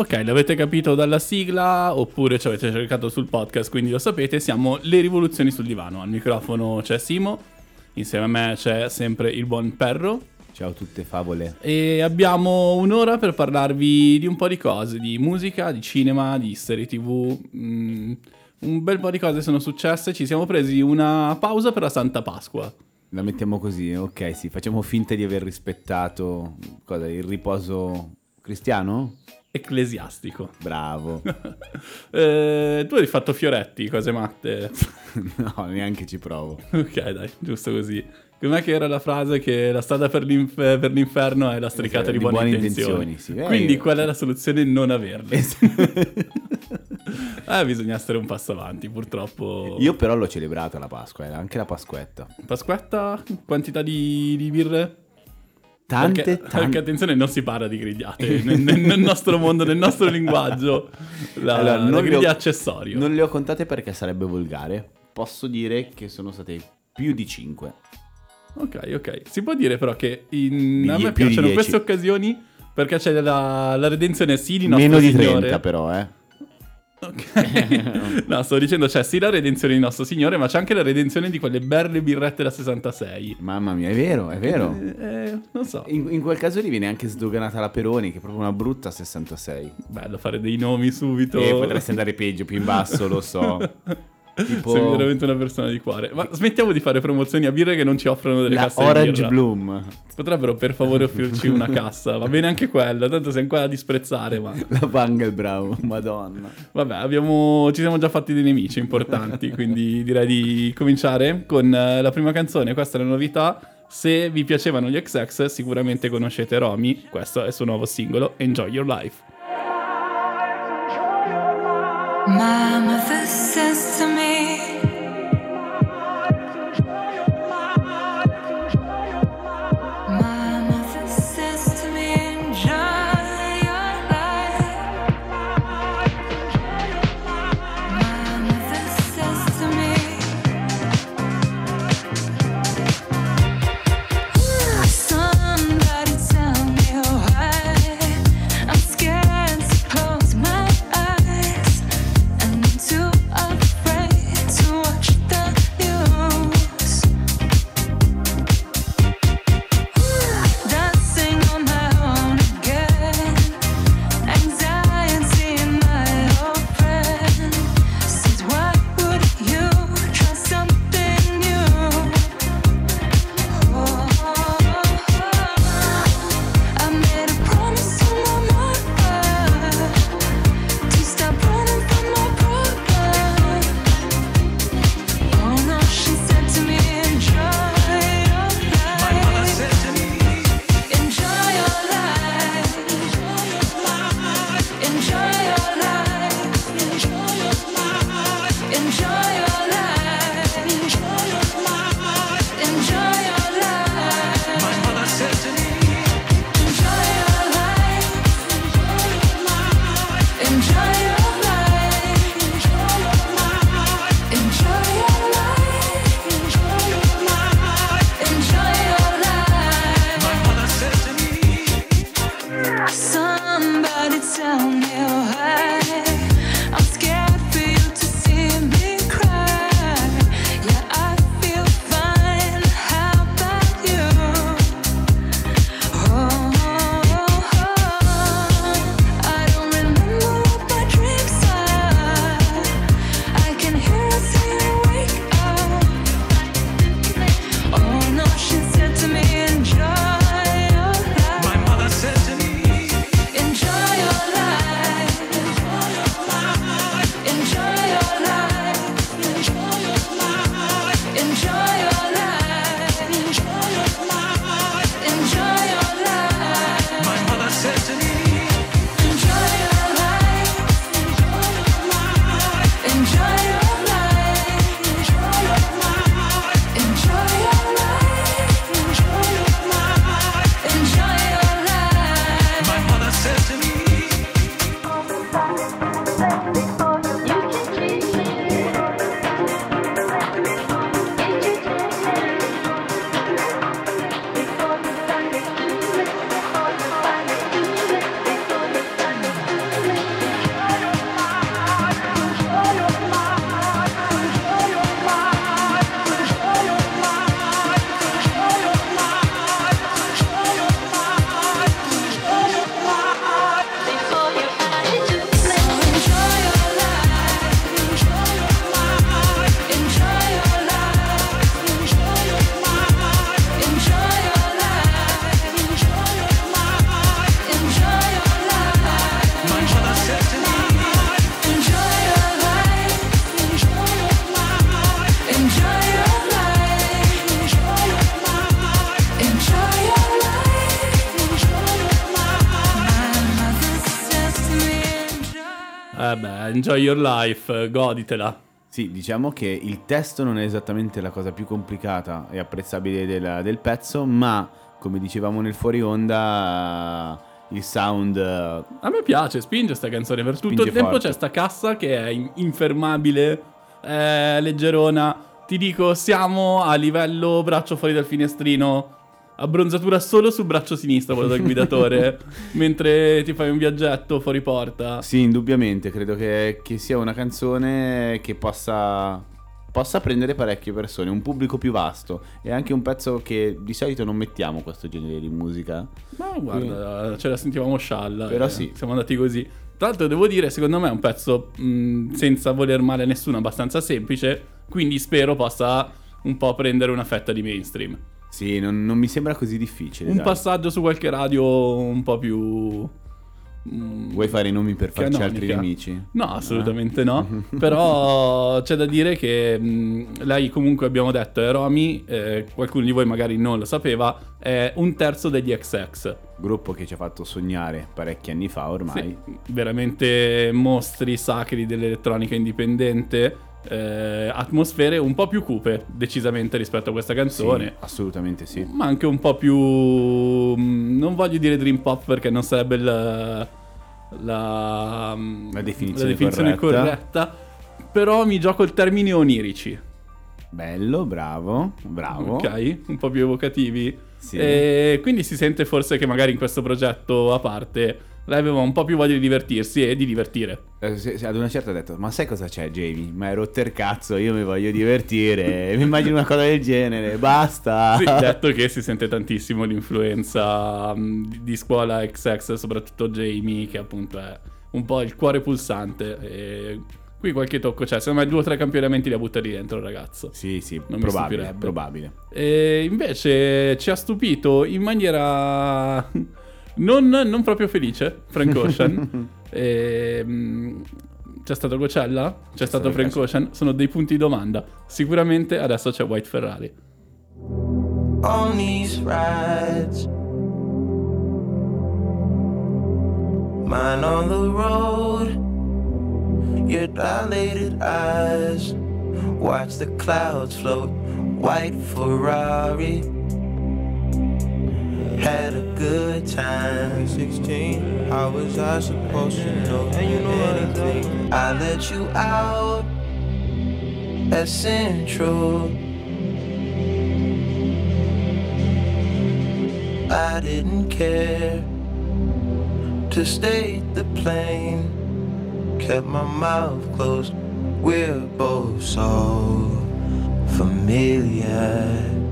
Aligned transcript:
Ok, 0.00 0.22
l'avete 0.24 0.54
capito 0.54 0.94
dalla 0.94 1.18
sigla 1.18 1.94
oppure 1.94 2.38
ci 2.38 2.46
avete 2.46 2.72
cercato 2.72 3.10
sul 3.10 3.28
podcast, 3.28 3.68
quindi 3.68 3.90
lo 3.90 3.98
sapete, 3.98 4.40
siamo 4.40 4.78
Le 4.80 4.98
Rivoluzioni 5.02 5.50
sul 5.50 5.66
Divano. 5.66 6.00
Al 6.00 6.08
microfono 6.08 6.80
c'è 6.82 6.98
Simo, 6.98 7.38
insieme 7.92 8.24
a 8.24 8.28
me 8.28 8.54
c'è 8.56 8.88
sempre 8.88 9.30
il 9.30 9.44
buon 9.44 9.76
Perro 9.76 10.22
Ciao 10.52 10.70
a 10.70 10.72
tutte 10.72 11.04
favole. 11.04 11.56
e 11.60 12.00
abbiamo 12.00 12.76
un'ora 12.76 13.18
per 13.18 13.34
parlarvi 13.34 14.18
di 14.18 14.26
un 14.26 14.36
po' 14.36 14.48
di 14.48 14.56
cose, 14.56 14.98
di 14.98 15.18
musica, 15.18 15.70
di 15.70 15.82
cinema, 15.82 16.38
di 16.38 16.54
serie 16.54 16.86
tv. 16.86 17.38
mm, 17.54 18.12
un 18.60 18.82
bel 18.82 19.00
po' 19.00 19.10
di 19.10 19.18
cose 19.18 19.42
sono 19.42 19.58
successe, 19.58 20.14
ci 20.14 20.24
siamo 20.24 20.46
presi 20.46 20.80
una 20.80 21.36
pausa 21.38 21.72
per 21.72 21.82
la 21.82 21.90
Santa 21.90 22.22
Pasqua. 22.22 22.72
La 23.10 23.20
mettiamo 23.20 23.58
così, 23.58 23.92
ok, 23.92 24.34
sì, 24.34 24.48
facciamo 24.48 24.80
finta 24.80 25.14
di 25.14 25.24
aver 25.24 25.42
rispettato 25.42 26.56
cosa, 26.86 27.06
il 27.06 27.22
riposo 27.24 28.12
cristiano? 28.40 29.16
Ecclesiastico. 29.50 30.50
Bravo. 30.62 31.22
Eh, 32.12 32.86
tu 32.88 32.96
hai 32.96 33.06
fatto 33.06 33.32
fioretti, 33.32 33.88
cose 33.88 34.10
matte. 34.10 34.70
no, 35.36 35.64
neanche 35.66 36.04
ci 36.06 36.18
provo. 36.18 36.58
Ok, 36.72 37.10
dai, 37.10 37.30
giusto 37.38 37.70
così. 37.70 38.04
Com'è 38.38 38.62
che 38.62 38.72
era 38.72 38.88
la 38.88 38.98
frase 38.98 39.38
che 39.38 39.70
la 39.70 39.80
strada 39.80 40.08
per, 40.08 40.24
l'inf- 40.24 40.54
per 40.54 40.90
l'inferno 40.90 41.50
è 41.50 41.58
la 41.60 41.68
stricata 41.68 42.10
Esatto, 42.10 42.12
di, 42.12 42.18
di 42.18 42.24
buone, 42.24 42.36
buone 42.38 42.56
intenzioni? 42.56 43.02
intenzioni, 43.12 43.38
sì. 43.38 43.44
Eh, 43.44 43.46
Quindi 43.46 43.74
io- 43.74 43.78
qual 43.78 43.98
è 43.98 44.04
la 44.04 44.14
soluzione? 44.14 44.64
Non 44.64 44.90
averle. 44.90 45.36
eh, 47.46 47.64
bisogna 47.64 47.94
essere 47.94 48.18
un 48.18 48.26
passo 48.26 48.52
avanti, 48.52 48.88
purtroppo. 48.88 49.76
Io 49.78 49.94
però 49.94 50.14
l'ho 50.16 50.28
celebrata 50.28 50.78
la 50.78 50.88
Pasqua, 50.88 51.26
eh, 51.26 51.32
anche 51.32 51.56
la 51.58 51.64
Pasquetta. 51.64 52.26
Pasquetta, 52.46 53.22
quantità 53.46 53.82
di, 53.82 54.34
di 54.36 54.50
birre? 54.50 54.96
Tante, 55.90 56.22
perché, 56.22 56.40
tante. 56.42 56.56
perché 56.58 56.78
attenzione, 56.78 57.14
non 57.16 57.28
si 57.28 57.42
parla 57.42 57.66
di 57.66 57.76
grigliate. 57.78 58.42
nel, 58.44 58.60
nel- 58.60 59.00
nostro 59.00 59.38
mondo, 59.38 59.64
nel 59.64 59.76
nostro 59.76 60.08
linguaggio, 60.08 60.88
la, 61.42 61.56
Allora, 61.56 61.76
non 61.82 62.02
le 62.04 62.08
griglia 62.08 62.28
ho- 62.28 62.32
accessorio. 62.32 62.96
Non 62.98 63.12
le 63.12 63.22
ho 63.22 63.28
contate 63.28 63.66
perché 63.66 63.92
sarebbe 63.92 64.24
volgare. 64.24 64.88
Posso 65.12 65.48
dire 65.48 65.90
che 65.94 66.08
sono 66.08 66.30
state 66.30 66.60
più 66.92 67.12
di 67.12 67.26
5. 67.26 67.72
Ok, 68.54 68.90
ok. 68.94 69.22
Si 69.28 69.42
può 69.42 69.54
dire 69.54 69.78
però 69.78 69.94
che 69.96 70.26
in- 70.30 70.82
Di 70.82 70.88
a 70.90 70.98
me 70.98 71.12
piacciono 71.12 71.48
10. 71.48 71.52
queste 71.54 71.76
occasioni 71.76 72.40
perché 72.72 72.98
c'è 72.98 73.12
la, 73.20 73.74
la 73.76 73.88
redenzione 73.88 74.36
sì 74.36 74.58
di 74.58 74.68
nostro 74.68 74.88
Meno 74.88 75.00
di 75.00 75.10
Signore. 75.10 75.38
30 75.40 75.58
però, 75.60 75.92
eh. 75.92 76.06
Ok. 77.02 78.24
no, 78.26 78.42
sto 78.42 78.58
dicendo 78.58 78.86
c'è 78.86 79.02
sì 79.02 79.18
la 79.18 79.30
redenzione 79.30 79.74
di 79.74 79.80
nostro 79.80 80.04
Signore, 80.04 80.36
ma 80.36 80.46
c'è 80.46 80.58
anche 80.58 80.74
la 80.74 80.82
redenzione 80.82 81.30
di 81.30 81.38
quelle 81.38 81.60
belle 81.60 82.02
birrette 82.02 82.42
da 82.42 82.50
66. 82.50 83.36
Mamma 83.40 83.72
mia, 83.72 83.88
è 83.88 83.94
vero, 83.94 84.30
è 84.30 84.38
vero. 84.38 84.76
Eh, 84.78 85.04
eh, 85.04 85.38
non 85.52 85.64
so. 85.64 85.84
In, 85.86 86.08
in 86.10 86.20
quel 86.20 86.36
caso 86.36 86.60
lì 86.60 86.68
viene 86.68 86.88
anche 86.88 87.08
sdoganata 87.08 87.58
la 87.58 87.70
Peroni, 87.70 88.10
che 88.12 88.18
è 88.18 88.20
proprio 88.20 88.40
una 88.40 88.52
brutta 88.52 88.90
66. 88.90 89.72
Bello 89.88 90.18
fare 90.18 90.40
dei 90.40 90.56
nomi 90.56 90.90
subito. 90.90 91.40
E 91.40 91.50
potresti 91.50 91.90
andare 91.90 92.12
peggio, 92.12 92.44
più 92.44 92.58
in 92.58 92.64
basso, 92.64 93.08
lo 93.08 93.20
so. 93.20 93.58
Tipo 94.44 94.70
Sei 94.70 94.80
veramente 94.80 95.24
una 95.24 95.36
persona 95.36 95.68
di 95.68 95.80
cuore. 95.80 96.10
Ma 96.12 96.28
smettiamo 96.30 96.72
di 96.72 96.80
fare 96.80 97.00
promozioni 97.00 97.46
a 97.46 97.52
birre 97.52 97.76
che 97.76 97.84
non 97.84 97.98
ci 97.98 98.08
offrono 98.08 98.42
delle 98.42 98.54
la 98.54 98.62
casse 98.62 98.82
di 98.82 98.88
Orange 98.88 99.12
birra. 99.12 99.28
Bloom. 99.28 99.84
Potrebbero 100.14 100.54
per 100.54 100.74
favore 100.74 101.04
offrirci 101.04 101.48
una 101.48 101.68
cassa. 101.68 102.18
Va 102.18 102.28
bene 102.28 102.46
anche 102.46 102.68
quella, 102.68 103.08
tanto 103.08 103.30
siamo 103.30 103.48
qua 103.48 103.62
a 103.62 103.66
disprezzare, 103.66 104.38
ma... 104.38 104.52
La 104.68 104.86
Bangle 104.86 105.32
Brown, 105.32 105.76
madonna. 105.82 106.50
Vabbè, 106.72 106.94
abbiamo, 106.94 107.70
ci 107.72 107.80
siamo 107.80 107.98
già 107.98 108.08
fatti 108.08 108.32
dei 108.32 108.42
nemici 108.42 108.78
importanti, 108.78 109.50
quindi 109.52 110.02
direi 110.02 110.26
di 110.26 110.72
cominciare 110.76 111.44
con 111.46 111.72
eh, 111.72 112.02
la 112.02 112.10
prima 112.10 112.32
canzone. 112.32 112.74
Questa 112.74 112.98
è 112.98 113.02
la 113.02 113.08
novità. 113.08 113.60
Se 113.88 114.30
vi 114.30 114.44
piacevano 114.44 114.88
gli 114.88 115.00
XX, 115.00 115.46
sicuramente 115.46 116.08
conoscete 116.08 116.58
Romy. 116.58 117.06
Questo 117.10 117.42
è 117.42 117.48
il 117.48 117.52
suo 117.52 117.64
nuovo 117.64 117.86
singolo, 117.86 118.34
Enjoy 118.36 118.70
Your 118.70 118.86
Life. 118.86 119.30
My 122.26 122.78
mother 122.78 123.26
says 123.26 123.98
to 123.98 124.06
me, 124.06 124.29
enjoy 346.50 346.80
your 346.80 346.96
life, 346.98 347.70
goditela. 347.70 348.38
Sì, 348.68 348.90
diciamo 348.92 349.32
che 349.32 349.46
il 349.46 349.84
testo 349.84 350.22
non 350.22 350.38
è 350.38 350.44
esattamente 350.44 351.00
la 351.00 351.10
cosa 351.10 351.32
più 351.32 351.44
complicata 351.44 352.28
e 352.30 352.38
apprezzabile 352.38 353.04
del, 353.04 353.40
del 353.42 353.58
pezzo, 353.58 354.04
ma 354.04 354.48
come 354.78 354.98
dicevamo 355.00 355.40
nel 355.40 355.54
fuori 355.54 355.82
onda, 355.82 357.20
il 357.48 357.62
sound 357.62 358.16
eh, 358.16 358.64
A 358.80 358.88
me 358.90 359.02
piace, 359.02 359.40
spinge 359.40 359.74
sta 359.74 359.88
canzone. 359.88 360.22
Per 360.22 360.38
tutto 360.38 360.62
il 360.62 360.72
tempo 360.72 360.90
forte. 360.90 361.08
c'è 361.08 361.12
sta 361.12 361.30
cassa 361.30 361.76
che 361.76 361.96
è 361.96 362.08
in- 362.10 362.30
infermabile, 362.36 363.42
è 363.80 364.38
leggerona. 364.40 365.16
Ti 365.46 365.58
dico, 365.58 365.94
siamo 365.94 366.62
a 366.62 366.76
livello 366.76 367.42
braccio 367.42 367.76
fuori 367.76 367.92
dal 367.92 368.04
finestrino. 368.04 368.98
Abbronzatura 369.42 369.98
solo 370.00 370.30
sul 370.30 370.44
braccio 370.44 370.76
sinistro, 370.76 371.14
quello 371.14 371.30
del 371.30 371.42
guidatore. 371.42 372.18
mentre 372.52 373.22
ti 373.22 373.32
fai 373.32 373.48
un 373.48 373.56
viaggetto 373.56 374.20
fuori 374.20 374.42
porta. 374.42 375.00
Sì, 375.00 375.20
indubbiamente, 375.20 375.90
credo 375.90 376.14
che, 376.14 376.60
che 376.62 376.76
sia 376.76 376.98
una 376.98 377.14
canzone 377.14 378.20
che 378.22 378.34
possa, 378.34 379.24
possa 379.72 380.00
prendere 380.00 380.34
parecchie 380.34 380.74
persone, 380.74 381.08
un 381.08 381.22
pubblico 381.22 381.56
più 381.56 381.72
vasto. 381.72 382.22
È 382.42 382.50
anche 382.50 382.74
un 382.74 382.82
pezzo 382.82 383.22
che 383.24 383.56
di 383.58 383.72
solito 383.72 384.04
non 384.04 384.14
mettiamo 384.14 384.60
questo 384.60 384.88
genere 384.88 385.18
di 385.20 385.30
musica. 385.30 385.88
Ma 386.18 386.38
guarda, 386.38 387.16
ce 387.16 387.28
la 387.28 387.38
sentivamo 387.38 387.78
scialla. 387.78 388.26
Però 388.26 388.44
e 388.44 388.50
sì. 388.50 388.70
Siamo 388.74 388.92
andati 388.92 389.16
così. 389.16 389.42
Tra 389.78 389.88
l'altro 389.88 390.06
devo 390.06 390.26
dire, 390.26 390.50
secondo 390.50 390.78
me 390.78 390.88
è 390.88 390.92
un 390.92 390.98
pezzo 390.98 391.52
mh, 391.56 392.12
senza 392.12 392.52
voler 392.52 392.82
male 392.82 393.04
a 393.04 393.06
nessuno, 393.06 393.38
abbastanza 393.38 393.80
semplice. 393.80 394.58
Quindi 394.68 394.98
spero 394.98 395.34
possa 395.34 395.90
un 396.24 396.36
po' 396.36 396.54
prendere 396.54 396.92
una 396.92 397.04
fetta 397.04 397.32
di 397.32 397.40
mainstream. 397.40 397.98
Sì, 398.30 398.58
non, 398.60 398.84
non 398.84 398.96
mi 398.96 399.08
sembra 399.08 399.34
così 399.34 399.58
difficile. 399.58 400.10
Un 400.10 400.16
dai. 400.16 400.24
passaggio 400.24 400.70
su 400.70 400.80
qualche 400.80 401.10
radio 401.10 401.76
un 401.78 402.02
po' 402.02 402.18
più... 402.18 402.88
mm, 403.74 404.10
Vuoi 404.12 404.28
fare 404.28 404.48
i 404.48 404.52
nomi 404.52 404.74
per 404.74 404.92
farci 404.92 405.18
canonica. 405.18 405.24
altri 405.40 405.46
nemici? 405.54 406.02
No, 406.12 406.24
assolutamente 406.34 407.04
no. 407.04 407.44
Però 407.58 408.62
c'è 408.62 408.76
da 408.76 408.86
dire 408.86 409.16
che 409.16 409.58
mh, 409.58 410.22
lei 410.24 410.48
comunque 410.48 410.86
abbiamo 410.86 411.10
detto 411.10 411.40
è 411.42 411.50
Romy, 411.50 412.04
eh, 412.06 412.46
qualcuno 412.54 412.84
di 412.84 412.92
voi 412.92 413.04
magari 413.04 413.36
non 413.36 413.58
lo 413.58 413.64
sapeva, 413.64 414.18
è 414.38 414.72
un 414.76 414.94
terzo 414.94 415.28
degli 415.28 415.52
XX. 415.54 416.16
Gruppo 416.38 416.72
che 416.72 416.86
ci 416.86 416.94
ha 416.94 416.96
fatto 416.96 417.24
sognare 417.24 417.86
parecchi 417.92 418.30
anni 418.30 418.48
fa 418.48 418.70
ormai. 418.70 419.16
Sì, 419.24 419.36
veramente 419.52 420.50
mostri 420.52 421.16
sacri 421.16 421.66
dell'elettronica 421.66 422.34
indipendente. 422.34 423.36
Eh, 423.68 424.30
atmosfere 424.32 424.96
un 424.98 425.14
po' 425.14 425.26
più 425.28 425.42
cupe, 425.42 425.84
decisamente 425.86 426.56
rispetto 426.56 426.90
a 426.90 426.92
questa 426.92 427.12
Sì, 427.12 427.18
canzone. 427.18 427.74
assolutamente 427.80 428.46
sì. 428.46 428.66
Ma 428.70 428.86
anche 428.86 429.06
un 429.06 429.18
po' 429.18 429.36
più. 429.36 429.54
mm, 429.56 430.98
Non 430.98 431.14
voglio 431.14 431.38
dire 431.38 431.56
dream 431.56 431.78
pop 431.78 432.04
perché 432.04 432.30
non 432.30 432.42
sarebbe 432.42 432.74
il- 432.76 433.48
la, 434.22 435.14
mm, 435.16 435.52
La 435.52 435.62
definizione 435.62 436.10
definizione 436.10 436.54
corretta. 436.56 436.80
corretta. 437.26 437.36
Però 437.92 438.24
mi 438.24 438.38
gioco 438.38 438.62
il 438.62 438.72
termine 438.72 439.12
onirici. 439.12 439.78
Bello, 440.50 441.04
bravo, 441.06 441.72
bravo. 441.82 442.34
Ok, 442.36 442.78
un 442.88 442.96
po' 442.96 443.10
più 443.10 443.22
evocativi. 443.22 443.96
Sì. 444.16 444.36
E 444.36 444.98
quindi 445.02 445.22
si 445.22 445.36
sente 445.36 445.64
forse 445.64 445.96
che 445.96 446.06
magari 446.06 446.32
in 446.32 446.38
questo 446.38 446.60
progetto 446.62 447.32
a 447.32 447.38
parte 447.38 447.98
lei 448.30 448.38
aveva 448.38 448.60
un 448.60 448.70
po' 448.70 448.84
più 448.84 448.96
voglia 448.96 449.14
di 449.14 449.18
divertirsi 449.18 449.88
e 449.88 449.96
di 449.96 450.06
divertire. 450.06 450.62
Eh, 450.78 451.18
ad 451.24 451.34
una 451.34 451.48
certa 451.48 451.70
ha 451.70 451.72
detto, 451.72 451.96
ma 451.98 452.12
sai 452.12 452.26
cosa 452.26 452.46
c'è 452.46 452.70
Jamie? 452.70 453.10
Ma 453.12 453.34
rotto 453.34 453.58
il 453.58 453.72
cazzo, 453.72 454.16
io 454.16 454.32
mi 454.32 454.44
voglio 454.44 454.70
divertire, 454.70 455.74
mi 455.76 455.82
immagino 455.82 456.14
una 456.14 456.24
cosa 456.24 456.42
del 456.42 456.60
genere, 456.60 457.16
basta. 457.16 457.96
Sì, 457.98 458.04
detto 458.04 458.52
che 458.52 458.68
si 458.68 458.82
sente 458.82 459.08
tantissimo 459.08 459.64
l'influenza 459.64 460.94
mh, 460.94 461.40
di- 461.42 461.56
scuola 461.56 462.06
XX, 462.06 462.52
soprattutto 462.52 463.08
Jamie, 463.08 463.66
che 463.66 463.78
appunto 463.78 464.20
è 464.20 464.38
un 464.70 464.84
po' 464.84 465.00
il 465.02 465.16
cuore 465.16 465.40
pulsante. 465.40 466.16
E 466.20 466.80
qui 467.18 467.32
qualche 467.32 467.58
tocco 467.58 467.82
c'è, 467.84 467.98
secondo 467.98 468.20
me 468.20 468.26
due 468.28 468.38
o 468.38 468.42
tre 468.44 468.56
campionamenti 468.56 469.08
li 469.08 469.16
ha 469.16 469.18
buttati 469.18 469.50
dentro 469.50 469.78
il 469.78 469.82
ragazzo. 469.82 470.30
Sì, 470.32 470.60
sì, 470.60 470.80
mi 470.86 470.98
probabile, 470.98 471.52
probabile. 471.58 472.12
E 472.30 472.86
invece 472.88 473.76
ci 473.76 473.90
ha 473.90 473.96
stupito 473.96 474.64
in 474.64 474.82
maniera 474.82 476.08
non, 476.76 477.08
non 477.08 477.42
proprio 477.42 477.68
felice 477.68 478.22
Frank 478.28 478.54
Ocean. 478.56 479.28
E, 479.50 480.22
mh, 480.24 480.82
c'è 481.44 481.54
stato 481.54 481.76
Gocella? 481.76 482.36
C'è, 482.54 482.66
stato 482.66 482.90
stato 482.90 482.92
Frank 482.92 483.16
Ocean? 483.16 483.48
Sono 483.52 483.72
dei 483.72 483.88
punti 483.88 484.14
di 484.14 484.18
domanda. 484.18 484.64
Sicuramente 484.86 485.58
adesso 485.58 485.90
c'è 485.90 486.04
White 486.04 486.28
Ferrari. 486.28 486.72
on 488.22 488.56
these 488.56 489.00
rides. 489.00 490.06
Mine 493.66 494.04
on 494.04 494.28
the 494.28 494.50
road, 494.50 495.28
your 496.68 496.86
dilated 496.88 497.80
eyes. 497.80 498.74
Watch 499.38 499.78
the 499.78 499.86
clouds 499.96 500.56
float, 500.56 500.90
white 500.90 501.74
Ferrari. 501.74 503.02
Had 505.20 505.54
a 505.54 505.62
good 505.76 506.26
time. 506.26 507.06
16, 507.06 508.08
how 508.08 508.30
was 508.30 508.58
I 508.58 508.80
supposed 508.80 509.36
to 509.36 509.54
know 509.64 509.88
and 509.88 510.10
you 510.10 510.20
know 510.20 510.30
anything? 510.30 511.32
I 511.32 511.52
let 511.52 511.90
you 511.90 512.08
out 512.10 512.84
at 514.32 514.48
Central. 514.48 515.70
I 520.10 520.40
didn't 520.40 520.88
care 520.88 521.62
to 523.10 523.24
stay 523.26 523.82
the 523.94 524.04
plane. 524.22 524.88
Kept 525.78 526.06
my 526.06 526.24
mouth 526.24 526.96
closed. 526.96 527.34
We're 527.82 528.20
both 528.20 528.82
so 528.82 529.68
familiar. 530.56 532.29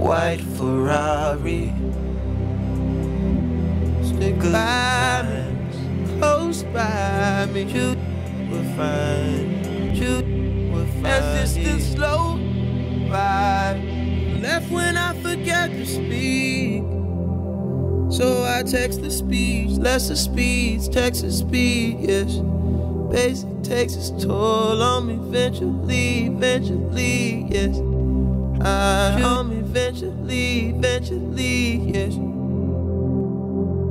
White 0.00 0.40
Ferrari. 0.56 1.72
Stick 4.02 4.38
by 4.40 5.22
me, 5.28 6.18
close 6.18 6.62
by 6.64 7.46
me. 7.52 7.62
You 7.64 7.96
will 8.50 8.64
find. 8.76 9.96
You 9.96 10.72
will 10.72 10.86
find. 10.86 11.06
As 11.06 11.54
the 11.54 11.78
slow 11.78 12.38
ride. 13.10 13.82
Left 14.40 14.70
when 14.70 14.96
I 14.96 15.12
forget 15.20 15.70
to 15.70 15.84
speak. 15.84 16.82
So 18.10 18.42
I 18.42 18.62
text 18.62 19.02
the 19.02 19.10
speech, 19.10 19.78
lesser 19.78 20.16
speeds, 20.16 20.88
Texas 20.88 21.38
speed, 21.38 21.98
yes. 22.00 22.40
Basic 23.12 23.62
takes 23.62 23.96
its 23.96 24.10
toll 24.24 24.82
on 24.82 25.08
me 25.08 25.14
eventually, 25.14 26.26
eventually, 26.26 27.46
yes. 27.50 27.99
Uh-huh. 28.60 29.18
I 29.18 29.22
on 29.22 29.48
me 29.48 29.56
eventually, 29.58 30.70
eventually, 30.70 31.76
yes. 31.94 32.14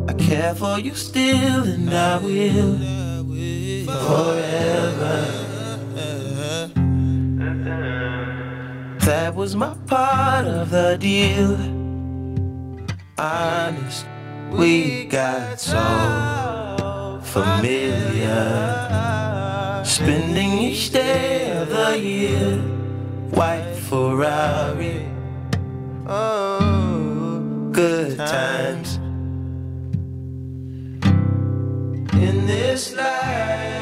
I 0.10 0.14
care 0.14 0.54
for 0.56 0.80
you 0.80 0.94
still, 0.96 1.64
and 1.64 1.90
I 1.94 2.18
will 2.18 2.78
forever. 3.86 5.50
That 9.06 9.34
was 9.34 9.56
my 9.56 9.74
part 9.88 10.46
of 10.46 10.70
the 10.70 10.98
deal. 11.00 11.58
Honest, 13.18 14.06
we 14.52 15.06
got 15.06 15.60
so 15.60 17.20
familiar. 17.24 18.46
Spending 19.84 20.60
each 20.60 20.92
day 20.92 21.52
of 21.58 21.70
the 21.70 21.98
year, 22.00 22.62
Ferrari. 23.90 25.04
Oh, 26.06 27.42
good 27.72 28.18
times. 28.18 28.98
In 32.14 32.46
this 32.46 32.94
life, 32.94 33.79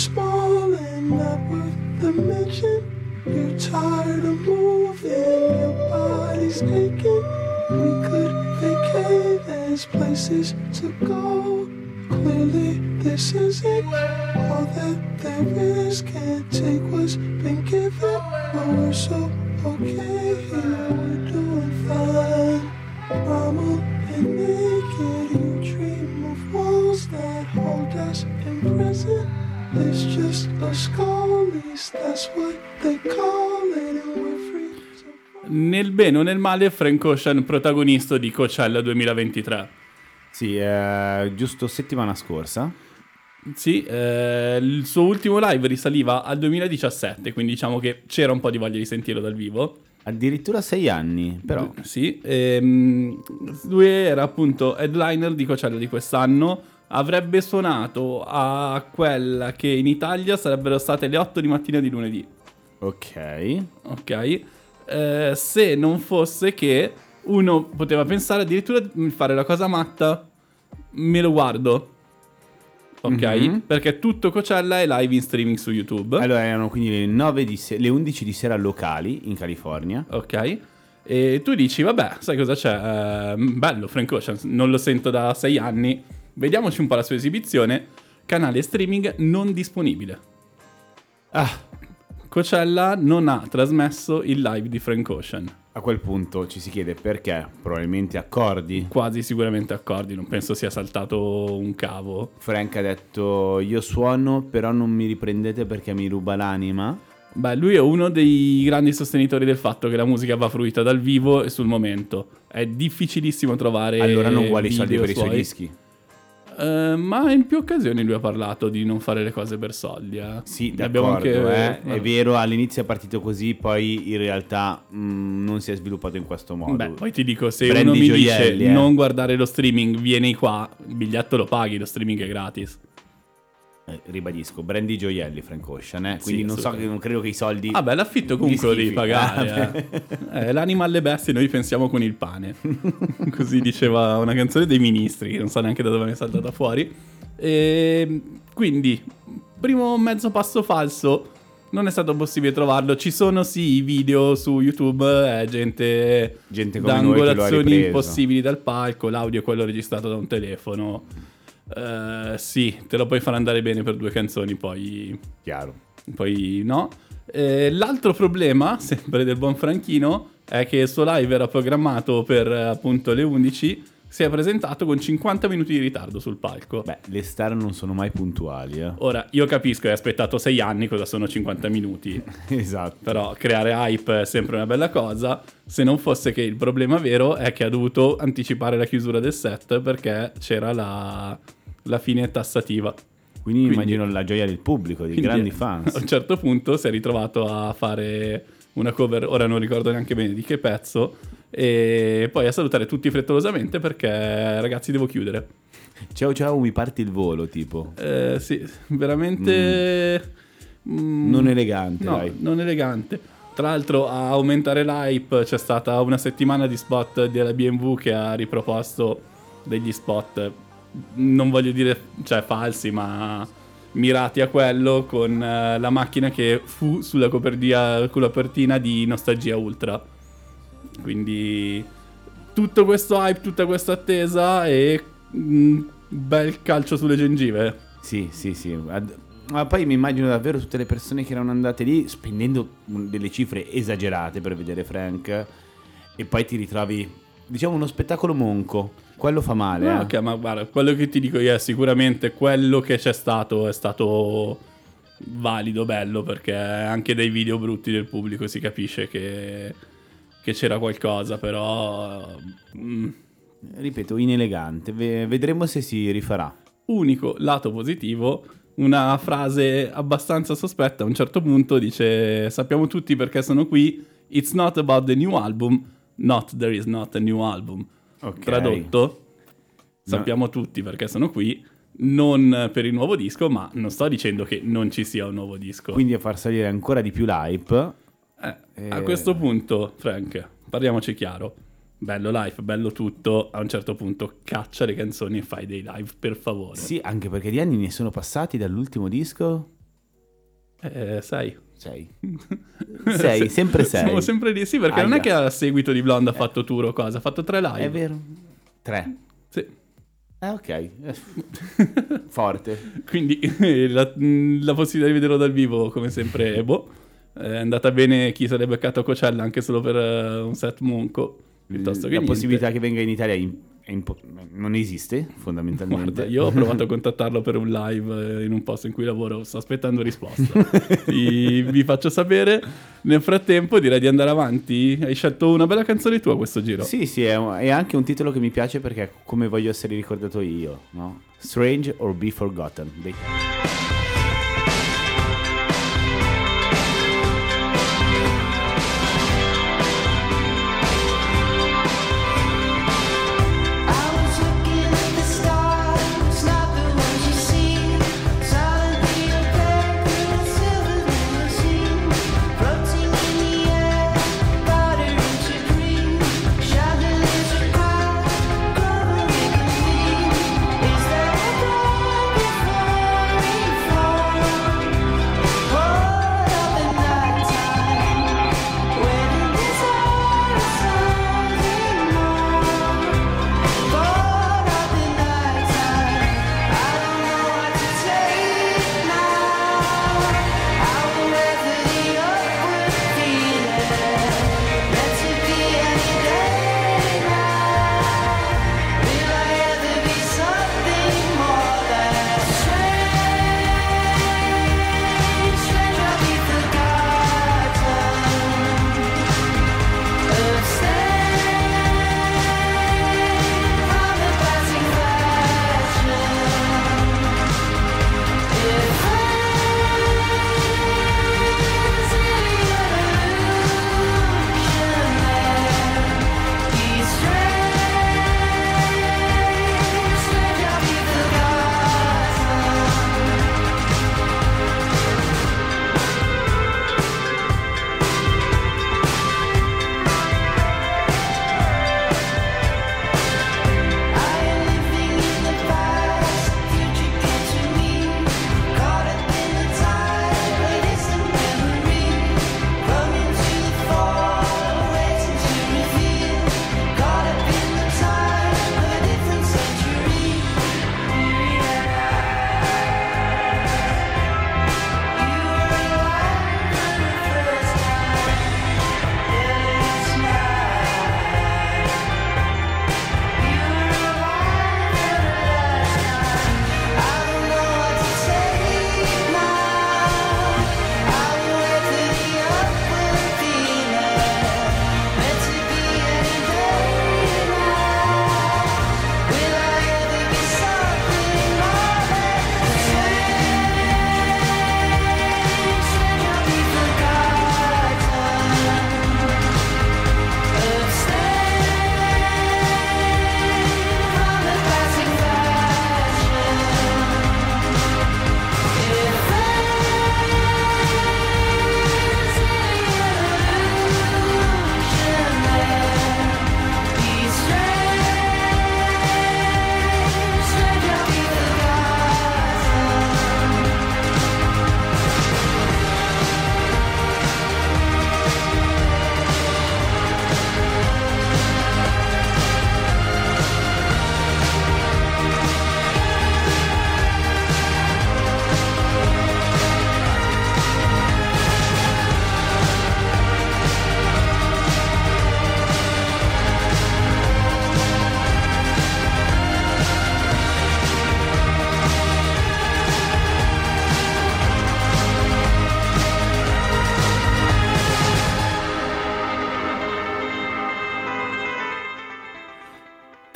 small 0.00 0.72
and 0.72 1.10
not 1.10 1.38
worth 1.50 2.00
the 2.00 2.10
mention. 2.10 3.22
You're 3.26 3.58
tired 3.58 4.24
of 4.24 4.40
moving, 4.40 5.10
your 5.60 5.74
body's 5.90 6.62
aching. 6.62 7.24
We 7.68 7.90
could 8.08 8.32
vacate, 8.60 9.46
there's 9.46 9.84
places 9.84 10.54
to 10.80 10.88
go. 11.04 11.68
Clearly, 12.08 12.78
this 13.04 13.34
isn't 13.34 13.84
all 13.84 14.64
that 14.76 15.18
there 15.18 15.46
is. 15.58 16.00
Can't 16.00 16.50
take 16.50 16.82
what's 16.90 17.16
been 17.16 17.62
given, 17.66 18.20
but 18.54 18.68
we're 18.68 18.94
so 18.94 19.30
okay 19.66 20.42
here. 20.48 20.88
We're 20.96 21.28
doing 21.30 21.72
fine. 21.86 22.72
Mama 23.28 23.70
and 24.14 24.36
naked, 24.36 24.69
Nel 35.46 35.90
bene 35.90 36.18
o 36.18 36.22
nel 36.22 36.36
male, 36.36 36.68
Frank 36.68 37.02
Ocean 37.02 37.44
protagonista 37.46 38.18
di 38.18 38.30
Coachella 38.30 38.82
2023. 38.82 39.68
Sì, 40.30 40.58
eh, 40.58 41.32
giusto 41.34 41.66
settimana 41.66 42.14
scorsa. 42.14 42.70
Sì, 43.54 43.84
eh, 43.84 44.58
il 44.60 44.84
suo 44.84 45.04
ultimo 45.04 45.38
live 45.38 45.66
risaliva 45.66 46.24
al 46.24 46.38
2017, 46.38 47.32
quindi 47.32 47.52
diciamo 47.52 47.78
che 47.78 48.02
c'era 48.06 48.30
un 48.32 48.40
po' 48.40 48.50
di 48.50 48.58
voglia 48.58 48.76
di 48.76 48.84
sentirlo 48.84 49.22
dal 49.22 49.34
vivo. 49.34 49.78
Addirittura 50.02 50.60
sei 50.60 50.90
anni, 50.90 51.40
però. 51.44 51.72
Sì, 51.80 52.20
ehm, 52.22 53.22
lui 53.68 53.86
era 53.86 54.22
appunto 54.22 54.76
headliner 54.76 55.32
di 55.32 55.46
Coachella 55.46 55.78
di 55.78 55.88
quest'anno. 55.88 56.62
Avrebbe 56.92 57.40
suonato 57.40 58.24
a 58.26 58.84
quella 58.90 59.52
che 59.52 59.68
in 59.68 59.86
Italia 59.86 60.36
sarebbero 60.36 60.76
state 60.78 61.06
le 61.06 61.16
8 61.18 61.40
di 61.40 61.46
mattina 61.46 61.78
di 61.78 61.88
lunedì. 61.88 62.26
Ok. 62.80 63.62
Ok? 63.82 64.40
Eh, 64.86 65.32
se 65.36 65.74
non 65.76 66.00
fosse 66.00 66.52
che 66.52 66.92
uno 67.22 67.62
poteva 67.64 68.04
pensare 68.04 68.42
addirittura 68.42 68.80
di 68.80 69.10
fare 69.10 69.34
la 69.36 69.44
cosa 69.44 69.68
matta, 69.68 70.28
me 70.92 71.20
lo 71.20 71.30
guardo. 71.30 71.88
Ok? 73.02 73.22
Mhm. 73.22 73.62
Perché 73.66 74.00
tutto 74.00 74.32
Coachella 74.32 74.80
è 74.80 74.86
live 74.86 75.14
in 75.14 75.22
streaming 75.22 75.56
su 75.58 75.70
YouTube. 75.70 76.18
Allora 76.18 76.42
erano 76.42 76.68
quindi 76.68 76.90
le, 76.90 77.06
9 77.06 77.44
di 77.44 77.56
se- 77.56 77.78
le 77.78 77.88
11 77.88 78.24
di 78.24 78.32
sera 78.32 78.56
locali 78.56 79.28
in 79.28 79.36
California. 79.36 80.04
Ok? 80.10 80.58
E 81.04 81.40
tu 81.44 81.54
dici, 81.54 81.82
vabbè, 81.82 82.16
sai 82.18 82.36
cosa 82.36 82.54
c'è? 82.54 83.32
Eh, 83.32 83.34
bello, 83.36 83.86
Frank 83.86 84.10
Ocean, 84.10 84.38
non 84.42 84.70
lo 84.70 84.76
sento 84.76 85.10
da 85.10 85.32
sei 85.34 85.56
anni. 85.56 86.02
Vediamoci 86.34 86.80
un 86.80 86.86
po' 86.86 86.94
la 86.94 87.02
sua 87.02 87.16
esibizione. 87.16 87.86
Canale 88.26 88.62
streaming 88.62 89.14
non 89.18 89.52
disponibile. 89.52 90.18
Ah, 91.32 91.48
Coachella 92.28 92.96
non 92.96 93.28
ha 93.28 93.44
trasmesso 93.48 94.22
il 94.22 94.40
live 94.40 94.68
di 94.68 94.78
Frank 94.78 95.08
Ocean. 95.08 95.50
a 95.72 95.80
quel 95.80 96.00
punto 96.00 96.46
ci 96.46 96.58
si 96.60 96.68
chiede 96.70 96.94
perché. 96.94 97.46
Probabilmente 97.62 98.18
accordi. 98.18 98.86
Quasi 98.88 99.22
sicuramente 99.22 99.72
accordi, 99.72 100.14
non 100.14 100.26
penso 100.26 100.54
sia 100.54 100.70
saltato 100.70 101.56
un 101.56 101.74
cavo. 101.74 102.32
Frank 102.38 102.76
ha 102.76 102.82
detto 102.82 103.60
io 103.60 103.80
suono, 103.80 104.42
però 104.42 104.72
non 104.72 104.90
mi 104.90 105.06
riprendete 105.06 105.66
perché 105.66 105.94
mi 105.94 106.08
ruba 106.08 106.36
l'anima. 106.36 106.98
Beh, 107.32 107.54
lui 107.54 107.74
è 107.76 107.80
uno 107.80 108.08
dei 108.08 108.62
grandi 108.64 108.92
sostenitori 108.92 109.44
del 109.44 109.56
fatto 109.56 109.88
che 109.88 109.94
la 109.96 110.04
musica 110.04 110.34
va 110.34 110.48
fruita 110.48 110.82
dal 110.82 110.98
vivo 110.98 111.44
e 111.44 111.50
sul 111.50 111.66
momento. 111.66 112.28
È 112.48 112.66
difficilissimo 112.66 113.54
trovare. 113.54 114.00
Allora 114.00 114.28
non 114.30 114.46
vuole 114.46 114.66
i 114.66 114.72
soldi 114.72 114.98
per 114.98 115.10
i 115.10 115.14
suoi. 115.14 115.30
dischi. 115.30 115.70
Eh, 116.58 116.96
ma 116.96 117.30
in 117.32 117.46
più 117.46 117.58
occasioni 117.58 118.02
lui 118.02 118.14
ha 118.14 118.18
parlato 118.18 118.68
di 118.68 118.84
non 118.84 119.00
fare 119.00 119.22
le 119.22 119.32
cose 119.32 119.58
per 119.58 119.74
soldi. 119.74 120.18
Eh. 120.18 120.40
Sì, 120.44 120.74
abbiamo 120.78 121.18
eh. 121.18 121.32
vabbè. 121.38 121.82
è 121.82 122.00
vero, 122.00 122.36
all'inizio 122.36 122.82
è 122.82 122.84
partito 122.84 123.20
così, 123.20 123.54
poi 123.54 124.10
in 124.10 124.18
realtà 124.18 124.84
mh, 124.88 125.44
non 125.44 125.60
si 125.60 125.72
è 125.72 125.76
sviluppato 125.76 126.16
in 126.16 126.24
questo 126.24 126.56
modo. 126.56 126.74
Beh, 126.74 126.90
poi 126.90 127.12
ti 127.12 127.24
dico, 127.24 127.50
se 127.50 127.66
Prendi 127.68 127.88
uno 127.88 127.98
mi 127.98 128.06
gioielli, 128.06 128.58
dice 128.58 128.70
eh. 128.70 128.72
non 128.72 128.94
guardare 128.94 129.36
lo 129.36 129.44
streaming, 129.44 129.98
vieni 129.98 130.34
qua, 130.34 130.68
il 130.86 130.94
biglietto 130.94 131.36
lo 131.36 131.44
paghi, 131.44 131.78
lo 131.78 131.86
streaming 131.86 132.20
è 132.20 132.28
gratis. 132.28 132.78
Eh, 133.90 134.00
ribadisco, 134.06 134.62
Brandy 134.62 134.96
gioielli 134.96 135.42
Frank 135.42 135.68
Ocean, 135.68 136.06
eh. 136.06 136.18
quindi 136.20 136.42
Sì, 136.42 136.46
non 136.46 136.56
so, 136.56 136.68
assolutamente. 136.68 136.90
non 136.90 136.98
credo 136.98 137.20
che 137.20 137.28
i 137.28 137.34
soldi... 137.34 137.70
Ah 137.72 137.82
beh, 137.82 137.94
l'affitto 137.94 138.38
comunque 138.38 138.68
lo 138.68 138.74
devi 138.74 138.92
pagare. 138.92 139.88
eh. 140.30 140.48
Eh, 140.48 140.52
l'anima 140.52 140.84
alle 140.84 141.02
bestie, 141.02 141.32
noi 141.32 141.48
pensiamo 141.48 141.88
con 141.88 142.02
il 142.02 142.14
pane. 142.14 142.54
Così 143.36 143.60
diceva 143.60 144.18
una 144.18 144.34
canzone 144.34 144.66
dei 144.66 144.78
ministri, 144.78 145.32
che 145.32 145.38
non 145.38 145.48
so 145.48 145.60
neanche 145.60 145.82
da 145.82 145.90
dove 145.90 146.04
mi 146.04 146.12
è 146.12 146.14
saltata 146.14 146.50
fuori. 146.52 146.94
E 147.36 148.20
quindi, 148.54 149.02
primo 149.58 149.96
mezzo 149.98 150.30
passo 150.30 150.62
falso, 150.62 151.30
non 151.70 151.86
è 151.86 151.90
stato 151.90 152.14
possibile 152.14 152.52
trovarlo. 152.52 152.96
Ci 152.96 153.10
sono 153.10 153.42
sì 153.42 153.76
i 153.76 153.80
video 153.80 154.34
su 154.34 154.60
YouTube, 154.60 155.04
eh, 155.40 155.46
gente, 155.46 156.38
Gente 156.48 156.80
da 156.80 156.92
che 156.94 156.98
angolazioni 156.98 157.86
impossibili 157.86 158.40
dal 158.40 158.58
palco, 158.58 159.08
l'audio 159.08 159.40
è 159.40 159.42
quello 159.42 159.64
registrato 159.64 160.08
da 160.08 160.16
un 160.16 160.26
telefono. 160.26 161.04
Eh, 161.74 162.34
sì, 162.38 162.76
te 162.86 162.96
lo 162.96 163.06
puoi 163.06 163.20
far 163.20 163.34
andare 163.34 163.62
bene 163.62 163.82
per 163.82 163.96
due 163.96 164.10
canzoni, 164.10 164.54
poi 164.54 165.18
Chiaro. 165.42 165.74
poi 166.14 166.62
no. 166.64 166.88
Eh, 167.32 167.70
l'altro 167.70 168.12
problema, 168.12 168.78
sempre 168.80 169.24
del 169.24 169.36
buon 169.36 169.54
Franchino, 169.54 170.30
è 170.48 170.66
che 170.66 170.78
il 170.78 170.88
suo 170.88 171.04
live 171.06 171.34
era 171.34 171.46
programmato 171.46 172.24
per 172.24 172.48
appunto 172.50 173.12
le 173.12 173.22
11, 173.22 173.84
si 174.10 174.24
è 174.24 174.28
presentato 174.28 174.84
con 174.84 175.00
50 175.00 175.46
minuti 175.46 175.72
di 175.72 175.78
ritardo 175.78 176.18
sul 176.18 176.36
palco. 176.36 176.82
Beh, 176.82 176.98
le 177.06 177.22
star 177.22 177.54
non 177.54 177.72
sono 177.72 177.92
mai 177.94 178.10
puntuali, 178.10 178.80
eh. 178.80 178.92
Ora, 178.98 179.24
io 179.30 179.46
capisco, 179.46 179.86
hai 179.86 179.92
aspettato 179.92 180.36
6 180.36 180.60
anni, 180.60 180.88
cosa 180.88 181.04
sono 181.04 181.28
50 181.28 181.68
minuti, 181.68 182.20
esatto. 182.48 182.96
però 183.04 183.32
creare 183.38 183.70
hype 183.70 184.22
è 184.22 184.26
sempre 184.26 184.56
una 184.56 184.66
bella 184.66 184.90
cosa, 184.90 185.40
se 185.64 185.84
non 185.84 185.98
fosse 185.98 186.32
che 186.32 186.42
il 186.42 186.56
problema 186.56 186.98
vero 186.98 187.36
è 187.36 187.52
che 187.52 187.62
ha 187.62 187.68
dovuto 187.68 188.16
anticipare 188.16 188.76
la 188.76 188.86
chiusura 188.86 189.20
del 189.20 189.32
set 189.32 189.78
perché 189.78 190.32
c'era 190.40 190.72
la, 190.72 191.38
la 191.84 191.98
fine 191.98 192.30
tassativa. 192.30 192.92
Quindi, 193.42 193.62
Quindi- 193.68 193.74
immagino 193.74 194.06
la 194.12 194.24
gioia 194.24 194.44
del 194.46 194.58
pubblico, 194.58 195.06
dei 195.06 195.16
grandi 195.20 195.48
A 195.48 195.52
fans. 195.52 195.94
un 195.94 196.06
certo 196.06 196.36
punto 196.36 196.76
si 196.76 196.86
è 196.86 196.90
ritrovato 196.90 197.46
a 197.46 197.72
fare 197.72 198.44
una 198.74 198.92
cover, 198.92 199.26
ora 199.26 199.46
non 199.46 199.58
ricordo 199.58 199.90
neanche 199.90 200.14
bene 200.14 200.34
di 200.34 200.42
che 200.42 200.58
pezzo, 200.58 201.16
e 201.50 202.28
poi 202.30 202.46
a 202.46 202.52
salutare 202.52 202.86
tutti 202.86 203.10
frettolosamente 203.10 203.80
perché 203.80 204.60
ragazzi 204.60 204.92
devo 204.92 205.06
chiudere. 205.06 205.46
Ciao 206.12 206.32
ciao, 206.32 206.58
mi 206.58 206.70
parti 206.72 207.00
il 207.02 207.10
volo, 207.10 207.46
tipo. 207.48 207.92
Eh, 207.98 208.36
sì, 208.40 208.62
veramente... 208.88 210.32
mm, 210.88 211.30
Non 211.30 211.48
elegante, 211.48 212.04
no, 212.04 212.16
dai. 212.18 212.32
non 212.38 212.60
elegante. 212.60 213.18
Tra 213.54 213.68
l'altro 213.68 214.06
a 214.08 214.28
aumentare 214.28 214.84
l'hype 214.84 215.42
c'è 215.44 215.58
stata 215.58 216.00
una 216.00 216.16
settimana 216.18 216.66
di 216.66 216.76
spot 216.76 217.26
della 217.26 217.52
BMW 217.52 217.94
che 217.94 218.12
ha 218.14 218.34
riproposto 218.34 219.20
degli 219.64 219.92
spot, 219.92 220.50
non 221.14 221.50
voglio 221.50 221.72
dire 221.72 222.00
cioè 222.24 222.42
falsi, 222.42 222.90
ma 222.90 223.46
mirati 223.92 224.40
a 224.40 224.48
quello 224.48 225.04
con 225.04 225.42
eh, 225.42 225.78
la 225.78 225.90
macchina 225.90 226.30
che 226.30 226.60
fu 226.64 227.00
sulla 227.00 227.28
copertina, 227.28 228.78
di 228.78 229.06
Nostalgia 229.06 229.56
Ultra. 229.56 230.02
Quindi 231.02 231.84
tutto 232.52 232.84
questo 232.84 233.16
hype, 233.16 233.40
tutta 233.40 233.66
questa 233.66 233.92
attesa 233.92 234.66
e 234.66 235.02
un 235.32 235.84
bel 236.08 236.62
calcio 236.62 236.96
sulle 236.96 237.16
gengive. 237.16 237.88
Sì, 238.00 238.28
sì, 238.30 238.54
sì. 238.54 238.78
Ad- 238.88 239.16
Ma 239.50 239.66
poi 239.66 239.86
mi 239.86 239.94
immagino 239.94 240.28
davvero 240.28 240.58
tutte 240.58 240.76
le 240.76 240.86
persone 240.86 241.24
che 241.24 241.32
erano 241.32 241.50
andate 241.50 241.84
lì 241.84 242.08
spendendo 242.08 242.68
mm, 242.90 243.08
delle 243.08 243.30
cifre 243.30 243.70
esagerate 243.70 244.40
per 244.40 244.54
vedere 244.56 244.84
Frank 244.84 245.46
e 246.16 246.24
poi 246.24 246.44
ti 246.44 246.56
ritrovi, 246.56 247.10
diciamo, 247.50 247.74
uno 247.74 247.86
spettacolo 247.86 248.32
monco. 248.34 248.92
Quello 249.16 249.40
fa 249.42 249.52
male, 249.54 249.84
No, 249.92 250.00
eh. 250.00 250.04
ok, 250.04 250.14
ma 250.20 250.34
guarda, 250.36 250.64
quello 250.64 250.94
che 250.94 251.08
ti 251.08 251.20
dico 251.20 251.38
io 251.38 251.52
è 251.52 251.58
sicuramente 251.58 252.32
quello 252.32 252.80
che 252.80 252.96
c'è 252.96 253.12
stato 253.12 253.68
è 253.68 253.72
stato 253.72 254.58
valido, 255.26 255.84
bello, 255.84 256.22
perché 256.22 256.54
anche 256.54 257.14
dai 257.14 257.28
video 257.28 257.58
brutti 257.58 257.90
del 257.92 258.06
pubblico 258.06 258.46
si 258.46 258.60
capisce 258.60 259.08
che, 259.08 259.74
che 260.42 260.52
c'era 260.54 260.78
qualcosa, 260.78 261.36
però... 261.38 262.26
mm, 262.78 263.08
Ripeto, 263.76 264.16
inelegante. 264.16 264.90
Ve- 264.92 265.26
vedremo 265.26 265.66
se 265.66 265.82
si 265.82 266.10
rifarà. 266.10 266.54
unico 266.86 267.34
lato 267.38 267.70
positivo, 267.70 268.44
una 268.76 269.18
frase 269.18 269.90
abbastanza 269.92 270.54
sospetta 270.54 271.04
a 271.04 271.06
un 271.06 271.12
certo 271.12 271.42
punto 271.42 271.78
dice 271.78 272.48
sappiamo 272.48 272.86
tutti 272.86 273.14
perché 273.16 273.42
sono 273.42 273.66
qui, 273.66 274.02
it's 274.28 274.52
not 274.52 274.78
about 274.78 275.04
the 275.04 275.14
new 275.14 275.34
album, 275.36 275.84
not 276.20 276.56
there 276.56 276.74
is 276.74 276.84
not 276.86 277.14
a 277.14 277.18
new 277.18 277.40
album. 277.42 277.86
Ok. 278.22 278.38
Tradotto, 278.40 279.24
sappiamo 280.02 280.48
tutti 280.48 280.82
perché 280.82 281.08
sono 281.08 281.30
qui, 281.30 281.64
non 282.02 282.70
per 282.72 282.84
il 282.86 282.92
nuovo 282.94 283.16
disco, 283.16 283.48
ma 283.50 283.68
non 283.74 283.90
sto 283.90 284.08
dicendo 284.08 284.44
che 284.44 284.60
non 284.62 284.90
ci 284.90 285.04
sia 285.04 285.26
un 285.26 285.34
nuovo 285.34 285.56
disco. 285.56 285.92
Quindi 285.92 286.14
a 286.14 286.18
far 286.18 286.38
salire 286.38 286.66
ancora 286.66 287.00
di 287.00 287.10
più 287.10 287.24
l'hype. 287.26 287.92
Eh, 288.42 288.56
Eh. 288.74 288.88
A 288.88 289.02
questo 289.02 289.34
punto, 289.36 289.92
Frank, 289.96 290.48
parliamoci 290.70 291.12
chiaro. 291.14 291.54
bello 292.02 292.30
live, 292.30 292.62
bello 292.62 292.92
tutto, 292.92 293.50
a 293.50 293.60
un 293.60 293.68
certo 293.68 293.94
punto 293.94 294.36
caccia 294.42 294.86
le 294.86 294.94
canzoni 294.94 295.38
e 295.38 295.42
fai 295.42 295.66
dei 295.66 295.82
live, 295.82 296.10
per 296.18 296.34
favore. 296.36 296.76
Sì, 296.76 296.98
anche 297.02 297.28
perché 297.28 297.50
di 297.50 297.60
anni 297.60 297.76
ne 297.76 297.90
sono 297.90 298.08
passati 298.10 298.56
dall'ultimo 298.56 299.06
disco? 299.08 299.68
Eh, 300.80 301.20
sai. 301.20 301.54
Sei. 301.80 302.06
Sei, 303.16 303.48
sempre 303.48 303.84
sei. 303.84 304.04
Siamo 304.04 304.20
sempre 304.20 304.52
lì, 304.52 304.66
sì, 304.66 304.78
perché 304.78 305.00
non 305.00 305.12
è 305.12 305.14
Aia. 305.14 305.22
che 305.22 305.30
a 305.32 305.48
seguito 305.50 305.92
di 305.92 306.02
Blonde 306.02 306.28
ha 306.28 306.32
fatto 306.34 306.62
tour 306.62 306.84
o 306.84 306.92
cosa, 306.92 307.16
ha 307.16 307.20
fatto 307.22 307.42
tre 307.42 307.60
live. 307.62 307.78
È 307.78 307.90
vero. 307.90 308.20
Tre. 308.82 309.16
Sì. 309.48 309.66
Eh, 310.40 310.48
ok. 310.48 310.68
Eh, 310.68 310.92
Forte. 312.28 312.78
Quindi 313.08 313.38
eh, 313.38 313.88
la, 313.88 314.12
la 314.14 314.74
possibilità 314.74 315.06
di 315.06 315.12
vederlo 315.14 315.36
dal 315.38 315.52
vivo, 315.52 315.88
come 315.90 316.10
sempre, 316.10 316.62
boh, 316.62 316.88
è 317.32 317.56
andata 317.56 317.90
bene 317.92 318.32
chi 318.32 318.46
l'è 318.46 318.66
beccato 318.66 319.00
a 319.00 319.04
Cocella 319.04 319.42
anche 319.42 319.62
solo 319.62 319.80
per 319.80 319.96
eh, 319.96 320.40
un 320.42 320.54
set 320.54 320.80
monco, 320.80 321.38
piuttosto 321.66 322.02
che 322.08 322.14
La 322.14 322.20
niente. 322.20 322.26
possibilità 322.32 322.70
che 322.70 322.78
venga 322.78 323.00
in 323.00 323.08
Italia 323.08 323.34
è 323.34 323.38
in- 323.38 323.52
è 323.52 323.69
impo- 323.86 324.18
non 324.52 324.74
esiste, 324.74 325.26
fondamentalmente. 325.36 326.12
Guarda, 326.12 326.24
io 326.30 326.44
ho 326.44 326.50
provato 326.50 326.82
a 326.84 326.86
contattarlo 326.86 327.40
per 327.42 327.56
un 327.56 327.68
live 327.68 328.40
eh, 328.40 328.44
in 328.44 328.52
un 328.52 328.62
posto 328.62 328.86
in 328.86 328.92
cui 328.92 329.04
lavoro, 329.04 329.44
sto 329.44 329.58
aspettando 329.58 330.02
risposta. 330.02 330.42
vi, 331.06 331.62
vi 331.62 331.82
faccio 331.84 332.08
sapere. 332.10 332.62
Nel 333.02 333.22
frattempo 333.22 333.78
direi 333.80 333.98
di 334.00 334.06
andare 334.06 334.30
avanti. 334.30 334.98
Hai 335.02 335.14
scelto 335.14 335.52
una 335.52 335.66
bella 335.66 335.84
canzone 335.84 336.20
tua 336.20 336.36
questo 336.36 336.62
giro. 336.62 336.84
Sì, 336.84 337.06
sì, 337.06 337.24
è, 337.24 337.36
un- 337.36 337.54
è 337.58 337.68
anche 337.70 337.96
un 337.96 338.04
titolo 338.04 338.30
che 338.32 338.38
mi 338.38 338.50
piace 338.50 338.80
perché 338.80 339.02
è 339.02 339.10
come 339.24 339.48
voglio 339.48 339.70
essere 339.70 339.94
ricordato 339.94 340.40
io, 340.40 340.82
no? 340.90 341.22
Strange 341.38 341.94
or 341.98 342.12
Be 342.14 342.30
Forgotten. 342.30 342.90
Dei- 343.02 343.79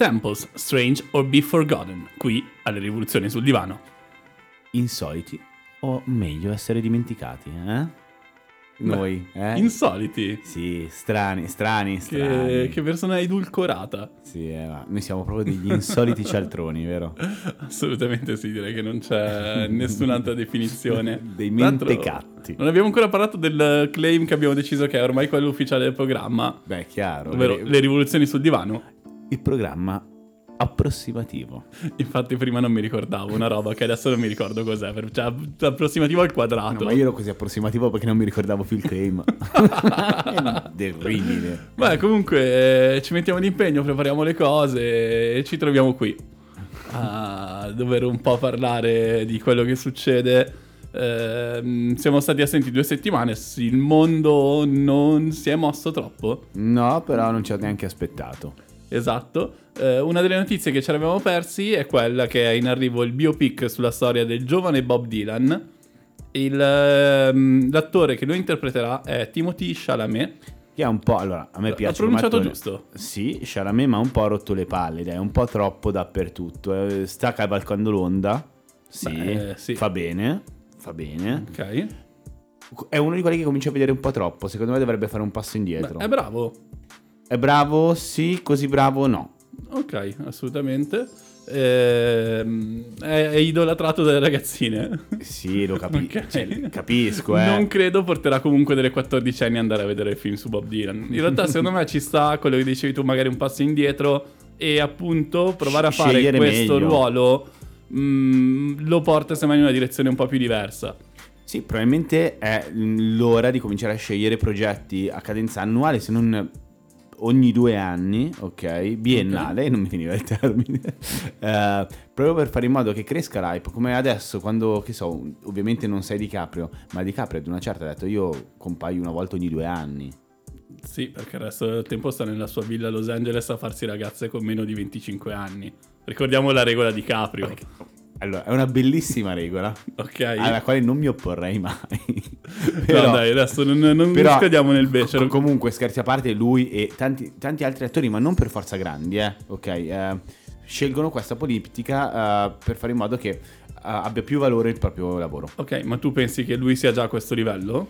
Temples, 0.05 0.47
Strange 0.53 1.03
or 1.12 1.25
Be 1.25 1.40
Forgotten, 1.40 2.07
qui 2.19 2.45
alle 2.64 2.79
rivoluzioni 2.79 3.31
sul 3.31 3.43
divano. 3.43 3.81
Insoliti 4.73 5.40
o 5.81 6.03
meglio 6.05 6.53
essere 6.53 6.83
dimenticati, 6.83 7.49
eh? 7.49 7.87
noi, 8.77 9.27
eh? 9.33 9.57
Insoliti. 9.57 10.40
Sì, 10.43 10.87
strani, 10.90 11.49
strani, 11.49 11.95
Che, 11.95 12.01
strani. 12.03 12.69
che 12.69 12.83
persona 12.83 13.19
edulcorata. 13.19 14.11
Sì, 14.21 14.51
eh, 14.51 14.67
ma 14.67 14.85
noi 14.87 15.01
siamo 15.01 15.25
proprio 15.25 15.45
degli 15.45 15.71
insoliti 15.73 16.23
cialtroni, 16.27 16.85
vero? 16.85 17.17
Assolutamente 17.61 18.37
sì, 18.37 18.53
direi 18.53 18.75
che 18.75 18.83
non 18.83 18.99
c'è 18.99 19.69
nessun'altra 19.69 20.35
definizione. 20.37 21.19
Dei 21.35 21.49
mentecatti. 21.49 22.57
Non 22.59 22.67
abbiamo 22.67 22.88
ancora 22.88 23.09
parlato 23.09 23.38
del 23.38 23.88
claim 23.90 24.27
che 24.27 24.35
abbiamo 24.35 24.53
deciso 24.53 24.87
che 24.87 24.99
è 24.99 25.03
ormai 25.03 25.29
quello 25.29 25.49
ufficiale 25.49 25.85
del 25.85 25.95
programma, 25.95 26.61
Beh, 26.62 26.85
chiaro. 26.88 27.31
ovvero 27.31 27.59
le 27.62 27.79
rivoluzioni 27.79 28.27
sul 28.27 28.43
divano. 28.43 28.93
Il 29.28 29.40
programma 29.40 30.04
approssimativo. 30.56 31.64
Infatti 31.96 32.37
prima 32.37 32.60
non 32.60 32.70
mi 32.70 32.80
ricordavo 32.80 33.34
una 33.34 33.48
roba 33.48 33.74
che 33.74 33.84
adesso 33.84 34.08
non 34.10 34.20
mi 34.20 34.28
ricordo 34.28 34.62
cos'è, 34.62 34.92
cioè 35.10 35.32
approssimativo 35.60 36.20
al 36.20 36.28
No, 36.28 36.32
quadrato. 36.32 36.84
ma 36.84 36.92
io 36.92 37.02
ero 37.02 37.12
così 37.12 37.30
approssimativo 37.30 37.90
perché 37.90 38.06
non 38.06 38.16
mi 38.16 38.24
ricordavo 38.24 38.62
più 38.62 38.76
il 38.76 38.82
claim. 38.84 39.24
Terribile. 40.76 41.70
Beh, 41.74 41.96
comunque 41.98 42.94
eh, 42.96 43.02
ci 43.02 43.12
mettiamo 43.14 43.40
d'impegno, 43.40 43.82
prepariamo 43.82 44.22
le 44.22 44.34
cose 44.34 45.34
e 45.37 45.44
ci 45.44 45.56
troviamo 45.56 45.94
qui 45.94 46.16
a 46.92 47.72
dover 47.74 48.04
un 48.04 48.20
po' 48.20 48.38
parlare 48.38 49.24
di 49.24 49.40
quello 49.40 49.64
che 49.64 49.74
succede. 49.74 50.62
Ehm, 50.92 51.96
siamo 51.96 52.20
stati 52.20 52.40
assenti 52.42 52.70
due 52.70 52.84
settimane, 52.84 53.34
il 53.56 53.76
mondo 53.76 54.64
non 54.64 55.32
si 55.32 55.50
è 55.50 55.56
mosso 55.56 55.90
troppo. 55.90 56.44
No, 56.52 57.02
però 57.04 57.32
non 57.32 57.42
ci 57.42 57.52
ho 57.52 57.56
neanche 57.56 57.87
aspettato. 57.87 58.54
Esatto. 58.88 59.55
Eh, 59.79 60.01
una 60.01 60.20
delle 60.20 60.37
notizie 60.37 60.70
che 60.70 60.81
ci 60.83 60.90
eravamo 60.90 61.18
persi 61.20 61.73
è 61.73 61.87
quella 61.87 62.27
che 62.27 62.44
è 62.47 62.51
in 62.55 62.68
arrivo 62.68 63.03
il 63.03 63.12
biopic 63.12 63.68
sulla 63.68 63.90
storia 63.90 64.25
del 64.25 64.44
giovane 64.44 64.83
Bob 64.85 65.07
Dylan. 65.07 65.70
Il, 66.33 66.61
ehm, 66.61 67.70
l'attore 67.70 68.16
che 68.16 68.27
lo 68.27 68.35
interpreterà 68.35 69.03
è 69.03 69.31
Timothy 69.31 69.73
Chalamet. 69.75 70.53
Che 70.75 70.83
è 70.83 70.87
un 70.87 70.99
po'. 70.99 71.16
Allora, 71.16 71.49
a 71.53 71.61
me 71.61 71.70
L'ho 71.70 71.75
piace. 71.77 71.97
pronunciato 71.97 72.38
come 72.38 72.51
attore. 72.51 72.55
giusto? 72.55 72.87
Sì, 72.94 73.38
Chalamet, 73.42 73.87
ma 73.87 73.97
ha 73.99 74.01
un 74.01 74.11
po' 74.11 74.27
rotto 74.27 74.55
le 74.55 74.64
palle. 74.66 75.05
Dai, 75.05 75.14
è 75.14 75.18
un 75.18 75.31
po' 75.31 75.47
troppo 75.47 75.90
dappertutto. 75.92 76.75
eh, 76.87 77.07
sta 77.07 77.33
cavalcando 77.33 77.90
l'onda. 77.92 78.44
Sì, 78.88 79.11
Beh, 79.12 79.55
sì. 79.57 79.75
Fa 79.77 79.90
bene. 79.90 80.42
Fa 80.79 80.92
bene. 80.92 81.44
Ok. 81.49 81.87
È 82.88 82.97
uno 82.97 83.14
di 83.14 83.20
quelli 83.23 83.37
che 83.38 83.44
comincia 83.44 83.68
a 83.68 83.73
vedere 83.73 83.92
un 83.92 84.01
po' 84.01 84.11
troppo. 84.11 84.49
Secondo 84.49 84.73
me 84.73 84.79
dovrebbe 84.81 85.07
fare 85.07 85.23
un 85.23 85.31
passo 85.31 85.57
indietro. 85.57 85.99
Beh, 85.99 86.05
è 86.05 86.09
bravo. 86.09 86.53
È 87.26 87.38
bravo? 87.38 87.94
Sì, 87.94 88.40
così 88.42 88.68
bravo? 88.68 89.06
No. 89.06 89.34
Ok, 89.70 90.16
assolutamente. 90.26 91.06
Ehm, 91.46 92.84
è, 93.00 93.30
è 93.30 93.37
idolatrato 93.37 94.02
dalle 94.02 94.18
ragazzine. 94.18 95.06
Sì, 95.20 95.66
lo 95.66 95.76
capisco. 95.76 96.18
Ok. 96.18 96.26
Cioè, 96.28 96.68
capisco, 96.70 97.37
eh. 97.38 97.44
Non 97.44 97.66
credo 97.66 98.04
porterà 98.04 98.40
comunque 98.40 98.74
delle 98.74 98.90
14 98.90 99.44
anni 99.44 99.54
ad 99.56 99.62
andare 99.62 99.82
a 99.82 99.87
vedere 99.87 100.10
il 100.10 100.16
film 100.16 100.34
su 100.34 100.48
Bob 100.48 100.66
Dylan. 100.66 101.06
In 101.10 101.20
realtà, 101.20 101.46
secondo 101.48 101.70
me 101.70 101.87
ci 101.87 102.00
sta 102.00 102.38
quello 102.38 102.56
che 102.56 102.64
dicevi 102.64 102.92
tu, 102.92 103.02
magari 103.02 103.28
un 103.28 103.37
passo 103.37 103.62
indietro 103.62 104.26
e 104.56 104.80
appunto 104.80 105.54
provare 105.56 105.88
a 105.88 105.90
fare 105.90 106.12
Scegliere 106.12 106.37
questo 106.38 106.74
meglio. 106.74 106.87
ruolo 106.88 107.48
mm, 107.92 108.87
lo 108.87 109.00
porta 109.00 109.34
semmai 109.34 109.56
in 109.56 109.62
una 109.64 109.72
direzione 109.72 110.08
un 110.08 110.14
po' 110.14 110.26
più 110.26 110.38
diversa. 110.38 110.96
Sì, 111.44 111.60
probabilmente 111.60 112.38
è 112.38 112.68
l'ora 112.72 113.50
di 113.50 113.58
cominciare 113.58 113.92
a 113.92 113.96
scegliere 113.96 114.37
progetti 114.37 115.10
a 115.12 115.20
cadenza 115.20 115.60
annuale, 115.60 116.00
se 116.00 116.10
non 116.10 116.50
ogni 117.18 117.53
due 117.53 117.77
anni, 117.77 118.31
ok? 118.38 118.94
Biennale, 118.96 119.68
non 119.68 119.81
mi 119.81 119.88
veniva 119.88 120.14
il 120.14 120.22
termine. 120.22 120.83
Eh, 121.44 121.87
proprio 122.14 122.35
per 122.35 122.48
fare 122.48 122.64
in 122.66 122.72
modo 122.72 122.92
che 122.92 123.05
cresca 123.05 123.40
l'hype, 123.40 123.70
come 123.70 123.94
adesso 123.94 124.40
quando, 124.40 124.81
che 124.81 124.94
so, 124.94 125.35
ovviamente 125.42 125.87
non 125.87 126.03
sei 126.03 126.16
DiCaprio, 126.16 126.70
ma 126.92 127.03
DiCaprio 127.03 127.40
ad 127.40 127.46
una 127.46 127.59
certa 127.59 127.85
ha 127.85 127.88
detto 127.88 128.07
io 128.07 128.53
compaio 128.57 129.00
una 129.00 129.11
volta 129.11 129.37
ogni 129.37 129.48
due 129.48 129.66
anni. 129.66 130.11
Sì, 130.83 131.09
perché 131.09 131.37
il 131.37 131.42
resto 131.42 131.66
del 131.66 131.83
tempo 131.83 132.11
sta 132.11 132.24
nella 132.24 132.46
sua 132.46 132.62
villa 132.62 132.88
a 132.88 132.90
Los 132.90 133.09
Angeles 133.09 133.48
a 133.50 133.57
farsi 133.57 133.85
ragazze 133.85 134.29
con 134.29 134.44
meno 134.44 134.64
di 134.64 134.74
25 134.74 135.33
anni. 135.33 135.72
Ricordiamo 136.05 136.50
la 136.50 136.62
regola 136.62 136.90
di 136.90 137.03
Caprio. 137.03 137.55
Allora, 138.18 138.44
è 138.44 138.50
una 138.53 138.66
bellissima 138.66 139.35
regola 139.35 139.74
Ok. 139.96 140.20
alla 140.20 140.62
quale 140.62 140.81
non 140.81 140.96
mi 140.96 141.09
opporrei 141.09 141.59
mai. 141.59 141.74
no, 142.88 143.00
dai, 143.11 143.31
adesso 143.31 143.64
non, 143.64 143.79
non 143.79 144.12
Però, 144.12 144.37
scadiamo 144.38 144.72
nel 144.72 144.87
becero. 144.88 145.24
co- 145.27 145.31
comunque, 145.38 145.70
scherzi 145.70 145.98
a 145.98 146.03
parte, 146.03 146.33
lui 146.33 146.70
e 146.70 146.90
tanti, 146.96 147.33
tanti 147.38 147.64
altri 147.64 147.85
attori, 147.85 148.09
ma 148.09 148.18
non 148.18 148.35
per 148.35 148.48
forza 148.50 148.77
grandi, 148.77 149.18
eh, 149.18 149.35
ok? 149.48 149.66
eh, 149.66 150.18
scelgono 150.64 151.11
questa 151.11 151.37
politica 151.37 152.46
eh, 152.46 152.53
per 152.64 152.77
fare 152.77 152.92
in 152.92 152.98
modo 152.98 153.16
che 153.16 153.29
eh, 153.29 153.40
abbia 153.83 154.22
più 154.22 154.38
valore 154.38 154.70
il 154.70 154.79
proprio 154.79 155.18
lavoro. 155.18 155.48
Ok, 155.57 155.83
ma 155.85 155.98
tu 155.98 156.12
pensi 156.12 156.44
che 156.44 156.57
lui 156.57 156.77
sia 156.77 156.92
già 156.92 157.03
a 157.03 157.09
questo 157.09 157.35
livello? 157.35 157.88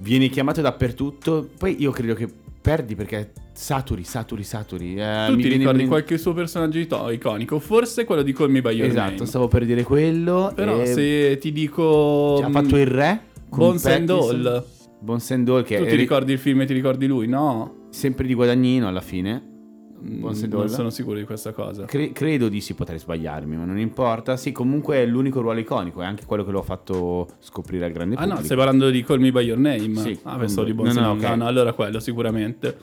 Viene 0.00 0.28
chiamato 0.28 0.60
dappertutto, 0.62 1.48
poi 1.58 1.76
io 1.78 1.90
credo 1.90 2.14
che 2.14 2.28
perdi 2.60 2.94
perché 2.94 3.32
saturi, 3.52 4.02
saturi, 4.04 4.42
saturi. 4.42 4.94
eh, 4.96 5.24
tu 5.28 5.34
mi 5.34 5.42
ti 5.42 5.48
in 5.48 5.58
ricordi 5.58 5.78
mente- 5.78 5.86
qualche 5.86 6.16
suo 6.18 6.32
personaggio 6.32 6.78
iconico? 7.10 7.58
Forse 7.58 8.04
quello 8.04 8.22
di 8.22 8.32
By 8.62 8.74
Your 8.74 8.88
Esatto, 8.88 9.12
Name. 9.12 9.26
stavo 9.26 9.48
per 9.48 9.66
dire 9.66 9.82
quello. 9.82 10.52
Però 10.54 10.80
e- 10.80 10.86
se 10.86 11.38
ti 11.38 11.52
dico... 11.52 12.36
cioè, 12.38 12.46
ha 12.46 12.50
fatto 12.50 12.76
il 12.78 12.86
re. 12.86 13.20
Bones 13.48 13.84
and. 13.86 14.08
All. 14.10 14.64
Bones 15.00 15.30
and 15.32 15.48
All, 15.48 15.64
che 15.64 15.76
Tu 15.78 15.84
ti 15.86 15.96
ricordi 15.96 16.32
il 16.32 16.38
film 16.38 16.60
e 16.62 16.66
ti 16.66 16.72
ricordi 16.74 17.06
lui? 17.06 17.26
No. 17.26 17.86
sempre 17.90 18.26
di 18.26 18.34
guadagnino 18.34 18.86
alla 18.88 19.00
fine. 19.00 19.49
And 20.02 20.52
Non 20.52 20.68
sono 20.68 20.90
sicuro 20.90 21.18
di 21.18 21.24
questa 21.24 21.52
cosa. 21.52 21.84
Cre- 21.84 22.12
credo 22.12 22.48
di 22.48 22.60
sì, 22.60 22.74
potrei 22.74 22.98
sbagliarmi, 22.98 23.56
ma 23.56 23.64
non 23.64 23.78
importa. 23.78 24.36
Sì, 24.36 24.52
comunque 24.52 24.96
è 24.96 25.06
l'unico 25.06 25.40
ruolo 25.40 25.60
iconico, 25.60 26.00
è 26.02 26.06
anche 26.06 26.24
quello 26.24 26.44
che 26.44 26.50
lo 26.50 26.60
ha 26.60 26.62
fatto 26.62 27.28
scoprire 27.38 27.84
al 27.84 27.92
grande 27.92 28.14
Ah 28.14 28.18
pubblico. 28.18 28.38
no, 28.38 28.44
stai 28.44 28.56
parlando 28.56 28.90
di 28.90 29.02
Call 29.02 29.20
Me 29.20 29.30
By 29.30 29.44
Your 29.44 29.58
Name? 29.58 29.94
Sì, 29.96 30.18
ah, 30.22 30.36
pensavo 30.36 30.64
di 30.64 30.70
no, 30.72 30.76
Bones 30.76 30.94
no. 30.96 31.14
No, 31.14 31.34
no, 31.34 31.46
allora 31.46 31.72
quello 31.72 32.00
sicuramente. 32.00 32.76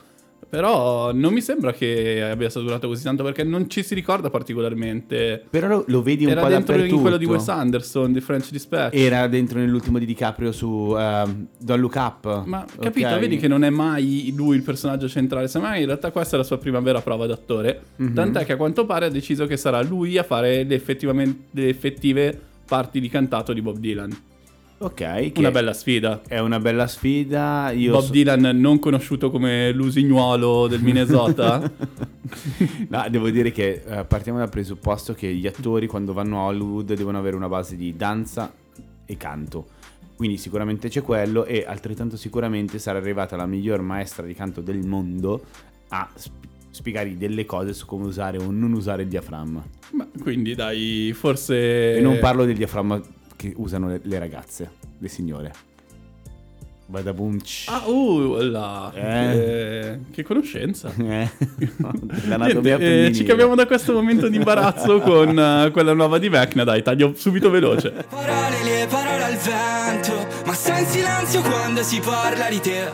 Però 0.48 1.12
non 1.12 1.32
mi 1.32 1.40
sembra 1.42 1.72
che 1.72 2.22
abbia 2.22 2.48
saturato 2.48 2.88
così 2.88 3.02
tanto 3.02 3.22
perché 3.22 3.44
non 3.44 3.68
ci 3.68 3.82
si 3.82 3.94
ricorda 3.94 4.30
particolarmente. 4.30 5.44
Però 5.50 5.66
lo, 5.66 5.84
lo 5.86 6.02
vedi 6.02 6.24
un 6.24 6.30
Era 6.30 6.40
po' 6.42 6.48
dentro 6.48 6.72
in 6.72 6.78
dappertutto. 6.78 7.02
quello 7.02 7.16
di 7.18 7.26
Wes 7.26 7.48
Anderson, 7.48 8.12
di 8.12 8.20
French 8.20 8.50
Dispatch. 8.50 8.94
Era 8.94 9.26
dentro 9.26 9.58
nell'ultimo 9.58 9.98
di 9.98 10.06
DiCaprio 10.06 10.52
su 10.52 10.94
ehm, 10.98 11.46
Don't 11.58 11.80
Look 11.80 11.94
Up. 11.96 12.44
Ma 12.46 12.64
capito, 12.78 13.08
ok? 13.08 13.18
vedi 13.18 13.36
che 13.36 13.48
non 13.48 13.62
è 13.64 13.70
mai 13.70 14.32
lui 14.34 14.56
il 14.56 14.62
personaggio 14.62 15.08
centrale, 15.08 15.48
semmai 15.48 15.80
in 15.80 15.86
realtà 15.86 16.10
questa 16.10 16.36
è 16.36 16.38
la 16.38 16.44
sua 16.44 16.58
prima 16.58 16.80
vera 16.80 17.00
prova 17.00 17.26
d'attore. 17.26 17.82
Mhm. 17.96 18.14
Tant'è 18.14 18.44
che 18.44 18.52
a 18.52 18.56
quanto 18.56 18.86
pare 18.86 19.06
ha 19.06 19.10
deciso 19.10 19.46
che 19.46 19.56
sarà 19.56 19.82
lui 19.82 20.16
a 20.16 20.22
fare 20.22 20.64
le 20.64 20.74
effettive 20.76 22.40
parti 22.66 23.00
di 23.00 23.08
cantato 23.08 23.52
di 23.52 23.60
Bob 23.62 23.78
Dylan. 23.78 24.16
Ok, 24.80 25.32
Una 25.36 25.50
bella 25.50 25.72
sfida. 25.72 26.22
È 26.24 26.38
una 26.38 26.60
bella 26.60 26.86
sfida. 26.86 27.72
Io 27.72 27.90
Bob 27.90 28.04
so- 28.04 28.12
Dylan 28.12 28.60
non 28.60 28.78
conosciuto 28.78 29.28
come 29.28 29.72
l'usignuolo 29.72 30.68
del 30.68 30.80
Minnesota. 30.82 31.58
no, 32.88 33.06
devo 33.10 33.28
dire 33.30 33.50
che 33.50 33.82
eh, 33.84 34.04
partiamo 34.04 34.38
dal 34.38 34.50
presupposto 34.50 35.14
che 35.14 35.34
gli 35.34 35.48
attori 35.48 35.88
quando 35.88 36.12
vanno 36.12 36.38
a 36.38 36.44
Hollywood 36.44 36.94
devono 36.94 37.18
avere 37.18 37.34
una 37.34 37.48
base 37.48 37.74
di 37.74 37.96
danza 37.96 38.52
e 39.04 39.16
canto. 39.16 39.66
Quindi 40.14 40.36
sicuramente 40.36 40.88
c'è 40.88 41.02
quello 41.02 41.44
e 41.44 41.64
altrettanto 41.66 42.16
sicuramente 42.16 42.78
sarà 42.78 42.98
arrivata 42.98 43.34
la 43.34 43.46
miglior 43.46 43.80
maestra 43.82 44.24
di 44.24 44.34
canto 44.34 44.60
del 44.60 44.86
mondo 44.86 45.42
a 45.88 46.08
sp- 46.14 46.46
spiegargli 46.70 47.16
delle 47.16 47.44
cose 47.44 47.72
su 47.72 47.84
come 47.84 48.06
usare 48.06 48.38
o 48.38 48.48
non 48.52 48.72
usare 48.74 49.02
il 49.02 49.08
diaframma. 49.08 49.64
Ma 49.92 50.06
quindi 50.22 50.54
dai, 50.54 51.12
forse... 51.14 51.96
E 51.96 52.00
non 52.00 52.18
parlo 52.20 52.44
del 52.44 52.56
diaframma 52.56 53.00
che 53.38 53.54
usano 53.56 53.86
le, 53.86 54.00
le 54.02 54.18
ragazze, 54.18 54.68
le 54.98 55.08
signore. 55.08 55.52
Vada 56.90 57.12
boom. 57.12 57.38
Ah, 57.66 57.86
uh, 57.86 58.36
là. 58.40 58.90
Eh. 58.94 59.36
Eh, 59.36 59.98
che 60.10 60.22
conoscenza. 60.24 60.90
Eh, 60.98 61.30
Niente, 62.38 63.06
eh, 63.06 63.12
ci 63.12 63.24
capiamo 63.24 63.54
da 63.54 63.66
questo 63.66 63.92
momento 63.92 64.28
di 64.28 64.36
imbarazzo 64.36 65.00
con 65.00 65.38
eh, 65.38 65.70
quella 65.70 65.92
nuova 65.92 66.18
di 66.18 66.28
Vecna, 66.28 66.64
dai, 66.64 66.82
taglio 66.82 67.12
subito 67.14 67.50
veloce. 67.50 68.04
Parole, 68.08 68.64
le 68.64 68.86
parole 68.88 69.22
al 69.22 69.36
vento, 69.36 70.26
ma 70.46 70.52
stai 70.52 70.82
in 70.82 70.88
silenzio 70.88 71.42
quando 71.42 71.82
si 71.82 72.00
parla 72.00 72.48
di 72.48 72.60
te. 72.60 72.90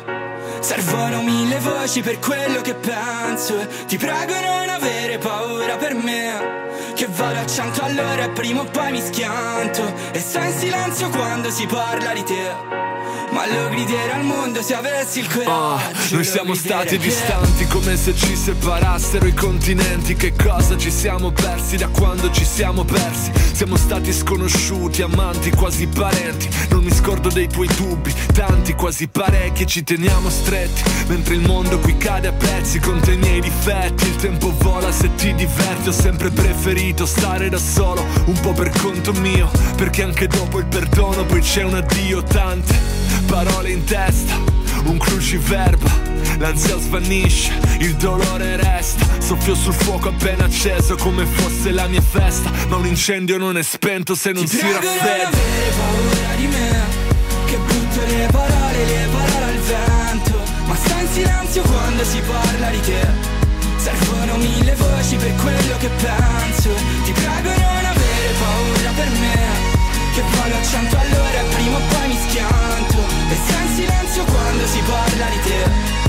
Servono 0.61 1.22
mille 1.22 1.59
voci 1.59 2.00
per 2.02 2.18
quello 2.18 2.61
che 2.62 2.74
penso 2.74 3.61
e 3.61 3.68
ti 3.87 3.96
prego 3.96 4.33
non 4.33 4.68
avere 4.68 5.18
paura 5.18 5.76
per 5.76 5.94
me. 5.94 6.64
Che 6.94 7.09
vado 7.11 7.40
a 7.40 7.46
cento 7.46 7.83
all'ora 7.83 8.24
e 8.24 8.30
prima 8.30 8.61
o 8.61 8.64
poi 8.64 8.92
mi 8.92 9.00
schianto. 9.00 9.83
E 10.12 10.20
stai 10.20 10.50
in 10.50 10.59
silenzio 10.59 11.09
quando 11.11 11.50
si 11.50 11.66
parla 11.66 12.12
di 12.12 12.22
te 12.22 12.74
Ma 13.35 13.49
lo 13.49 13.68
griderò 13.68 14.14
al 14.14 14.25
mondo 14.25 14.62
se 14.62 14.75
avessi 14.75 15.18
il 15.18 15.27
coraggio. 15.27 16.11
Lo 16.11 16.14
noi 16.14 16.25
siamo 16.25 16.55
stati 16.55 16.97
griderei. 16.97 17.09
distanti 17.09 17.66
come 17.66 17.97
se 17.97 18.14
ci 18.14 18.37
separassero 18.37 19.27
i 19.27 19.35
continenti. 19.35 20.14
Che 20.14 20.35
cosa 20.40 20.79
ci 20.79 20.92
siamo 20.92 21.33
persi 21.33 21.77
da 21.77 21.88
quando 21.88 22.31
ci 22.31 22.44
siamo 22.44 22.85
persi? 22.85 23.33
Siamo 23.53 23.77
stati 23.77 24.12
sconosciuti, 24.12 25.03
amanti, 25.03 25.51
quasi 25.51 25.88
parenti. 25.88 26.49
Non 26.70 26.85
mi 26.85 26.92
scordo 26.92 27.29
dei 27.29 27.49
tuoi 27.49 27.66
dubbi, 27.77 28.14
tanti, 28.33 28.75
quasi 28.75 29.09
parecchi 29.09 29.66
Ci 29.66 29.83
teniamo 29.83 30.29
stretti, 30.29 30.83
mentre 31.09 31.35
il 31.35 31.40
mondo 31.40 31.79
qui 31.79 31.97
cade 31.97 32.29
a 32.29 32.33
pezzi 32.33 32.79
Con 32.79 33.01
te 33.01 33.12
i 33.12 33.16
miei 33.16 33.40
difetti, 33.40 34.07
il 34.07 34.16
tempo 34.16 34.55
vola 34.59 34.92
se 34.92 35.14
ti 35.14 35.35
diverti 35.35 35.88
Ho 35.88 35.92
sempre 35.92 36.31
preferito 36.31 37.07
stare 37.07 37.49
da 37.49 37.59
solo, 37.59 38.05
un 38.27 38.38
po' 38.40 38.53
per 38.53 38.70
conto 38.70 39.12
mio 39.12 39.51
Perché 39.77 40.03
anche 40.03 40.27
dopo 40.27 40.59
il 40.59 40.66
perdono 40.66 41.25
poi 41.25 41.40
c'è 41.40 41.62
un 41.62 41.75
addio 41.75 42.23
tante 42.23 43.05
parole 43.25 43.71
in 43.71 43.85
testa, 43.85 44.35
un 44.85 44.99
cruciverba. 44.99 46.13
L'ansia 46.39 46.79
svanisce, 46.79 47.53
il 47.79 47.95
dolore 47.95 48.57
resta. 48.57 49.07
Soffio 49.21 49.55
sul 49.55 49.73
fuoco 49.73 50.09
appena 50.09 50.45
acceso 50.45 50.97
come 50.97 51.25
fosse 51.27 51.71
la 51.71 51.87
mia 51.87 52.03
festa. 52.03 52.51
Ma 52.69 52.77
un 52.77 52.87
incendio 52.87 53.39
non 53.39 53.57
è 53.57 53.63
spento 53.63 54.15
se 54.15 54.33
non 54.33 54.45
Ti 54.45 54.57
si 54.57 54.61
raffredda. 54.61 55.29
avere 55.29 55.71
paura 55.77 56.35
di 56.37 56.47
me 56.47 56.83
Che 57.47 57.57
butto 57.57 58.01
le 58.07 58.29
parole, 58.31 58.85
le 58.85 59.09
parole 59.13 59.45
al 59.45 59.59
vento 59.59 60.39
Ma 60.67 60.75
sta 60.75 61.01
in 61.01 61.09
silenzio 61.13 61.63
quando 61.63 62.05
si 62.05 62.21
parla 62.27 62.69
di 62.71 62.81
te 62.81 63.07
Servono 63.77 64.37
mille 64.37 64.75
voci 64.75 65.17
per 65.17 65.35
quello 65.37 65.77
che 65.79 65.89
penso 65.89 66.71
Ti 67.05 67.13
prego 67.13 67.49
non 67.49 67.85
avere 67.85 68.33
paura 68.39 68.91
per 68.97 69.11
me 69.11 69.74
Che 70.14 70.22
vado 70.22 70.55
a 70.55 70.62
cento 70.62 70.96
all'ora 70.96 71.40
e 71.40 71.44
prima 71.57 71.77
o 71.77 71.81
poi 71.88 72.07
mi 72.07 72.16
schianto. 72.29 72.98
E 73.31 73.35
sta 73.35 73.61
in 73.62 73.74
silenzio 73.74 74.24
quando 74.27 74.64
si 74.64 74.81
parla 74.87 75.27
di 75.27 75.40
te 75.40 76.04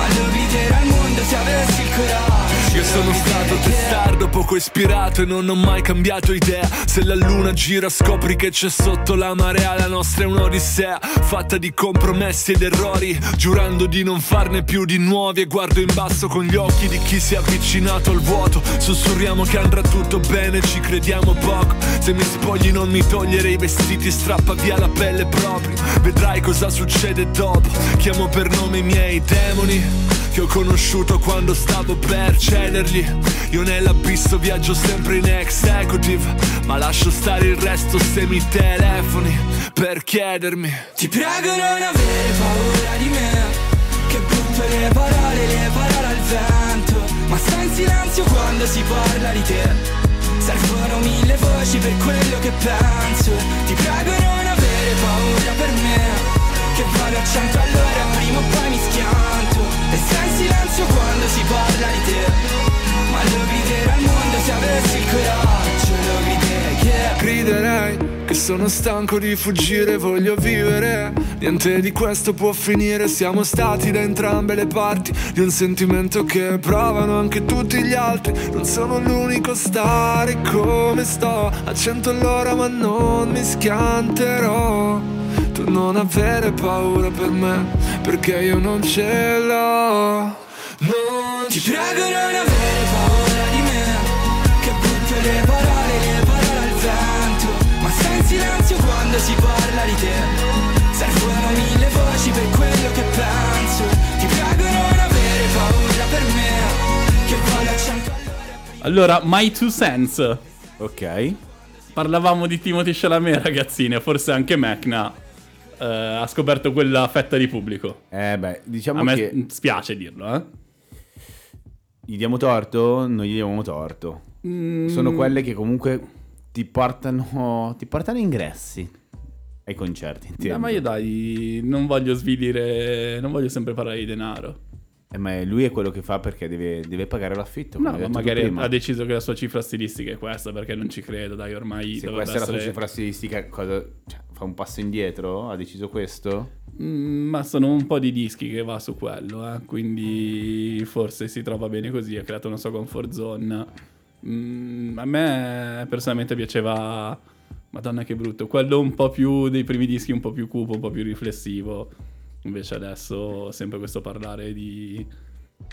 Ma 0.00 0.08
lo 0.14 0.30
griderà 0.30 0.78
al 0.78 0.86
mondo 0.86 1.22
se 1.22 1.36
avessi 1.36 1.82
il 1.82 1.88
coraggio. 1.94 2.40
Io 2.72 2.84
sono 2.84 3.12
stato 3.12 3.56
testardo, 3.56 4.28
poco 4.28 4.54
ispirato 4.54 5.22
e 5.22 5.24
non 5.24 5.48
ho 5.48 5.56
mai 5.56 5.82
cambiato 5.82 6.32
idea. 6.32 6.66
Se 6.86 7.02
la 7.04 7.16
luna 7.16 7.52
gira 7.52 7.88
scopri 7.88 8.36
che 8.36 8.50
c'è 8.50 8.70
sotto 8.70 9.16
la 9.16 9.34
marea. 9.34 9.76
La 9.76 9.88
nostra 9.88 10.22
è 10.22 10.26
un'odissea 10.26 10.98
fatta 11.00 11.58
di 11.58 11.74
compromessi 11.74 12.52
ed 12.52 12.62
errori. 12.62 13.18
Giurando 13.36 13.86
di 13.86 14.04
non 14.04 14.20
farne 14.20 14.62
più 14.62 14.84
di 14.84 14.98
nuovi 14.98 15.42
E 15.42 15.46
guardo 15.46 15.80
in 15.80 15.92
basso 15.92 16.28
con 16.28 16.44
gli 16.44 16.54
occhi 16.54 16.86
di 16.86 16.98
chi 17.00 17.18
si 17.18 17.34
è 17.34 17.38
avvicinato 17.38 18.12
al 18.12 18.20
vuoto. 18.20 18.62
Sussurriamo 18.78 19.42
che 19.42 19.58
andrà 19.58 19.82
tutto 19.82 20.20
bene, 20.20 20.62
ci 20.62 20.78
crediamo 20.78 21.34
poco. 21.34 21.74
Se 21.98 22.12
mi 22.12 22.22
spogli 22.22 22.70
non 22.70 22.88
mi 22.88 23.04
togliere 23.04 23.50
i 23.50 23.56
vestiti, 23.56 24.10
strappa 24.12 24.54
via 24.54 24.78
la 24.78 24.88
pelle 24.88 25.26
proprio. 25.26 25.74
Vedrai 26.02 26.40
cosa 26.40 26.70
succede 26.70 27.30
dopo. 27.32 27.68
Chiamo 27.98 28.28
per 28.28 28.48
nome 28.48 28.78
i 28.78 28.82
miei 28.82 29.20
demoni 29.22 29.89
che 30.32 30.40
ho 30.40 30.46
conosciuto 30.46 31.18
quando 31.18 31.54
stavo 31.54 31.96
per 31.96 32.36
cedergli. 32.36 33.04
Io 33.50 33.62
nell'abisso 33.62 34.38
viaggio 34.38 34.74
sempre 34.74 35.16
in 35.16 35.26
executive 35.26 36.24
Ma 36.66 36.78
lascio 36.78 37.10
stare 37.10 37.46
il 37.46 37.56
resto 37.56 37.98
se 37.98 38.24
mi 38.24 38.40
telefoni 38.48 39.36
Per 39.74 40.04
chiedermi. 40.04 40.72
Ti 40.94 41.08
prego 41.08 41.48
non 41.56 41.82
avere 41.82 42.30
paura 42.38 42.96
di 42.98 43.08
me 43.08 43.30
Che 44.06 44.18
butto 44.18 44.62
le 44.68 44.90
parole, 44.92 45.46
le 45.46 45.70
parole 45.74 46.06
al 46.06 46.20
vento. 46.30 46.94
Ma 47.26 47.36
sta 47.38 47.60
in 47.62 47.74
silenzio 47.74 48.24
quando 48.24 48.66
si 48.66 48.82
parla 48.82 49.32
di 49.32 49.42
te. 49.42 49.98
Servono 50.38 50.98
mille 51.00 51.36
voci 51.36 51.78
per 51.78 51.96
quello 51.98 52.38
che 52.38 52.52
penso. 52.62 53.32
Ti 53.66 53.74
prego 53.74 54.10
non 54.10 54.46
avere 54.46 54.94
paura 55.00 55.52
per 55.58 55.72
me 55.82 56.00
Che 56.76 56.84
vado 56.96 57.16
a 57.18 57.24
cento 57.24 57.58
all'ora 57.58 58.04
prima 58.16 58.38
o 58.38 58.42
poi 58.42 58.68
mi 58.70 58.78
schianto 59.60 59.92
E 59.92 59.96
sta 59.96 60.24
in 60.24 60.36
silenzio 60.36 60.84
quando 60.86 61.28
si 61.28 61.42
parla 61.48 61.86
di 61.86 62.12
te. 62.12 62.32
Ma 63.10 63.22
lo 63.24 63.44
griderà 63.48 63.92
al 63.94 64.00
mondo 64.00 64.38
se 64.44 64.52
avessi 64.52 64.96
il 64.96 65.04
coraggio 65.10 65.92
Lo 66.06 66.20
griderei 66.24 66.76
yeah. 66.82 67.16
Griderei 67.16 68.08
che 68.30 68.36
sono 68.36 68.68
stanco 68.68 69.18
di 69.18 69.34
fuggire, 69.34 69.96
voglio 69.96 70.36
vivere. 70.36 71.12
Niente 71.40 71.80
di 71.80 71.90
questo 71.90 72.32
può 72.32 72.52
finire, 72.52 73.08
siamo 73.08 73.42
stati 73.42 73.90
da 73.90 73.98
entrambe 73.98 74.54
le 74.54 74.68
parti. 74.68 75.12
Di 75.34 75.40
un 75.40 75.50
sentimento 75.50 76.22
che 76.22 76.60
provano 76.60 77.18
anche 77.18 77.44
tutti 77.44 77.82
gli 77.82 77.92
altri. 77.92 78.32
Non 78.52 78.64
sono 78.64 79.00
l'unico 79.00 79.50
a 79.50 79.56
stare 79.56 80.40
come 80.48 81.02
sto 81.02 81.50
A 81.64 81.74
cento 81.74 82.10
all'ora 82.10 82.54
ma 82.54 82.68
non 82.68 83.30
mi 83.30 83.42
schianterò 83.42 85.18
non 85.70 85.96
avere 85.96 86.50
paura 86.50 87.10
per 87.10 87.30
me, 87.30 87.64
perché 88.02 88.42
io 88.42 88.58
non 88.58 88.82
ce 88.82 89.38
l'ho 89.38 90.20
Non 90.78 91.46
Ti 91.48 91.60
prego 91.60 92.02
non 92.02 92.34
avere 92.34 92.82
paura 92.90 93.44
di 93.54 93.62
me 93.62 93.84
Che 94.62 94.70
butto 94.80 95.14
le 95.22 95.42
parole, 95.46 95.94
le 96.04 96.24
parole 96.26 96.68
al 96.68 96.76
vento 96.84 97.48
Ma 97.80 97.90
sta 97.90 98.08
in 98.08 98.24
silenzio 98.24 98.76
quando 98.76 99.18
si 99.18 99.34
parla 99.34 99.84
di 99.84 99.94
te 99.94 100.16
Servono 100.92 101.48
mille 101.54 101.88
voci 101.88 102.30
per 102.30 102.50
quello 102.50 102.90
che 102.92 103.02
penso 103.14 103.84
Ti 104.18 104.26
prego 104.26 104.64
non 104.64 104.98
avere 104.98 105.44
paura 105.54 106.04
per 106.10 106.22
me 106.34 106.52
Che 107.26 107.36
vado 107.44 107.70
a 107.70 107.76
cento 107.76 108.10
all'ora 108.10 108.78
Allora, 108.82 109.20
My 109.24 109.50
Two 109.52 109.70
Cents. 109.70 110.38
Ok. 110.78 111.34
Parlavamo 111.92 112.46
di 112.46 112.60
Timothy 112.60 112.92
Chalamet, 112.92 113.42
ragazzine. 113.42 114.00
Forse 114.00 114.32
anche 114.32 114.56
Mecna 114.56 115.28
eh, 115.80 115.84
ha 115.84 116.26
scoperto 116.26 116.72
quella 116.72 117.08
fetta 117.08 117.36
di 117.36 117.48
pubblico. 117.48 118.02
Eh 118.10 118.36
beh, 118.38 118.62
diciamo 118.64 119.00
A 119.00 119.02
me 119.02 119.14
che 119.14 119.46
spiace 119.48 119.96
dirlo, 119.96 120.34
eh. 120.34 120.44
gli 122.04 122.16
diamo 122.16 122.36
torto, 122.36 123.06
non 123.06 123.24
gli 123.24 123.34
diamo 123.34 123.62
torto. 123.62 124.28
Mm. 124.46 124.88
Sono 124.88 125.14
quelle 125.14 125.42
che 125.42 125.54
comunque 125.54 126.00
ti 126.52 126.64
portano, 126.64 127.74
ti 127.78 127.86
portano 127.86 128.18
ingressi 128.18 128.88
ai 129.64 129.74
concerti. 129.74 130.26
No, 130.28 130.34
intendo. 130.36 130.58
ma 130.58 130.68
io 130.70 130.80
dai, 130.80 131.60
non 131.64 131.86
voglio 131.86 132.14
svilire, 132.14 133.20
non 133.20 133.32
voglio 133.32 133.48
sempre 133.48 133.72
parlare 133.72 133.98
di 133.98 134.04
denaro. 134.04 134.68
Eh, 135.12 135.18
ma 135.18 135.42
lui 135.42 135.64
è 135.64 135.72
quello 135.72 135.90
che 135.90 136.02
fa 136.02 136.20
perché 136.20 136.46
deve, 136.46 136.82
deve 136.86 137.08
pagare 137.08 137.34
l'affitto. 137.34 137.80
No, 137.80 137.90
ma 137.98 138.06
magari 138.06 138.42
prima. 138.42 138.62
ha 138.62 138.68
deciso 138.68 139.04
che 139.04 139.12
la 139.12 139.20
sua 139.20 139.34
cifra 139.34 139.60
stilistica 139.60 140.12
è 140.12 140.18
questa, 140.18 140.52
perché 140.52 140.76
non 140.76 140.88
ci 140.88 141.00
credo, 141.02 141.34
dai, 141.34 141.52
ormai 141.52 141.96
Se 141.96 142.08
questa 142.08 142.36
è 142.36 142.38
la 142.38 142.44
sua 142.44 142.54
essere- 142.54 142.70
cifra 142.72 142.86
stilistica, 142.86 143.48
cosa, 143.48 143.84
cioè, 144.06 144.20
fa 144.32 144.44
un 144.44 144.54
passo 144.54 144.78
indietro? 144.78 145.50
Ha 145.50 145.56
deciso 145.56 145.88
questo? 145.88 146.58
Mm, 146.80 147.28
ma 147.28 147.42
sono 147.42 147.72
un 147.72 147.86
po' 147.86 147.98
di 147.98 148.12
dischi 148.12 148.48
che 148.50 148.62
va 148.62 148.78
su 148.78 148.94
quello, 148.94 149.52
eh, 149.52 149.64
quindi 149.64 150.80
forse 150.84 151.26
si 151.26 151.42
trova 151.42 151.68
bene 151.68 151.90
così, 151.90 152.16
ha 152.16 152.22
creato 152.22 152.46
una 152.46 152.56
sua 152.56 152.70
comfort 152.70 153.10
zone. 153.10 153.66
Mm, 154.24 154.96
a 154.96 155.04
me 155.06 155.86
personalmente 155.88 156.36
piaceva, 156.36 157.18
madonna 157.70 158.04
che 158.04 158.14
brutto, 158.14 158.46
quello 158.46 158.78
un 158.78 158.94
po' 158.94 159.10
più 159.10 159.48
dei 159.48 159.64
primi 159.64 159.86
dischi, 159.86 160.12
un 160.12 160.20
po' 160.20 160.30
più 160.30 160.46
cupo, 160.46 160.74
un 160.74 160.80
po' 160.80 160.90
più 160.90 161.02
riflessivo. 161.02 161.90
Invece 162.42 162.74
adesso 162.74 163.50
sempre 163.52 163.78
questo 163.78 164.00
parlare 164.00 164.52
di 164.52 165.06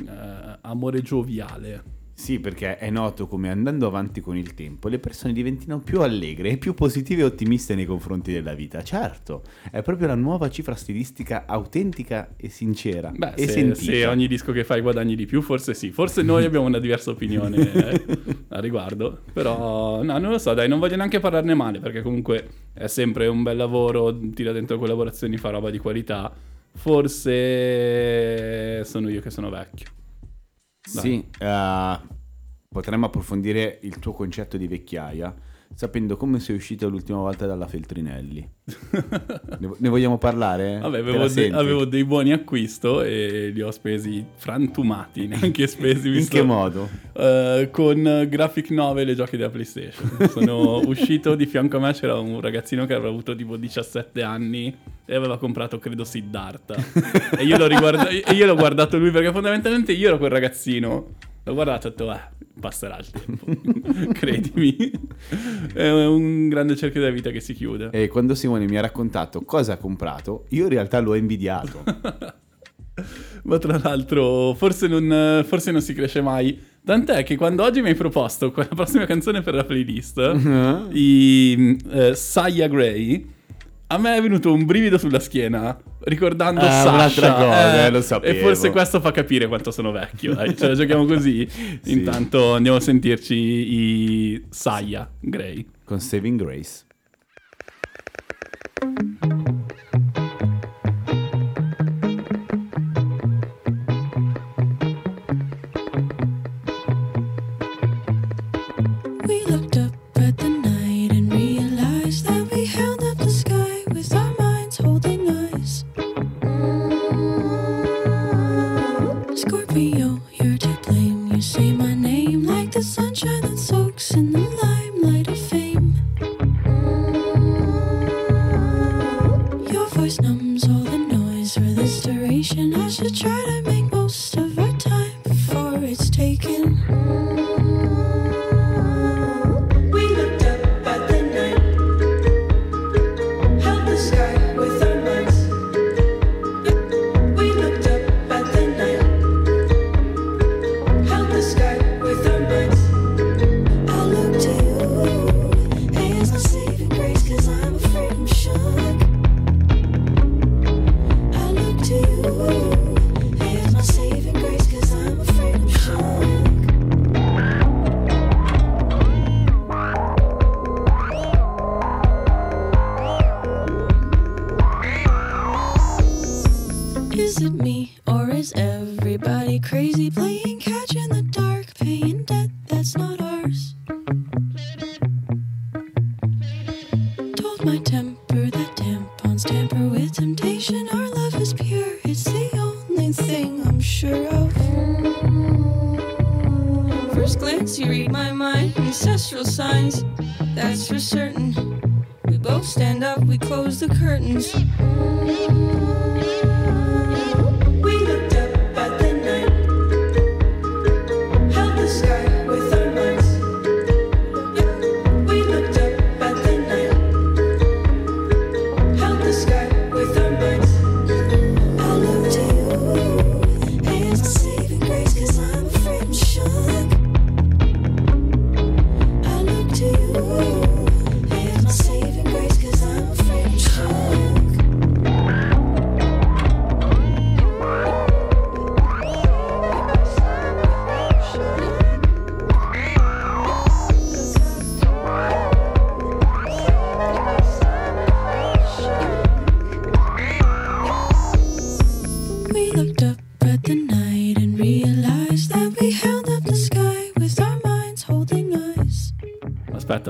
eh, 0.05 0.57
amore 0.61 1.01
gioviale. 1.01 2.05
Sì, 2.19 2.39
perché 2.39 2.77
è 2.77 2.89
noto 2.89 3.27
come 3.27 3.51
andando 3.51 3.85
avanti 3.85 4.21
con 4.21 4.35
il 4.35 4.55
tempo 4.55 4.87
le 4.87 4.97
persone 4.97 5.33
diventino 5.33 5.79
più 5.79 6.01
allegre 6.01 6.49
e 6.49 6.57
più 6.57 6.73
positive 6.73 7.21
e 7.21 7.25
ottimiste 7.25 7.75
nei 7.75 7.85
confronti 7.85 8.33
della 8.33 8.55
vita. 8.55 8.81
Certo, 8.81 9.43
è 9.69 9.83
proprio 9.83 10.07
la 10.07 10.15
nuova 10.15 10.49
cifra 10.49 10.73
stilistica 10.73 11.45
autentica 11.45 12.33
e 12.35 12.49
sincera 12.49 13.11
Beh, 13.15 13.33
e 13.35 13.47
se, 13.47 13.75
se 13.75 14.07
ogni 14.07 14.27
disco 14.27 14.51
che 14.51 14.63
fai 14.63 14.81
guadagni 14.81 15.15
di 15.15 15.27
più, 15.27 15.43
forse 15.43 15.75
sì. 15.75 15.91
Forse 15.91 16.23
noi 16.23 16.43
abbiamo 16.43 16.65
una 16.65 16.79
diversa 16.79 17.11
opinione 17.11 17.55
eh, 17.71 18.05
a 18.47 18.59
riguardo. 18.59 19.19
Però, 19.31 20.01
no, 20.01 20.17
non 20.17 20.31
lo 20.31 20.39
so, 20.39 20.55
dai, 20.55 20.67
non 20.67 20.79
voglio 20.79 20.95
neanche 20.95 21.19
parlarne 21.19 21.53
male, 21.53 21.79
perché 21.79 22.01
comunque 22.01 22.47
è 22.73 22.87
sempre 22.87 23.27
un 23.27 23.43
bel 23.43 23.57
lavoro, 23.57 24.17
tira 24.33 24.51
dentro 24.51 24.79
collaborazioni, 24.79 25.37
fa 25.37 25.51
roba 25.51 25.69
di 25.69 25.77
qualità. 25.77 26.33
Forse 26.77 27.25
sono 28.85 29.09
io 29.09 29.19
che 29.19 29.29
sono 29.31 29.49
vecchio. 29.49 29.89
Sì, 30.79 31.27
eh, 31.39 31.99
potremmo 32.69 33.07
approfondire 33.07 33.79
il 33.81 33.99
tuo 33.99 34.13
concetto 34.13 34.57
di 34.57 34.67
vecchiaia 34.67 35.35
sapendo 35.73 36.17
come 36.17 36.39
sei 36.39 36.55
uscito 36.55 36.89
l'ultima 36.89 37.19
volta 37.19 37.45
dalla 37.45 37.67
Feltrinelli. 37.67 38.49
ne, 39.59 39.89
vogliamo 39.89 40.17
parlare? 40.17 40.79
Vabbè, 40.79 40.99
avevo, 40.99 41.27
de- 41.27 41.51
avevo 41.51 41.85
dei 41.85 42.03
buoni 42.03 42.31
acquisto 42.33 43.03
e 43.03 43.51
li 43.53 43.61
ho 43.61 43.71
spesi 43.71 44.25
frantumati, 44.35 45.27
neanche 45.27 45.67
spesi. 45.67 46.17
In 46.17 46.27
che 46.27 46.41
modo? 46.41 46.89
Eh, 47.13 47.69
con 47.71 48.27
Graphic 48.29 48.69
Novel 48.71 49.09
e 49.09 49.15
giochi 49.15 49.37
della 49.37 49.49
PlayStation. 49.49 50.29
Sono 50.29 50.79
uscito 50.87 51.35
di 51.35 51.45
fianco 51.45 51.77
a 51.77 51.79
me 51.79 51.93
c'era 51.93 52.19
un 52.19 52.41
ragazzino 52.41 52.85
che 52.85 52.93
aveva 52.93 53.09
avuto 53.09 53.35
tipo 53.35 53.55
17 53.57 54.21
anni 54.23 54.75
e 55.05 55.15
aveva 55.15 55.37
comprato 55.37 55.79
credo 55.79 56.03
Siddhartha. 56.03 56.75
e 57.37 57.43
io 57.43 57.57
l'ho, 57.57 57.67
riguarda- 57.67 58.09
e 58.09 58.33
io 58.33 58.45
l'ho 58.45 58.55
guardato 58.55 58.97
lui 58.97 59.11
perché 59.11 59.31
fondamentalmente 59.31 59.91
io 59.93 60.07
ero 60.07 60.17
quel 60.17 60.31
ragazzino. 60.31 61.07
L'ho 61.47 61.53
guardato 61.53 61.87
e 61.87 61.89
ho 61.89 61.93
detto, 61.93 62.13
eh, 62.13 62.19
passerà 62.59 62.97
il 62.97 63.09
tempo. 63.09 63.45
Credimi. 64.11 64.75
È 65.73 65.89
un 65.89 66.49
grande 66.49 66.75
cerchio 66.75 66.99
della 66.99 67.13
vita 67.13 67.29
che 67.29 67.39
si 67.39 67.53
chiude. 67.53 67.89
E 67.93 68.09
quando 68.09 68.35
Simone 68.35 68.67
mi 68.67 68.77
ha 68.77 68.81
raccontato 68.81 69.43
cosa 69.43 69.73
ha 69.73 69.77
comprato, 69.77 70.43
io 70.49 70.63
in 70.63 70.69
realtà 70.69 70.99
l'ho 70.99 71.15
invidiato. 71.15 71.83
Ma 73.43 73.57
tra 73.59 73.79
l'altro, 73.81 74.55
forse 74.55 74.87
non, 74.87 75.45
forse 75.47 75.71
non 75.71 75.81
si 75.81 75.93
cresce 75.93 76.19
mai. 76.19 76.59
Tant'è 76.83 77.23
che 77.23 77.37
quando 77.37 77.63
oggi 77.63 77.81
mi 77.81 77.89
hai 77.89 77.95
proposto 77.95 78.51
quella 78.51 78.67
prossima 78.75 79.05
canzone 79.05 79.41
per 79.41 79.53
la 79.53 79.63
playlist, 79.63 80.17
i 80.91 81.77
eh, 81.91 82.13
Saya 82.13 82.67
Gray, 82.67 83.25
a 83.89 83.97
me 83.97 84.17
è 84.17 84.21
venuto 84.21 84.51
un 84.53 84.65
brivido 84.65 84.97
sulla 84.97 85.19
schiena 85.19 85.77
ricordando 86.01 86.61
Ah, 86.61 86.83
Sasha. 87.09 87.33
cosa, 87.33 87.89
lo 87.89 88.01
sapevo. 88.01 88.37
E 88.37 88.41
forse 88.41 88.71
questo 88.71 88.99
fa 88.99 89.11
capire 89.11 89.47
quanto 89.47 89.71
sono 89.71 89.91
vecchio. 89.91 90.33
Dai, 90.35 90.55
ce 90.57 90.67
la 90.67 90.73
giochiamo 90.75 91.05
così. 91.05 91.47
Sì. 91.81 91.91
Intanto 91.93 92.53
andiamo 92.53 92.77
a 92.77 92.81
sentirci 92.81 93.33
i 93.35 94.45
Saya 94.49 95.09
Gray. 95.19 95.65
con 95.85 95.99
Saving 96.01 96.41
Grace. 96.41 96.85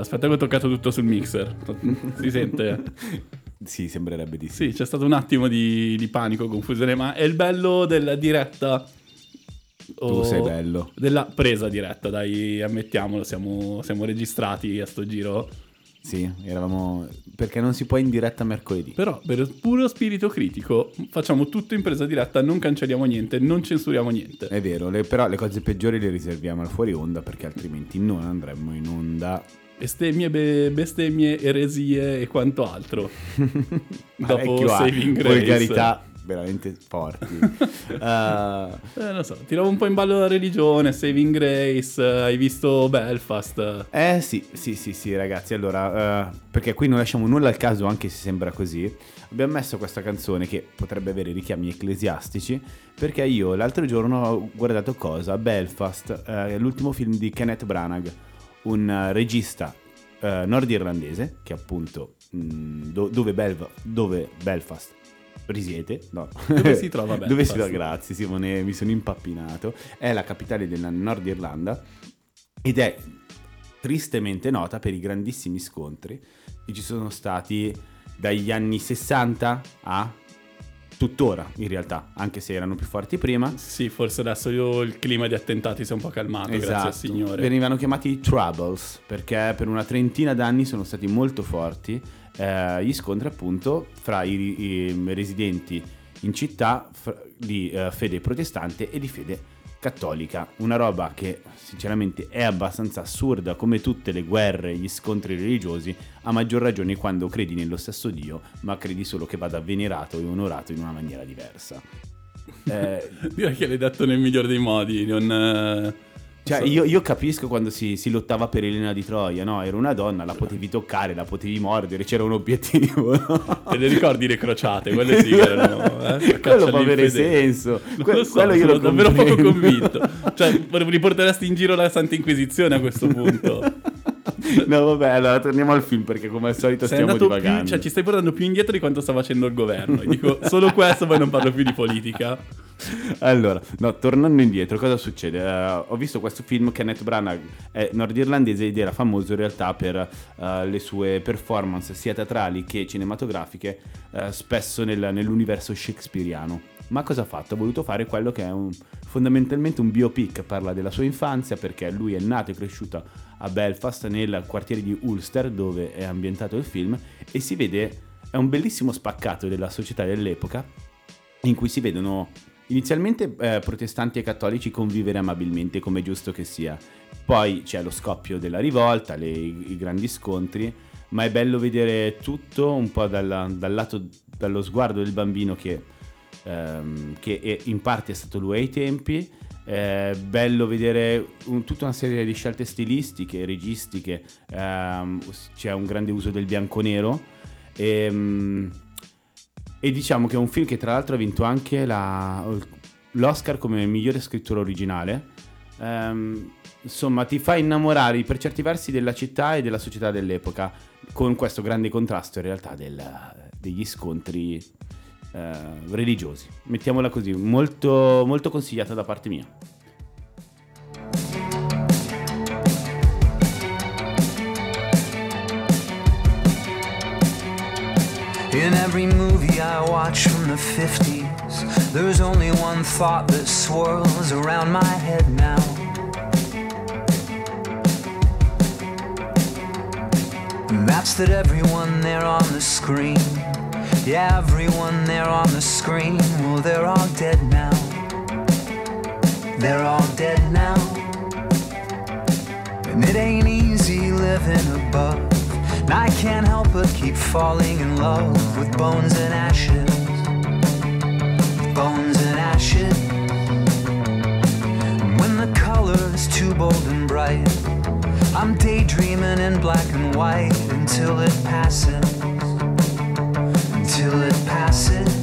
aspetta 0.00 0.26
che 0.28 0.32
ho 0.32 0.36
toccato 0.36 0.68
tutto 0.68 0.90
sul 0.90 1.04
mixer. 1.04 1.56
Si 2.20 2.30
sente? 2.30 2.82
Sì, 3.64 3.88
sembrerebbe 3.88 4.36
di 4.36 4.48
sì. 4.48 4.70
Sì, 4.70 4.76
c'è 4.76 4.86
stato 4.86 5.04
un 5.04 5.12
attimo 5.12 5.48
di, 5.48 5.96
di 5.96 6.08
panico, 6.08 6.48
confusione, 6.48 6.94
ma 6.94 7.14
è 7.14 7.22
il 7.22 7.34
bello 7.34 7.86
della 7.86 8.14
diretta. 8.14 8.88
Tu 9.94 10.22
sei 10.22 10.42
bello. 10.42 10.92
Della 10.94 11.24
presa 11.24 11.68
diretta, 11.68 12.10
dai, 12.10 12.62
ammettiamolo, 12.62 13.24
siamo, 13.24 13.80
siamo 13.82 14.04
registrati 14.04 14.80
a 14.80 14.86
sto 14.86 15.04
giro. 15.06 15.48
Sì, 16.00 16.30
eravamo... 16.44 17.06
Perché 17.34 17.60
non 17.60 17.74
si 17.74 17.84
può 17.86 17.98
in 17.98 18.10
diretta 18.10 18.44
mercoledì. 18.44 18.92
Però 18.92 19.20
per 19.24 19.48
puro 19.60 19.86
spirito 19.88 20.28
critico 20.28 20.92
facciamo 21.10 21.48
tutto 21.48 21.74
in 21.74 21.82
presa 21.82 22.06
diretta, 22.06 22.42
non 22.42 22.58
cancelliamo 22.58 23.04
niente, 23.04 23.38
non 23.38 23.62
censuriamo 23.62 24.10
niente. 24.10 24.48
È 24.48 24.60
vero, 24.60 24.88
le- 24.90 25.04
però 25.04 25.28
le 25.28 25.36
cose 25.36 25.60
peggiori 25.60 26.00
le 26.00 26.10
riserviamo 26.10 26.62
al 26.62 26.68
fuori 26.68 26.92
onda 26.92 27.22
perché 27.22 27.46
altrimenti 27.46 27.98
non 27.98 28.22
andremmo 28.22 28.74
in 28.74 28.88
onda. 28.88 29.44
Bestemmie, 29.78 30.28
be- 30.28 30.70
bestemmie, 30.72 31.38
eresie 31.38 32.20
e 32.20 32.26
quanto 32.26 32.70
altro. 32.70 33.08
Dopo 34.16 34.66
Saving 34.66 35.16
Grace. 35.16 35.36
volgarità 35.38 36.02
veramente 36.24 36.74
forti. 36.86 37.26
Eh, 37.90 38.68
Eh, 39.00 39.12
non 39.12 39.24
so, 39.24 39.36
tiravo 39.46 39.66
un 39.68 39.76
po' 39.78 39.86
in 39.86 39.94
ballo 39.94 40.18
la 40.20 40.26
religione, 40.28 40.92
Saving 40.92 41.32
Grace, 41.34 42.02
eh, 42.02 42.20
hai 42.22 42.36
visto 42.36 42.86
Belfast. 42.90 43.86
Eh 43.90 44.20
sì, 44.20 44.44
sì, 44.52 44.74
sì, 44.74 44.92
sì, 44.92 45.16
ragazzi. 45.16 45.54
Allora, 45.54 46.28
eh, 46.28 46.36
perché 46.50 46.74
qui 46.74 46.86
non 46.86 46.98
lasciamo 46.98 47.26
nulla 47.26 47.48
al 47.48 47.56
caso, 47.56 47.86
anche 47.86 48.08
se 48.10 48.16
sembra 48.18 48.52
così. 48.52 48.94
Abbiamo 49.30 49.54
messo 49.54 49.78
questa 49.78 50.02
canzone 50.02 50.46
che 50.46 50.66
potrebbe 50.74 51.10
avere 51.12 51.32
richiami 51.32 51.70
ecclesiastici. 51.70 52.60
Perché 52.98 53.24
io 53.24 53.54
l'altro 53.54 53.86
giorno 53.86 54.22
ho 54.26 54.50
guardato 54.52 54.94
cosa? 54.94 55.38
Belfast, 55.38 56.24
eh, 56.26 56.58
l'ultimo 56.58 56.92
film 56.92 57.16
di 57.16 57.30
Kenneth 57.30 57.64
Branagh, 57.64 58.12
un 58.62 58.88
eh, 58.88 59.12
regista 59.12 59.74
eh, 60.20 60.44
nordirlandese 60.46 61.38
che 61.42 61.52
appunto 61.52 62.14
mh, 62.30 62.90
do- 62.90 63.08
dove, 63.08 63.32
Belva- 63.34 63.70
dove 63.82 64.28
Belfast 64.42 64.94
risiede, 65.46 66.00
no. 66.10 66.28
Dove 66.46 66.74
si 66.76 66.88
trova 66.88 67.16
Dove 67.16 67.26
si 67.26 67.34
Belfast? 67.34 67.52
trova, 67.54 67.68
grazie 67.70 68.14
Simone, 68.14 68.62
mi 68.62 68.72
sono 68.72 68.90
impappinato. 68.90 69.74
È 69.96 70.12
la 70.12 70.24
capitale 70.24 70.68
della 70.68 70.90
Nord 70.90 71.26
Irlanda 71.26 71.82
ed 72.60 72.78
è 72.78 72.96
tristemente 73.80 74.50
nota 74.50 74.78
per 74.78 74.92
i 74.92 74.98
grandissimi 75.00 75.58
scontri 75.58 76.20
che 76.66 76.72
ci 76.72 76.82
sono 76.82 77.08
stati 77.10 77.72
dagli 78.16 78.50
anni 78.50 78.78
60 78.78 79.60
a 79.82 80.12
tuttora 80.98 81.48
in 81.56 81.68
realtà, 81.68 82.10
anche 82.14 82.40
se 82.40 82.52
erano 82.52 82.74
più 82.74 82.84
forti 82.84 83.16
prima. 83.16 83.52
Sì, 83.56 83.88
forse 83.88 84.20
adesso 84.20 84.82
il 84.82 84.98
clima 84.98 85.26
di 85.26 85.34
attentati 85.34 85.84
si 85.84 85.92
è 85.92 85.94
un 85.94 86.00
po' 86.00 86.08
calmato, 86.08 86.50
grazie 86.50 86.74
al 86.74 86.94
Signore. 86.94 87.24
Esatto. 87.24 87.42
Venivano 87.42 87.76
chiamati 87.76 88.20
Troubles 88.20 89.00
perché 89.06 89.54
per 89.56 89.68
una 89.68 89.84
trentina 89.84 90.34
d'anni 90.34 90.64
sono 90.64 90.84
stati 90.84 91.06
molto 91.06 91.42
forti 91.42 92.00
eh, 92.36 92.84
gli 92.84 92.92
scontri 92.92 93.28
appunto 93.28 93.86
fra 94.00 94.22
i, 94.22 94.60
i 94.60 95.14
residenti 95.14 95.82
in 96.20 96.34
città 96.34 96.88
fra- 96.92 97.20
di 97.36 97.70
eh, 97.70 97.90
fede 97.90 98.20
protestante 98.20 98.90
e 98.90 98.98
di 98.98 99.08
fede 99.08 99.56
cattolica. 99.78 100.48
Una 100.56 100.76
roba 100.76 101.12
che 101.14 101.42
sinceramente 101.54 102.26
è 102.28 102.42
abbastanza 102.42 103.02
assurda 103.02 103.54
come 103.54 103.80
tutte 103.80 104.12
le 104.12 104.22
guerre, 104.22 104.76
gli 104.76 104.88
scontri 104.88 105.36
religiosi, 105.36 105.94
a 106.22 106.32
maggior 106.32 106.62
ragione 106.62 106.96
quando 106.96 107.28
credi 107.28 107.54
nello 107.54 107.76
stesso 107.76 108.10
Dio, 108.10 108.40
ma 108.60 108.76
credi 108.78 109.04
solo 109.04 109.26
che 109.26 109.36
vada 109.36 109.60
venerato 109.60 110.18
e 110.18 110.24
onorato 110.24 110.72
in 110.72 110.80
una 110.80 110.92
maniera 110.92 111.24
diversa. 111.24 111.80
Eh, 112.68 113.08
Direi 113.34 113.54
che 113.54 113.66
l'hai 113.66 113.78
detto 113.78 114.04
nel 114.04 114.18
migliore 114.18 114.46
dei 114.46 114.58
modi, 114.58 115.06
non... 115.06 115.94
Cioè, 116.48 116.66
io, 116.66 116.84
io 116.84 117.00
capisco 117.02 117.46
quando 117.46 117.70
si, 117.70 117.96
si 117.96 118.10
lottava 118.10 118.48
per 118.48 118.64
Elena 118.64 118.92
di 118.92 119.04
Troia, 119.04 119.44
no? 119.44 119.62
Era 119.62 119.76
una 119.76 119.92
donna, 119.92 120.24
la 120.24 120.34
potevi 120.34 120.68
toccare, 120.68 121.14
la 121.14 121.24
potevi 121.24 121.58
mordere, 121.58 122.04
c'era 122.04 122.24
un 122.24 122.32
obiettivo, 122.32 123.16
no? 123.16 123.62
Te 123.68 123.76
le 123.76 123.88
ricordi 123.88 124.26
le 124.26 124.36
crociate? 124.36 124.92
Quelle 124.92 125.22
sì 125.22 125.32
erano... 125.32 126.18
Eh, 126.18 126.40
Quello 126.40 126.66
può 126.66 126.78
avere 126.78 127.10
senso. 127.10 127.80
Que- 128.02 128.14
lo 128.14 128.24
so, 128.24 128.32
quello 128.32 128.54
io 128.54 128.66
sono 128.66 128.78
davvero 128.78 129.12
poco 129.12 129.36
convinto. 129.36 130.08
Cioè, 130.34 130.60
riporteresti 130.70 131.46
in 131.46 131.54
giro 131.54 131.74
la 131.74 131.88
Santa 131.88 132.14
Inquisizione 132.14 132.74
a 132.74 132.80
questo 132.80 133.06
punto. 133.06 133.72
No, 134.66 134.84
vabbè, 134.84 135.08
allora 135.08 135.38
torniamo 135.40 135.72
al 135.72 135.82
film 135.82 136.02
perché 136.02 136.28
come 136.28 136.48
al 136.48 136.56
solito 136.56 136.86
Sei 136.86 136.96
stiamo 136.98 137.12
andato 137.12 137.28
più, 137.30 137.36
divagando. 137.38 137.68
cioè 137.68 137.78
ci 137.78 137.88
stai 137.88 138.02
portando 138.02 138.32
più 138.32 138.44
indietro 138.44 138.72
di 138.72 138.78
quanto 138.78 139.00
sta 139.00 139.12
facendo 139.12 139.46
il 139.46 139.54
governo. 139.54 139.96
Dico 140.04 140.38
solo 140.42 140.72
questo, 140.72 141.06
poi 141.06 141.18
non 141.18 141.30
parlo 141.30 141.52
più 141.52 141.64
di 141.64 141.72
politica. 141.72 142.36
Allora, 143.20 143.60
no, 143.78 143.96
tornando 143.98 144.40
indietro, 144.40 144.78
cosa 144.78 144.96
succede? 144.96 145.40
Eh, 145.40 145.82
ho 145.88 145.96
visto 145.96 146.20
questo 146.20 146.42
film, 146.46 146.70
Kenneth 146.70 147.02
Branagh 147.02 147.40
è 147.72 147.90
nordirlandese 147.92 148.66
ed 148.66 148.78
era 148.78 148.92
famoso 148.92 149.32
in 149.32 149.38
realtà 149.38 149.74
per 149.74 149.96
eh, 150.36 150.66
le 150.66 150.78
sue 150.78 151.20
performance 151.20 151.92
sia 151.94 152.14
teatrali 152.14 152.64
che 152.64 152.86
cinematografiche, 152.86 153.78
eh, 154.12 154.30
spesso 154.32 154.84
nel- 154.84 155.10
nell'universo 155.12 155.74
shakespeariano. 155.74 156.60
Ma 156.88 157.02
cosa 157.02 157.22
ha 157.22 157.24
fatto? 157.24 157.54
Ha 157.54 157.56
voluto 157.56 157.82
fare 157.82 158.06
quello 158.06 158.30
che 158.32 158.44
è 158.44 158.50
un- 158.50 158.70
fondamentalmente 159.06 159.80
un 159.80 159.90
biopic, 159.90 160.42
parla 160.42 160.72
della 160.72 160.90
sua 160.90 161.02
infanzia 161.04 161.56
perché 161.56 161.90
lui 161.90 162.14
è 162.14 162.20
nato 162.20 162.50
e 162.52 162.54
cresciuto 162.54 163.02
a 163.38 163.48
Belfast 163.48 164.06
nel 164.08 164.44
quartiere 164.46 164.82
di 164.82 164.96
Ulster 165.02 165.50
dove 165.50 165.92
è 165.92 166.04
ambientato 166.04 166.56
il 166.56 166.64
film 166.64 166.98
e 167.30 167.40
si 167.40 167.54
vede, 167.56 168.02
è 168.30 168.36
un 168.36 168.48
bellissimo 168.48 168.92
spaccato 168.92 169.48
della 169.48 169.70
società 169.70 170.04
dell'epoca 170.04 170.64
in 171.42 171.54
cui 171.54 171.68
si 171.68 171.80
vedono 171.80 172.28
inizialmente 172.68 173.34
eh, 173.38 173.60
protestanti 173.60 174.18
e 174.18 174.22
cattolici 174.22 174.70
convivere 174.70 175.18
amabilmente 175.18 175.80
come 175.80 176.00
è 176.00 176.02
giusto 176.02 176.32
che 176.32 176.44
sia. 176.44 176.76
Poi 177.24 177.62
c'è 177.62 177.82
lo 177.82 177.90
scoppio 177.90 178.38
della 178.38 178.58
rivolta, 178.58 179.14
le- 179.14 179.28
i, 179.28 179.76
grandi 179.76 180.08
scontri, 180.08 180.72
ma 181.10 181.24
è 181.24 181.30
bello 181.30 181.58
vedere 181.58 182.16
tutto 182.20 182.74
un 182.74 182.90
po' 182.90 183.06
dalla- 183.06 183.48
dal 183.50 183.72
lato, 183.72 184.08
dallo 184.36 184.62
sguardo 184.62 185.02
del 185.02 185.12
bambino 185.12 185.54
che, 185.54 185.82
ehm, 186.44 187.16
che 187.18 187.40
è- 187.40 187.58
in 187.64 187.80
parte 187.80 188.12
è 188.12 188.14
stato 188.14 188.38
lui 188.38 188.58
ai 188.58 188.68
tempi. 188.68 189.30
È 189.68 190.16
bello 190.18 190.66
vedere 190.66 191.34
un- 191.44 191.62
tutta 191.64 191.84
una 191.84 191.92
serie 191.92 192.24
di 192.24 192.32
scelte 192.32 192.64
stilistiche, 192.64 193.44
registiche, 193.44 194.22
ehm, 194.50 195.20
c'è 195.54 195.72
un 195.72 195.84
grande 195.84 196.10
uso 196.10 196.30
del 196.30 196.46
bianco-nero. 196.46 197.20
E, 197.76 198.70
e 199.78 199.92
diciamo 199.92 200.26
che 200.26 200.36
è 200.36 200.38
un 200.38 200.48
film 200.48 200.64
che 200.64 200.78
tra 200.78 200.92
l'altro 200.92 201.16
ha 201.16 201.18
vinto 201.18 201.44
anche 201.44 201.84
la- 201.84 202.42
l'Oscar 203.12 203.58
come 203.58 203.84
migliore 203.84 204.20
scrittura 204.20 204.60
originale. 204.60 205.26
Ehm, 205.80 206.50
insomma, 206.80 207.26
ti 207.26 207.38
fa 207.38 207.56
innamorare 207.56 208.22
per 208.22 208.38
certi 208.38 208.62
versi 208.62 208.90
della 208.90 209.12
città 209.12 209.54
e 209.56 209.60
della 209.60 209.78
società 209.78 210.10
dell'epoca, 210.10 210.72
con 211.12 211.34
questo 211.34 211.60
grande 211.60 211.90
contrasto 211.90 212.38
in 212.38 212.46
realtà 212.46 212.74
del- 212.74 213.50
degli 213.60 213.84
scontri 213.84 214.64
eh, 215.32 215.56
religiosi. 215.90 216.46
Mettiamola 216.64 217.10
così, 217.10 217.32
molto, 217.32 218.24
molto 218.26 218.50
consigliata 218.50 218.94
da 218.94 219.04
parte 219.04 219.28
mia. 219.28 219.46
In 228.52 228.74
every 228.74 229.06
movie 229.06 229.60
I 229.60 229.80
watch 229.88 230.26
from 230.26 230.48
the 230.48 230.56
50s, 230.56 231.92
there's 231.92 232.20
only 232.20 232.50
one 232.50 232.82
thought 232.82 233.28
that 233.28 233.46
swirls 233.46 234.32
around 234.32 234.72
my 234.72 234.84
head 234.84 235.28
now. 235.28 235.62
And 240.70 240.88
that's 240.88 241.14
that 241.14 241.30
everyone 241.30 242.00
there 242.00 242.24
on 242.24 242.42
the 242.52 242.60
screen, 242.60 243.16
yeah, 244.08 244.38
everyone 244.38 245.04
there 245.04 245.28
on 245.28 245.46
the 245.50 245.60
screen, 245.60 246.16
well, 246.40 246.62
they're 246.62 246.86
all 246.86 247.08
dead 247.08 247.42
now. 247.50 247.70
They're 249.58 249.84
all 249.84 250.06
dead 250.16 250.40
now. 250.50 250.76
And 252.86 253.04
it 253.04 253.16
ain't 253.16 253.46
easy 253.46 254.10
living 254.10 254.66
above. 254.80 255.18
And 255.82 255.92
I 255.92 256.08
can't 256.08 256.46
help 256.46 256.72
but 256.72 256.88
keep 256.94 257.16
falling 257.16 257.80
in 257.80 257.98
love 257.98 258.58
with 258.58 258.74
bones 258.78 259.14
and 259.18 259.34
ashes. 259.34 259.90
Bones 261.74 262.16
and 262.22 262.38
ashes. 262.38 262.98
And 265.02 265.20
when 265.20 265.36
the 265.36 265.52
color 265.54 266.02
is 266.14 266.28
too 266.28 266.54
bold 266.54 266.82
and 266.86 267.06
bright, 267.06 267.46
I'm 268.34 268.56
daydreaming 268.56 269.38
in 269.38 269.60
black 269.60 269.84
and 269.92 270.14
white 270.14 270.58
until 270.70 271.20
it 271.20 271.44
passes. 271.44 272.17
Until 274.08 274.22
it 274.22 274.46
passes. 274.46 275.17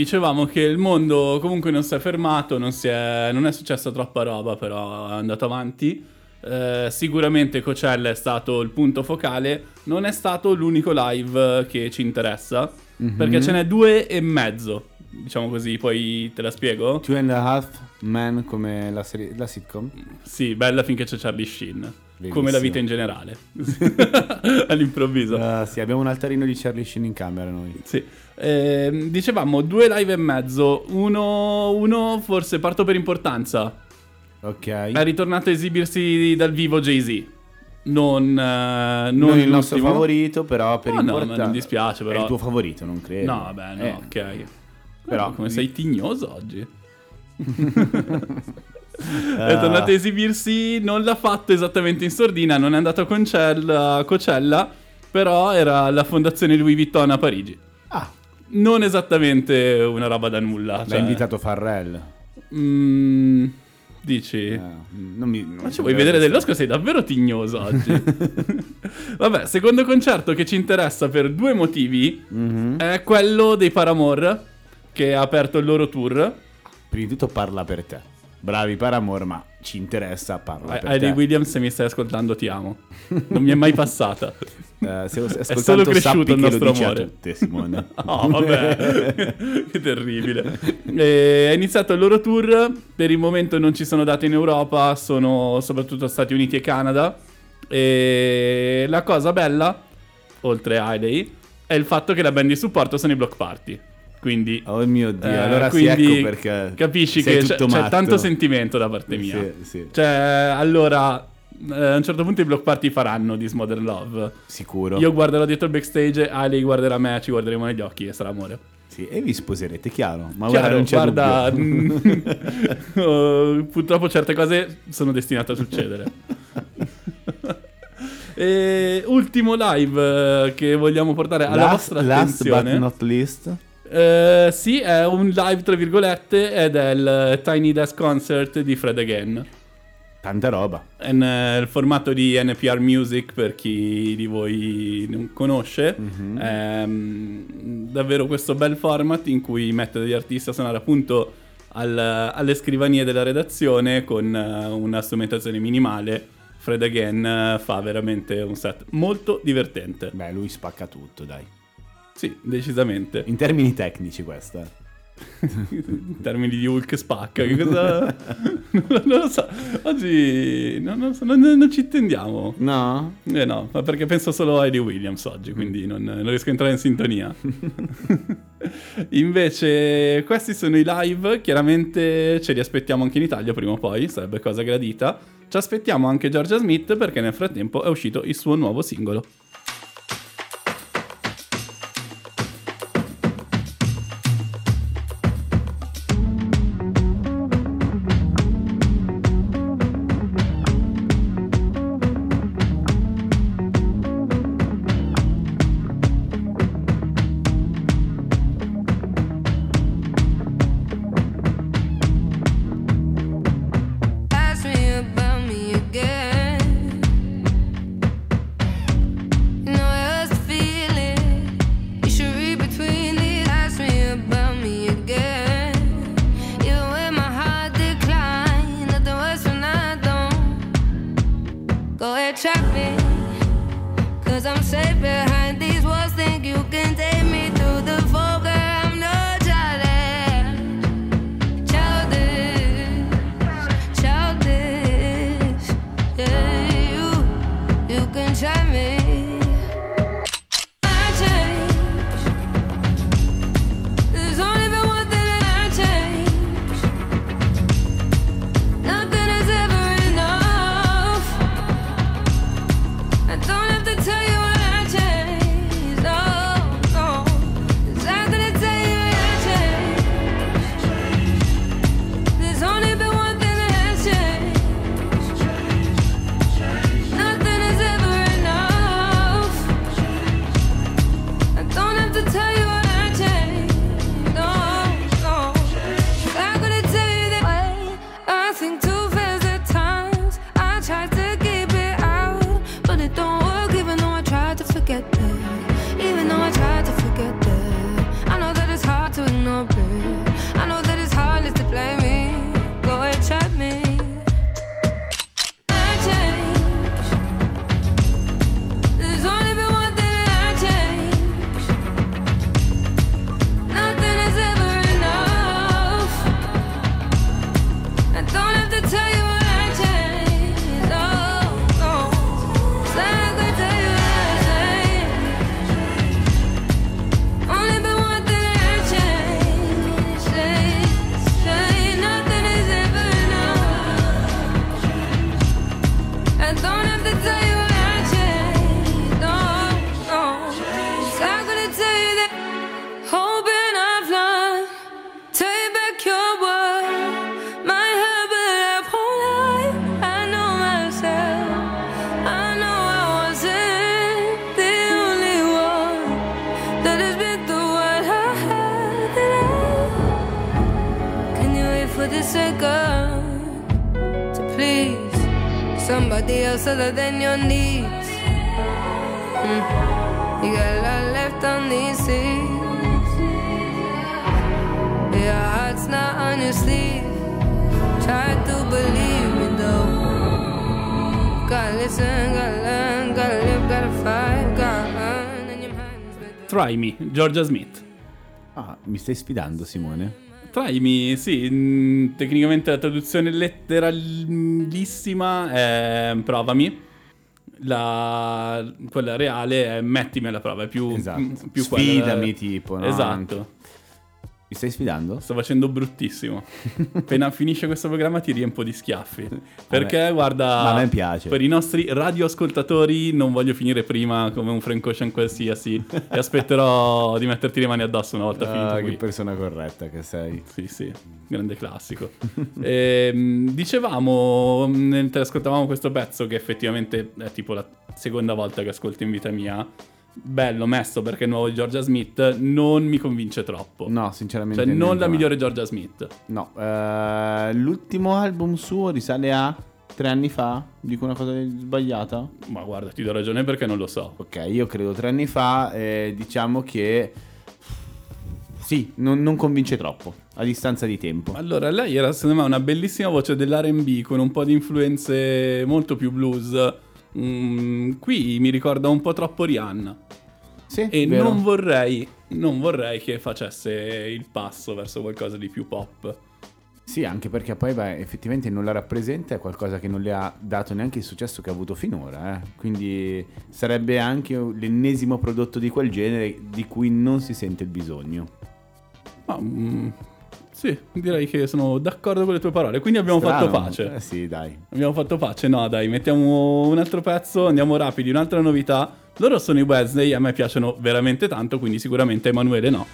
Dicevamo 0.00 0.46
che 0.46 0.62
il 0.62 0.78
mondo 0.78 1.38
comunque 1.42 1.70
non 1.70 1.82
si 1.82 1.94
è 1.94 1.98
fermato, 1.98 2.56
non, 2.56 2.72
si 2.72 2.88
è, 2.88 3.28
non 3.34 3.46
è 3.46 3.52
successa 3.52 3.90
troppa 3.90 4.22
roba, 4.22 4.56
però 4.56 5.10
è 5.10 5.12
andato 5.12 5.44
avanti. 5.44 6.02
Eh, 6.42 6.88
sicuramente 6.90 7.60
Coachella 7.60 8.08
è 8.08 8.14
stato 8.14 8.62
il 8.62 8.70
punto 8.70 9.02
focale, 9.02 9.64
non 9.84 10.06
è 10.06 10.12
stato 10.12 10.54
l'unico 10.54 10.92
live 10.94 11.66
che 11.68 11.90
ci 11.90 12.00
interessa, 12.00 12.72
perché 13.14 13.42
ce 13.42 13.52
n'è 13.52 13.66
due 13.66 14.06
e 14.06 14.22
mezzo, 14.22 14.88
diciamo 15.10 15.50
così, 15.50 15.76
poi 15.76 16.32
te 16.34 16.40
la 16.40 16.50
spiego? 16.50 16.98
Two 17.00 17.18
and 17.18 17.28
a 17.28 17.44
Half 17.44 17.78
Men 18.00 18.44
come 18.46 18.90
la, 18.90 19.02
serie, 19.02 19.34
la 19.36 19.46
sitcom. 19.46 19.90
Sì, 20.22 20.54
bella 20.54 20.82
finché 20.82 21.04
c'è 21.04 21.18
Charlie 21.18 21.44
Sheen, 21.44 21.92
Bellissimo. 22.20 22.34
come 22.44 22.50
la 22.50 22.58
vita 22.58 22.78
in 22.78 22.84
generale, 22.86 23.34
all'improvviso. 24.68 25.36
Ah, 25.36 25.64
sì, 25.64 25.80
abbiamo 25.80 26.02
un 26.02 26.06
altarino 26.06 26.44
di 26.44 26.52
Charlie 26.54 26.84
Sheen 26.84 27.06
in 27.06 27.14
camera 27.14 27.50
noi. 27.50 27.74
Sì. 27.82 28.04
Ehm, 28.34 29.08
dicevamo 29.08 29.62
due 29.62 29.88
live 29.88 30.12
e 30.12 30.16
mezzo, 30.16 30.84
uno, 30.88 31.70
uno 31.70 32.20
forse 32.22 32.58
parto 32.58 32.84
per 32.84 32.94
importanza. 32.94 33.74
Ok. 34.40 34.66
È 34.66 35.02
ritornato 35.02 35.48
a 35.48 35.52
esibirsi 35.52 36.34
dal 36.36 36.52
vivo 36.52 36.80
Jay-Z. 36.80 37.24
non, 37.84 38.38
eh, 38.38 39.10
non, 39.12 39.16
Non 39.16 39.38
il 39.38 39.48
nostro 39.48 39.78
favorito, 39.78 40.44
però 40.44 40.78
per 40.78 40.92
No, 40.92 41.00
no, 41.00 41.06
importanza. 41.06 41.36
ma 41.36 41.42
non 41.44 41.52
dispiace, 41.52 42.04
però. 42.04 42.18
È 42.18 42.20
il 42.20 42.26
tuo 42.26 42.36
favorito, 42.38 42.84
non 42.84 43.00
credo. 43.00 43.32
No, 43.32 43.38
vabbè, 43.52 43.74
no, 43.76 43.82
Eh, 43.82 43.90
ok. 43.92 44.44
Però- 45.06 45.32
come 45.32 45.48
sei 45.48 45.72
tignoso 45.72 46.34
oggi. 46.34 46.66
È 49.00 49.58
tornato 49.60 49.90
a 49.90 49.94
esibirsi, 49.94 50.78
non 50.80 51.02
l'ha 51.02 51.14
fatto 51.16 51.52
esattamente 51.52 52.04
in 52.04 52.10
sordina, 52.10 52.58
non 52.58 52.74
è 52.74 52.76
andato 52.76 53.00
a 53.02 53.06
Concella- 53.06 53.94
a 53.96 54.04
Cocella, 54.04 54.68
però 55.10 55.52
era 55.52 55.80
alla 55.82 56.04
fondazione 56.04 56.56
Louis 56.56 56.74
Vuitton 56.74 57.10
a 57.10 57.18
Parigi. 57.18 57.56
Ah, 57.88 58.08
Non 58.52 58.82
esattamente 58.82 59.74
una 59.88 60.06
roba 60.06 60.28
da 60.28 60.40
nulla. 60.40 60.78
l'ha 60.78 60.86
cioè- 60.86 60.98
invitato 60.98 61.38
Farrell. 61.38 62.00
Mm, 62.54 63.46
dici? 64.00 64.48
Eh, 64.48 64.60
non 65.16 65.28
mi, 65.28 65.42
non 65.42 65.58
Ma 65.62 65.70
ci 65.70 65.80
vuoi 65.80 65.94
vedere 65.94 66.18
dell'Oscar? 66.18 66.54
Sei 66.54 66.66
davvero 66.66 67.02
tignoso 67.04 67.60
oggi. 67.60 67.92
Vabbè, 69.18 69.46
secondo 69.46 69.84
concerto 69.84 70.34
che 70.34 70.44
ci 70.44 70.56
interessa 70.56 71.08
per 71.08 71.30
due 71.32 71.52
motivi 71.54 72.22
Mhm. 72.28 72.78
è 72.78 73.02
quello 73.04 73.54
dei 73.54 73.70
Paramore, 73.70 74.44
che 74.92 75.14
ha 75.14 75.20
aperto 75.20 75.58
il 75.58 75.64
loro 75.64 75.88
tour. 75.88 76.32
Prima 76.88 77.06
di 77.06 77.10
tutto 77.16 77.28
parla 77.32 77.64
per 77.64 77.84
te. 77.84 78.00
Bravi 78.40 78.76
Paramore, 78.76 79.24
ma 79.24 79.44
ci 79.60 79.76
interessa 79.76 80.38
parla 80.38 80.78
per 80.78 80.90
Hayley 80.90 81.10
te. 81.10 81.16
Williams, 81.16 81.50
se 81.50 81.58
mi 81.58 81.70
stai 81.70 81.86
ascoltando, 81.86 82.34
ti 82.34 82.48
amo. 82.48 82.76
Non 83.08 83.42
mi 83.42 83.50
è 83.50 83.54
mai 83.54 83.72
passata. 83.74 84.32
Eh, 84.78 85.04
se 85.08 85.20
lo 85.20 85.28
stai 85.28 85.44
È 85.46 85.56
solo 85.56 85.84
cresciuto 85.84 86.32
il 86.32 86.38
nostro 86.38 86.70
amore. 86.70 87.04
tutte, 87.04 87.34
Simone. 87.34 87.88
Oh, 88.06 88.28
vabbè, 88.28 89.34
che 89.70 89.80
terribile. 89.80 90.58
E 90.86 91.50
è 91.50 91.52
iniziato 91.52 91.92
il 91.92 91.98
loro 91.98 92.20
tour. 92.20 92.72
Per 92.96 93.10
il 93.10 93.18
momento 93.18 93.58
non 93.58 93.74
ci 93.74 93.84
sono 93.84 94.04
date 94.04 94.24
in 94.26 94.32
Europa, 94.32 94.94
sono 94.94 95.60
soprattutto 95.60 96.08
Stati 96.08 96.32
Uniti 96.32 96.56
e 96.56 96.60
Canada. 96.60 97.18
E 97.68 98.86
la 98.88 99.02
cosa 99.02 99.32
bella, 99.34 99.82
oltre 100.40 100.78
a 100.78 100.86
Hailey, 100.86 101.36
è 101.66 101.74
il 101.74 101.84
fatto 101.84 102.14
che 102.14 102.22
la 102.22 102.32
band 102.32 102.48
di 102.48 102.56
supporto 102.56 102.96
sono 102.96 103.12
i 103.12 103.16
Block 103.16 103.36
Party. 103.36 103.78
Quindi, 104.20 104.62
Oh 104.66 104.84
mio 104.86 105.12
Dio, 105.12 105.30
eh, 105.30 105.36
allora 105.36 105.70
sì, 105.70 105.82
quindi 105.82 106.18
ecco 106.18 106.22
perché 106.22 106.72
capisci 106.76 107.22
che 107.22 107.38
c'è, 107.38 107.54
c'è 107.56 107.88
tanto 107.88 108.18
sentimento 108.18 108.76
da 108.76 108.86
parte 108.88 109.16
mia. 109.16 109.38
Sì, 109.38 109.52
sì. 109.64 109.88
Cioè, 109.90 110.04
allora, 110.04 111.26
eh, 111.70 111.84
a 111.86 111.96
un 111.96 112.02
certo 112.02 112.22
punto 112.22 112.42
i 112.42 112.44
Block 112.44 112.62
Party 112.62 112.90
faranno 112.90 113.38
This 113.38 113.52
Modern 113.52 113.82
Love. 113.82 114.30
Sicuro. 114.44 114.98
Io 114.98 115.10
guarderò 115.12 115.46
dietro 115.46 115.64
il 115.66 115.72
backstage, 115.72 116.28
Ali 116.28 116.60
guarderà 116.62 116.98
me, 116.98 117.18
ci 117.22 117.30
guarderemo 117.30 117.64
negli 117.64 117.80
occhi 117.80 118.06
e 118.06 118.12
sarà 118.12 118.28
amore. 118.28 118.58
Sì, 118.88 119.06
e 119.06 119.22
vi 119.22 119.32
sposerete, 119.32 119.88
chiaro. 119.88 120.30
Ma 120.36 120.48
Chiaro, 120.48 120.50
guarda, 120.50 120.74
non 120.74 120.84
c'è 120.84 120.96
guarda, 120.96 121.52
oh, 123.08 123.64
purtroppo 123.64 124.08
certe 124.08 124.34
cose 124.34 124.78
sono 124.90 125.12
destinate 125.12 125.52
a 125.52 125.54
succedere. 125.54 126.04
e 128.34 129.02
ultimo 129.06 129.54
live 129.56 130.46
eh, 130.46 130.54
che 130.54 130.74
vogliamo 130.74 131.14
portare 131.14 131.44
alla 131.46 131.56
last, 131.56 131.92
vostra 131.92 132.02
last 132.02 132.40
attenzione. 132.40 132.70
but 132.72 132.80
not 132.80 133.00
least. 133.02 133.56
Eh, 133.90 134.50
sì, 134.52 134.78
è 134.78 135.04
un 135.04 135.28
live 135.28 135.62
tra 135.62 135.74
virgolette 135.74 136.54
ed 136.54 136.76
è 136.76 136.90
il 136.90 137.40
Tiny 137.42 137.72
Desk 137.72 137.96
Concert 137.96 138.60
di 138.60 138.76
Fred 138.76 138.98
Again. 138.98 139.46
Tanta 140.20 140.48
roba. 140.48 140.84
È 140.96 141.10
nel 141.12 141.66
formato 141.66 142.12
di 142.12 142.38
NPR 142.40 142.78
Music 142.78 143.32
per 143.32 143.54
chi 143.54 144.14
di 144.16 144.26
voi 144.26 145.06
non 145.08 145.30
conosce. 145.32 145.96
Mhm. 145.98 146.38
È 146.38 146.84
mm, 146.86 147.44
davvero 147.90 148.26
questo 148.26 148.54
bel 148.54 148.76
format 148.76 149.26
in 149.26 149.40
cui 149.40 149.72
mette 149.72 149.98
degli 149.98 150.12
artisti 150.12 150.50
a 150.50 150.52
suonare 150.52 150.76
appunto 150.76 151.32
al- 151.68 151.98
alle 151.98 152.54
scrivanie 152.54 153.02
della 153.02 153.22
redazione 153.22 154.04
con 154.04 154.36
eh, 154.36 154.66
una 154.66 155.00
strumentazione 155.00 155.58
minimale. 155.58 156.24
Fred 156.58 156.82
Again 156.82 157.24
eh, 157.24 157.58
fa 157.58 157.80
veramente 157.80 158.40
un 158.42 158.54
set 158.54 158.84
molto 158.90 159.40
divertente. 159.42 160.10
Beh, 160.12 160.30
lui 160.32 160.48
spacca 160.48 160.86
tutto, 160.86 161.24
dai. 161.24 161.58
Sì, 162.20 162.36
decisamente. 162.42 163.22
In 163.28 163.36
termini 163.36 163.72
tecnici 163.72 164.22
questa. 164.22 164.68
In 165.70 166.20
termini 166.20 166.54
di 166.54 166.66
Hulk 166.66 166.98
spacca, 166.98 167.44
che 167.44 167.56
cosa... 167.56 168.14
non 168.72 169.02
lo 169.04 169.26
so. 169.26 169.48
Oggi 169.84 170.78
non, 170.80 170.98
non 170.98 171.14
so, 171.14 171.24
non- 171.24 171.40
non 171.40 171.70
ci 171.70 171.80
intendiamo. 171.80 172.56
No? 172.58 173.14
Eh 173.22 173.46
no, 173.46 173.70
ma 173.72 173.80
perché 173.80 174.04
penso 174.04 174.32
solo 174.32 174.60
a 174.60 174.66
Eddie 174.66 174.80
Williams 174.80 175.24
oggi, 175.24 175.52
quindi 175.52 175.86
non, 175.86 176.02
non 176.02 176.28
riesco 176.28 176.48
a 176.48 176.50
entrare 176.50 176.72
in 176.72 176.78
sintonia. 176.78 177.34
Invece, 179.08 180.22
questi 180.26 180.52
sono 180.52 180.76
i 180.76 180.84
live, 180.84 181.40
chiaramente 181.40 182.38
ce 182.42 182.52
li 182.52 182.60
aspettiamo 182.60 183.02
anche 183.02 183.16
in 183.16 183.24
Italia 183.24 183.54
prima 183.54 183.72
o 183.72 183.78
poi, 183.78 184.10
sarebbe 184.10 184.40
cosa 184.40 184.60
gradita. 184.60 185.18
Ci 185.48 185.56
aspettiamo 185.56 186.06
anche 186.06 186.28
Georgia 186.28 186.58
Smith 186.58 186.98
perché 186.98 187.22
nel 187.22 187.32
frattempo 187.32 187.82
è 187.82 187.88
uscito 187.88 188.22
il 188.24 188.36
suo 188.36 188.56
nuovo 188.56 188.82
singolo. 188.82 189.24
Try 386.50 386.76
Me, 386.76 386.96
Georgia 387.12 387.42
Smith. 387.44 387.80
Ah, 388.54 388.76
mi 388.86 388.98
stai 388.98 389.14
sfidando, 389.14 389.64
Simone? 389.64 390.12
Try 390.50 390.80
Me, 390.80 391.14
sì, 391.14 391.46
mm, 391.48 392.16
tecnicamente 392.16 392.72
la 392.72 392.78
traduzione 392.78 393.30
letteralissima 393.30 395.52
è 395.52 396.16
provami. 396.24 396.76
La, 397.62 398.68
quella 398.90 399.14
reale 399.14 399.78
è 399.78 399.80
mettimi 399.80 400.26
alla 400.26 400.40
prova, 400.40 400.64
è 400.64 400.68
più, 400.68 400.90
Esatto. 400.90 401.20
mm, 401.20 401.32
più 401.52 401.68
quella- 401.68 401.84
Sfidami, 401.84 402.34
tipo, 402.34 402.78
no? 402.78 402.84
Esatto. 402.86 403.50
Mi 404.50 404.56
stai 404.56 404.70
sfidando? 404.72 405.20
Sto 405.20 405.34
facendo 405.34 405.68
bruttissimo. 405.68 406.42
Appena 406.94 407.30
finisce 407.30 407.66
questo 407.68 407.86
programma 407.86 408.18
ti 408.18 408.32
riempo 408.32 408.64
di 408.64 408.72
schiaffi. 408.72 409.28
Perché, 409.68 410.10
guarda, 410.12 410.46
Ma 410.64 410.70
a 410.72 410.74
me 410.74 410.88
piace. 410.88 411.28
per 411.28 411.40
i 411.40 411.46
nostri 411.46 411.86
radioascoltatori 411.88 413.12
non 413.12 413.30
voglio 413.30 413.54
finire 413.54 413.84
prima 413.84 414.32
come 414.34 414.50
un 414.50 414.60
Frank 414.60 414.84
Ocean 414.86 415.12
qualsiasi 415.12 415.76
e 416.10 416.18
aspetterò 416.18 417.16
di 417.18 417.26
metterti 417.26 417.60
le 417.60 417.68
mani 417.68 417.82
addosso 417.82 418.16
una 418.16 418.24
volta 418.24 418.50
finito 418.50 418.74
Ah, 418.74 418.80
qui. 418.80 418.90
che 418.90 418.96
persona 418.96 419.34
corretta 419.36 419.88
che 419.88 420.02
sei. 420.02 420.42
Sì, 420.44 420.66
sì, 420.66 420.90
grande 421.28 421.54
classico. 421.54 422.10
Ehm, 422.60 423.50
dicevamo, 423.52 424.66
mentre 424.66 425.20
ascoltavamo 425.20 425.66
questo 425.66 425.92
pezzo, 425.92 426.26
che 426.26 426.34
effettivamente 426.34 427.12
è 427.18 427.30
tipo 427.30 427.54
la 427.54 427.64
seconda 427.94 428.34
volta 428.34 428.62
che 428.64 428.70
ascolto 428.70 429.04
in 429.04 429.12
vita 429.12 429.30
mia, 429.30 429.64
bello, 430.12 430.66
messo 430.66 431.02
perché 431.02 431.24
è 431.24 431.26
nuovo 431.26 431.48
di 431.48 431.54
Georgia 431.54 431.80
Smith, 431.80 432.36
non 432.38 432.84
mi 432.84 432.98
convince 432.98 433.42
troppo. 433.42 433.86
No, 433.88 434.10
sinceramente. 434.12 434.64
Cioè, 434.64 434.72
non 434.72 434.98
la 434.98 435.06
ma- 435.06 435.12
migliore 435.12 435.36
Georgia 435.36 435.64
Smith. 435.64 436.06
No, 436.26 436.50
eh, 436.58 437.50
l'ultimo 437.54 438.14
album 438.16 438.54
suo 438.54 438.90
risale 438.90 439.32
a 439.32 439.56
tre 439.94 440.08
anni 440.08 440.28
fa. 440.28 440.64
Dico 440.80 441.04
una 441.04 441.14
cosa 441.14 441.32
sbagliata. 441.42 442.28
Ma 442.48 442.62
guarda, 442.62 442.90
ti 442.90 443.02
do 443.02 443.12
ragione 443.12 443.44
perché 443.44 443.66
non 443.66 443.76
lo 443.78 443.86
so. 443.86 444.14
Ok, 444.16 444.46
io 444.48 444.66
credo 444.66 444.92
tre 444.92 445.08
anni 445.08 445.26
fa. 445.26 445.72
eh, 445.72 446.14
diciamo 446.16 446.62
che. 446.62 447.12
Sì, 448.62 448.92
non, 448.96 449.22
non 449.22 449.36
convince 449.36 449.76
troppo. 449.76 450.14
A 450.34 450.44
distanza 450.44 450.86
di 450.86 450.96
tempo. 450.96 451.32
Allora, 451.34 451.70
lei 451.70 451.96
era 451.96 452.12
secondo 452.12 452.40
me 452.40 452.46
una 452.46 452.60
bellissima 452.60 453.08
voce 453.08 453.34
dell'RB 453.34 454.02
con 454.02 454.20
un 454.20 454.30
po' 454.30 454.44
di 454.44 454.52
influenze 454.52 455.64
molto 455.66 455.96
più 455.96 456.10
blues. 456.12 456.74
Mm, 457.18 457.92
qui 457.98 458.38
mi 458.40 458.50
ricorda 458.50 458.88
un 458.88 459.00
po' 459.00 459.12
troppo 459.12 459.44
Rihanna. 459.44 459.96
Sì, 460.66 460.88
E 460.88 461.04
non 461.06 461.42
vorrei, 461.42 462.06
non 462.28 462.60
vorrei 462.60 463.00
che 463.00 463.18
facesse 463.18 463.72
il 463.72 464.24
passo 464.30 464.74
verso 464.74 465.00
qualcosa 465.00 465.36
di 465.36 465.48
più 465.48 465.66
pop. 465.66 466.16
Sì, 466.84 467.04
anche 467.04 467.28
perché 467.28 467.54
poi 467.56 467.72
beh, 467.72 467.98
effettivamente 467.98 468.50
non 468.50 468.64
la 468.64 468.72
rappresenta, 468.72 469.34
è 469.34 469.38
qualcosa 469.38 469.78
che 469.78 469.86
non 469.88 470.00
le 470.00 470.12
ha 470.12 470.34
dato 470.38 470.74
neanche 470.74 470.98
il 470.98 471.04
successo 471.04 471.40
che 471.42 471.50
ha 471.50 471.52
avuto 471.52 471.74
finora. 471.74 472.40
eh. 472.40 472.46
Quindi 472.56 473.24
sarebbe 473.48 473.98
anche 473.98 474.36
l'ennesimo 474.36 475.18
prodotto 475.18 475.58
di 475.58 475.68
quel 475.68 475.90
genere 475.90 476.36
di 476.50 476.66
cui 476.66 476.90
non 476.90 477.20
si 477.20 477.32
sente 477.34 477.62
il 477.64 477.68
bisogno. 477.68 478.26
Ma, 479.26 479.38
mm, 479.40 479.88
sì, 480.60 480.76
direi 480.92 481.26
che 481.26 481.46
sono 481.46 481.78
d'accordo 481.78 482.26
con 482.26 482.34
le 482.34 482.38
tue 482.38 482.50
parole. 482.50 482.80
Quindi 482.80 482.98
abbiamo 482.98 483.18
Strano. 483.18 483.46
fatto 483.46 483.50
pace. 483.50 483.94
Eh 483.94 484.00
sì, 484.00 484.28
dai. 484.28 484.54
Abbiamo 484.68 484.92
fatto 484.92 485.16
pace? 485.16 485.48
No, 485.48 485.66
dai, 485.68 485.88
mettiamo 485.88 486.68
un 486.68 486.76
altro 486.76 487.00
pezzo, 487.00 487.46
andiamo 487.46 487.78
rapidi, 487.78 488.10
un'altra 488.10 488.42
novità. 488.42 488.92
Loro 489.16 489.38
sono 489.38 489.58
i 489.58 489.62
Wednesday, 489.62 490.12
a 490.12 490.20
me 490.20 490.34
piacciono 490.34 490.76
veramente 490.78 491.28
tanto, 491.28 491.58
quindi 491.58 491.78
sicuramente 491.78 492.28
Emanuele 492.28 492.68
no. 492.68 492.86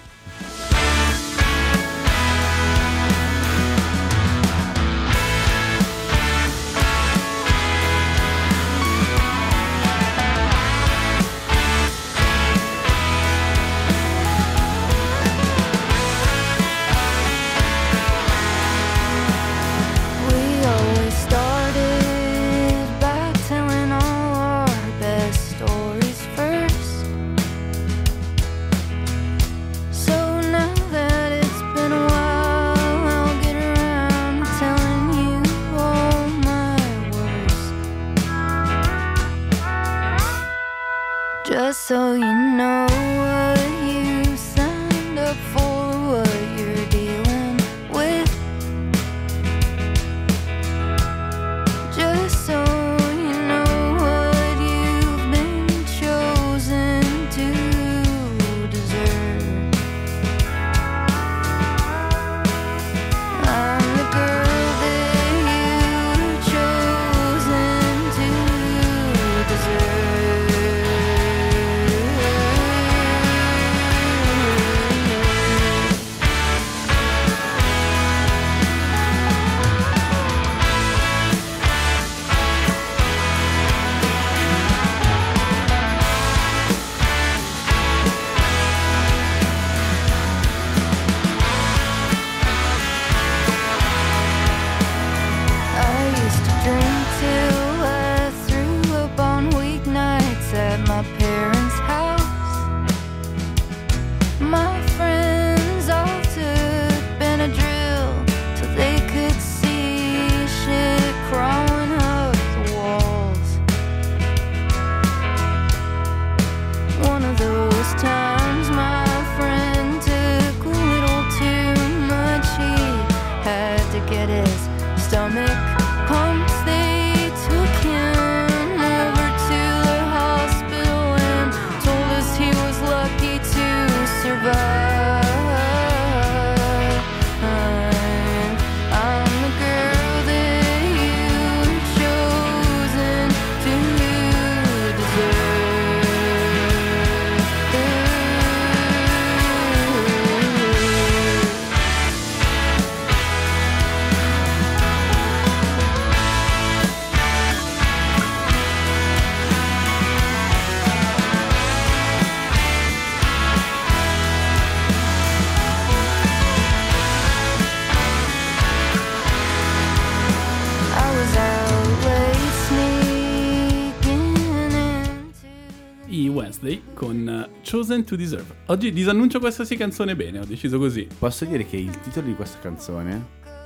To 178.07 178.15
Deserve. 178.15 178.55
Oggi 178.67 178.93
disannuncio 178.93 179.39
qualsiasi 179.39 179.75
canzone 179.75 180.15
bene, 180.15 180.39
ho 180.39 180.45
deciso 180.45 180.79
così. 180.79 181.07
Posso 181.19 181.43
dire 181.43 181.65
che 181.65 181.75
il 181.75 181.99
titolo 181.99 182.25
di 182.25 182.35
questa 182.35 182.57
canzone, 182.59 183.25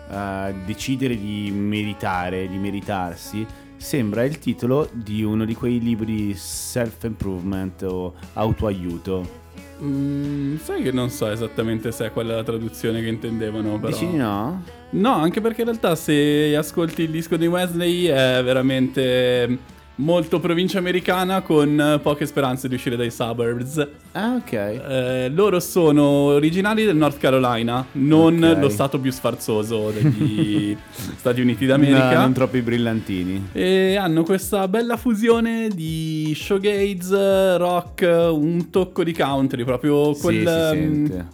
eh, 0.10 0.54
Decidere 0.66 1.16
di 1.16 1.52
meritare, 1.52 2.48
di 2.48 2.58
meritarsi, 2.58 3.46
sembra 3.78 4.24
il 4.24 4.39
titolo 4.39 4.89
di 4.92 5.24
uno 5.24 5.46
di 5.46 5.54
quei 5.54 5.80
libri 5.80 6.34
self-improvement 6.36 7.84
o 7.84 8.16
autoaiuto. 8.34 9.39
Mm, 9.84 10.58
sai 10.58 10.84
che 10.84 10.92
non 10.92 11.10
so 11.10 11.30
esattamente 11.30 11.92
se 11.92 12.08
è 12.08 12.12
quella 12.12 12.36
la 12.36 12.44
traduzione 12.44 13.02
che 13.02 13.08
intendevano, 13.08 13.80
però. 13.80 13.92
Dici 13.92 14.08
di 14.08 14.18
no? 14.18 14.64
No, 14.92 15.14
anche 15.14 15.39
perché 15.39 15.62
in 15.62 15.68
realtà 15.68 15.96
se 15.96 16.56
ascolti 16.56 17.04
il 17.04 17.10
disco 17.10 17.38
di 17.38 17.48
Wesley 17.48 18.06
è 18.06 18.42
veramente 18.44 19.80
molto 20.02 20.39
provincia 20.39 20.80
americana 20.80 21.41
con 21.41 21.80
eh, 21.80 21.99
poche 21.99 22.26
speranze 22.26 22.68
di 22.68 22.76
uscire 22.76 22.95
dai 22.95 23.12
suburbs. 23.12 23.88
Ah, 24.14 24.36
ok. 24.36 24.52
Eh, 24.54 25.30
loro 25.34 25.60
sono 25.60 26.04
originali 26.04 26.84
del 26.86 26.95
North 26.95 27.18
Carolina, 27.18 27.86
non 27.93 28.41
Ok. 28.41 28.60
lo 28.60 28.70
stato 28.70 28.99
più 28.99 29.12
sfarzoso 29.12 29.91
degli 29.91 30.76
Stati 31.18 31.39
Uniti 31.41 31.66
d'America. 31.66 32.14
No, 32.16 32.20
non 32.22 32.34
troppi 32.34 32.62
brillantini. 32.62 33.49
E 33.54 33.95
hanno 33.95 34.24
questa 34.24 34.68
bella 34.68 34.97
fusione 34.97 35.70
di 35.74 36.34
showgaze, 36.36 37.58
rock, 37.58 38.02
un 38.32 38.70
tocco 38.70 39.04
di 39.04 39.14
country, 39.14 39.64
proprio 39.64 40.14
Sì, 40.16 40.22
quel, 40.22 40.47
sente. 40.47 41.26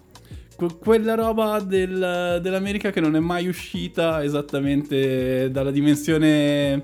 que- 0.56 0.76
quella 0.78 1.16
roba 1.16 1.60
del- 1.60 2.40
dell'America 2.42 2.92
che 2.92 3.00
non 3.00 3.16
è 3.16 3.20
mai 3.20 3.48
uscita 3.48 4.24
esattamente 4.24 5.50
dalla 5.52 5.72
dimensione, 5.72 6.82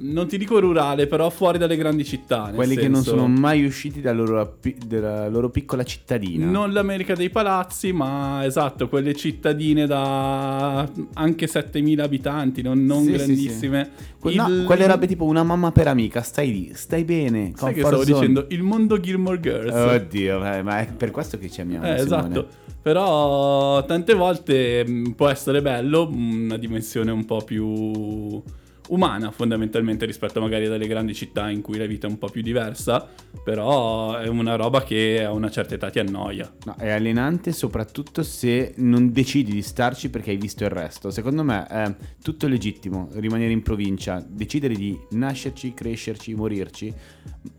non 0.00 0.26
ti 0.26 0.38
dico 0.38 0.58
rurale, 0.58 1.06
però 1.06 1.28
fuori 1.30 1.58
dalle 1.58 1.76
grandi 1.76 2.04
città. 2.04 2.50
Quelli 2.54 2.76
che 2.76 2.88
non 2.88 3.02
senso- 3.02 3.10
sono 3.18 3.26
mai 3.28 3.64
usciti 3.64 4.00
dalla 4.00 4.22
loro, 4.22 4.58
dalla 4.86 5.28
loro 5.28 5.50
piccola 5.50 5.82
cittadina. 5.82 6.46
Non 6.46 6.72
l'America 6.72 7.14
dei 7.14 7.28
palazzi, 7.30 7.92
ma 7.92 8.44
esatto, 8.44 8.88
quelle 8.88 9.14
cittadine 9.14 9.86
da 9.86 10.88
anche 11.14 11.46
7000 11.46 12.04
abitanti, 12.04 12.62
non, 12.62 12.84
non 12.84 13.04
Sì, 13.04 13.10
sì, 13.10 13.16
grandissime. 13.16 13.90
Que- 14.18 14.34
no, 14.34 14.48
Il- 14.48 14.64
quelle 14.64 14.86
robe 14.86 15.06
tipo 15.06 15.24
una 15.24 15.42
mamma 15.42 15.72
per 15.72 15.88
amica, 15.88 16.22
stai 16.22 16.50
lì, 16.52 16.70
stai 16.74 17.04
bene. 17.04 17.52
Sai 17.54 17.74
che 17.74 17.80
stavo 17.80 18.02
zone. 18.04 18.14
dicendo? 18.18 18.46
Il 18.48 18.62
mondo 18.62 18.98
Gilmore 19.00 19.40
Girls. 19.40 19.74
Oddio, 19.74 20.38
ma 20.38 20.78
è 20.80 20.88
per 20.96 21.10
questo 21.10 21.36
che 21.38 21.50
ci 21.50 21.60
amiamo. 21.60 21.84
Eh, 21.86 21.94
esatto. 22.00 22.46
Però 22.80 23.84
tante 23.84 24.14
volte 24.14 24.84
mh, 24.84 25.10
può 25.12 25.28
essere 25.28 25.62
bello 25.62 26.08
una 26.12 26.56
dimensione 26.56 27.10
un 27.12 27.24
po' 27.24 27.40
più 27.44 28.42
umana 28.88 29.30
fondamentalmente 29.30 30.04
rispetto 30.06 30.40
magari 30.40 30.66
alle 30.66 30.86
grandi 30.86 31.14
città 31.14 31.48
in 31.50 31.60
cui 31.62 31.78
la 31.78 31.86
vita 31.86 32.06
è 32.06 32.10
un 32.10 32.18
po' 32.18 32.28
più 32.28 32.42
diversa, 32.42 33.08
però 33.42 34.16
è 34.16 34.28
una 34.28 34.56
roba 34.56 34.82
che 34.82 35.24
a 35.24 35.32
una 35.32 35.50
certa 35.50 35.74
età 35.74 35.90
ti 35.90 35.98
annoia. 35.98 36.52
No, 36.64 36.74
è 36.76 36.90
allenante 36.90 37.52
soprattutto 37.52 38.22
se 38.22 38.74
non 38.78 39.12
decidi 39.12 39.52
di 39.52 39.62
starci 39.62 40.10
perché 40.10 40.30
hai 40.30 40.36
visto 40.36 40.64
il 40.64 40.70
resto. 40.70 41.10
Secondo 41.10 41.42
me 41.42 41.66
è 41.66 41.94
tutto 42.22 42.48
legittimo 42.48 43.08
rimanere 43.12 43.52
in 43.52 43.62
provincia, 43.62 44.24
decidere 44.26 44.74
di 44.74 44.98
nascerci, 45.10 45.74
crescerci, 45.74 46.34
morirci, 46.34 46.92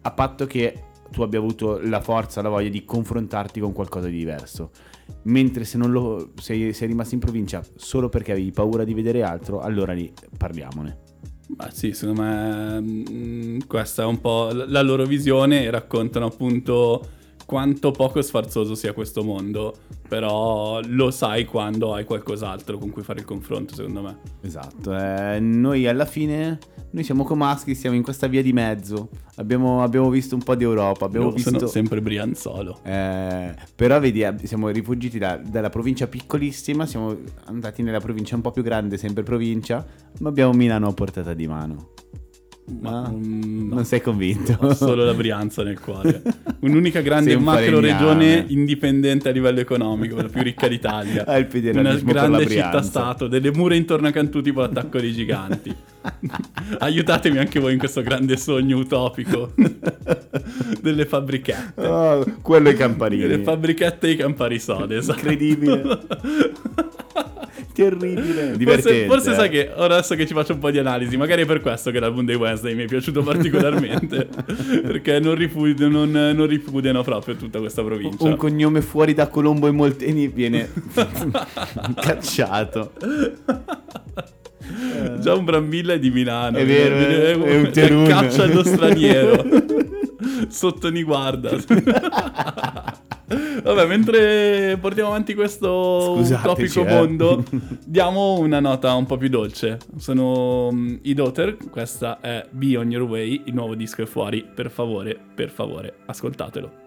a 0.01 0.11
patto 0.11 0.45
che 0.45 0.91
tu 1.13 1.21
abbia 1.21 1.39
avuto 1.39 1.79
la 1.79 2.01
forza, 2.01 2.41
la 2.41 2.49
voglia 2.49 2.69
di 2.69 2.83
confrontarti 2.83 3.59
con 3.59 3.71
qualcosa 3.71 4.07
di 4.07 4.17
diverso. 4.17 4.71
Mentre 5.23 5.63
se 5.63 5.77
non 5.77 5.91
lo 5.91 6.31
sei, 6.39 6.73
sei 6.73 6.87
rimasto 6.87 7.13
in 7.13 7.19
provincia 7.19 7.63
solo 7.75 8.09
perché 8.09 8.31
avevi 8.31 8.51
paura 8.51 8.83
di 8.83 8.93
vedere 8.93 9.21
altro, 9.21 9.61
allora 9.61 9.93
lì 9.93 10.11
parliamone. 10.37 11.02
Ma 11.57 11.69
sì, 11.71 11.93
secondo 11.93 12.21
me 12.21 12.79
mh, 12.79 13.67
questa 13.67 14.03
è 14.03 14.05
un 14.05 14.19
po' 14.19 14.49
la 14.51 14.81
loro 14.81 15.05
visione 15.05 15.63
e 15.63 15.69
raccontano 15.69 16.25
appunto 16.25 17.05
quanto 17.45 17.91
poco 17.91 18.21
sfarzoso 18.21 18.73
sia 18.75 18.93
questo 18.93 19.23
mondo, 19.23 19.75
però 20.13 20.79
lo 20.85 21.09
sai 21.09 21.43
quando 21.43 21.95
hai 21.95 22.03
qualcos'altro 22.03 22.77
con 22.77 22.91
cui 22.91 23.01
fare 23.01 23.21
il 23.21 23.25
confronto, 23.25 23.73
secondo 23.73 24.03
me. 24.03 24.17
Esatto, 24.41 24.95
eh, 24.95 25.39
noi 25.39 25.87
alla 25.87 26.05
fine, 26.05 26.59
noi 26.91 27.03
siamo 27.03 27.23
comaschi, 27.23 27.73
siamo 27.73 27.95
in 27.95 28.03
questa 28.03 28.27
via 28.27 28.43
di 28.43 28.53
mezzo, 28.53 29.09
abbiamo, 29.37 29.81
abbiamo 29.81 30.11
visto 30.11 30.35
un 30.35 30.43
po' 30.43 30.53
di 30.53 30.65
Europa, 30.65 31.05
abbiamo 31.05 31.31
Io 31.31 31.39
sono 31.39 31.57
visto... 31.57 31.71
sempre 31.71 31.99
Brianzolo. 31.99 32.81
Eh, 32.83 33.55
però 33.75 33.99
vedi, 33.99 34.21
eh, 34.21 34.35
siamo 34.43 34.69
rifuggiti 34.69 35.17
da- 35.17 35.37
dalla 35.37 35.69
provincia 35.69 36.05
piccolissima, 36.05 36.85
siamo 36.85 37.17
andati 37.45 37.81
nella 37.81 37.99
provincia 37.99 38.35
un 38.35 38.41
po' 38.41 38.51
più 38.51 38.61
grande, 38.61 38.97
sempre 38.97 39.23
provincia, 39.23 39.83
ma 40.19 40.29
abbiamo 40.29 40.53
Milano 40.53 40.89
a 40.89 40.93
portata 40.93 41.33
di 41.33 41.47
mano. 41.47 41.89
Ma 42.65 43.03
Ah, 43.03 43.09
no, 43.11 43.75
Non 43.75 43.85
sei 43.85 44.01
convinto? 44.01 44.57
ho 44.59 44.73
solo 44.73 45.03
la 45.03 45.13
Brianza 45.13 45.63
nel 45.63 45.79
cuore. 45.79 46.21
Un'unica 46.61 47.01
grande 47.01 47.33
un 47.33 47.43
macro 47.43 47.79
regione 47.81 48.45
indipendente 48.47 49.27
a 49.29 49.31
livello 49.33 49.59
economico, 49.59 50.15
la 50.15 50.29
più 50.29 50.41
ricca 50.41 50.67
d'Italia. 50.67 51.25
Ah, 51.33 51.37
il 51.37 51.47
Una 51.73 51.95
grande 51.95 52.47
città-stato, 52.47 53.27
delle 53.27 53.51
mura 53.51 53.75
intorno 53.75 54.07
a 54.07 54.11
Cantù 54.11 54.41
tipo 54.41 54.61
l'attacco 54.61 54.99
dei 54.99 55.11
giganti. 55.11 55.73
Aiutatemi 56.79 57.37
anche 57.37 57.59
voi 57.59 57.73
in 57.73 57.79
questo 57.79 58.01
grande 58.01 58.37
sogno 58.37 58.77
utopico 58.77 59.53
delle 60.81 61.05
fabbrichette. 61.05 61.81
Oh, 61.85 62.25
quello 62.41 62.69
è 62.69 62.73
Camparini. 62.75 63.27
Le 63.27 63.39
fabbrichette 63.39 64.07
di 64.07 64.15
Campari 64.15 64.59
Sode, 64.59 64.97
esatto. 64.97 65.19
Incredibile. 65.19 65.99
Terribile. 67.73 68.21
Forse, 68.21 68.57
Divertente. 68.57 69.05
forse 69.07 69.31
eh. 69.31 69.35
sai 69.35 69.49
che 69.49 69.71
ora 69.75 69.95
adesso 69.95 70.15
che 70.15 70.27
ci 70.27 70.33
faccio 70.33 70.53
un 70.53 70.59
po' 70.59 70.69
di 70.71 70.77
analisi, 70.77 71.17
magari 71.17 71.41
è 71.41 71.45
per 71.45 71.59
questo 71.59 71.89
che 71.91 71.99
l'album 71.99 72.23
dei 72.25 72.35
Wednesday 72.35 72.75
mi 72.75 72.83
è 72.83 72.85
piaciuto 72.85 73.21
particolarmente. 73.25 74.27
perché 74.83 75.19
non, 75.19 75.35
ripudiano, 75.35 76.05
non, 76.05 76.35
non 76.35 76.45
ripudiano 76.47 77.01
proprio 77.03 77.35
tutta 77.35 77.59
questa 77.59 77.83
provincia. 77.83 78.23
Un 78.23 78.35
cognome 78.35 78.81
fuori 78.81 79.13
da 79.13 79.27
Colombo 79.27 79.67
e 79.67 79.71
Molteni 79.71 80.27
viene 80.27 80.69
cacciato. 81.95 82.91
Già 85.19 85.33
un 85.33 85.43
Brambilla 85.43 85.93
è 85.93 85.99
di 85.99 86.09
Milano. 86.09 86.57
È 86.57 86.65
vero, 86.65 86.95
è- 86.95 87.37
è 87.37 87.55
un 87.57 87.71
terun. 87.71 88.07
Caccia 88.07 88.43
allo 88.43 88.63
straniero. 88.63 89.43
Sotto 90.47 90.89
ni 90.89 91.03
guarda. 91.03 91.49
Vabbè, 93.63 93.85
mentre 93.85 94.77
portiamo 94.79 95.09
avanti 95.09 95.33
questo 95.33 96.15
Scusateci, 96.17 96.43
topico 96.43 96.85
eh. 96.85 96.93
mondo, 96.93 97.43
diamo 97.85 98.37
una 98.39 98.59
nota 98.59 98.93
un 98.93 99.05
po' 99.05 99.17
più 99.17 99.29
dolce. 99.29 99.77
Sono 99.97 100.69
mm, 100.71 100.95
i 101.03 101.13
Daughter, 101.13 101.57
questa 101.69 102.19
è 102.19 102.45
Be 102.49 102.75
On 102.75 102.91
Your 102.91 103.07
Way, 103.07 103.43
il 103.45 103.53
nuovo 103.53 103.75
disco 103.75 104.01
è 104.01 104.05
fuori. 104.05 104.43
Per 104.43 104.69
favore, 104.69 105.17
per 105.33 105.49
favore, 105.49 105.93
ascoltatelo. 106.05 106.82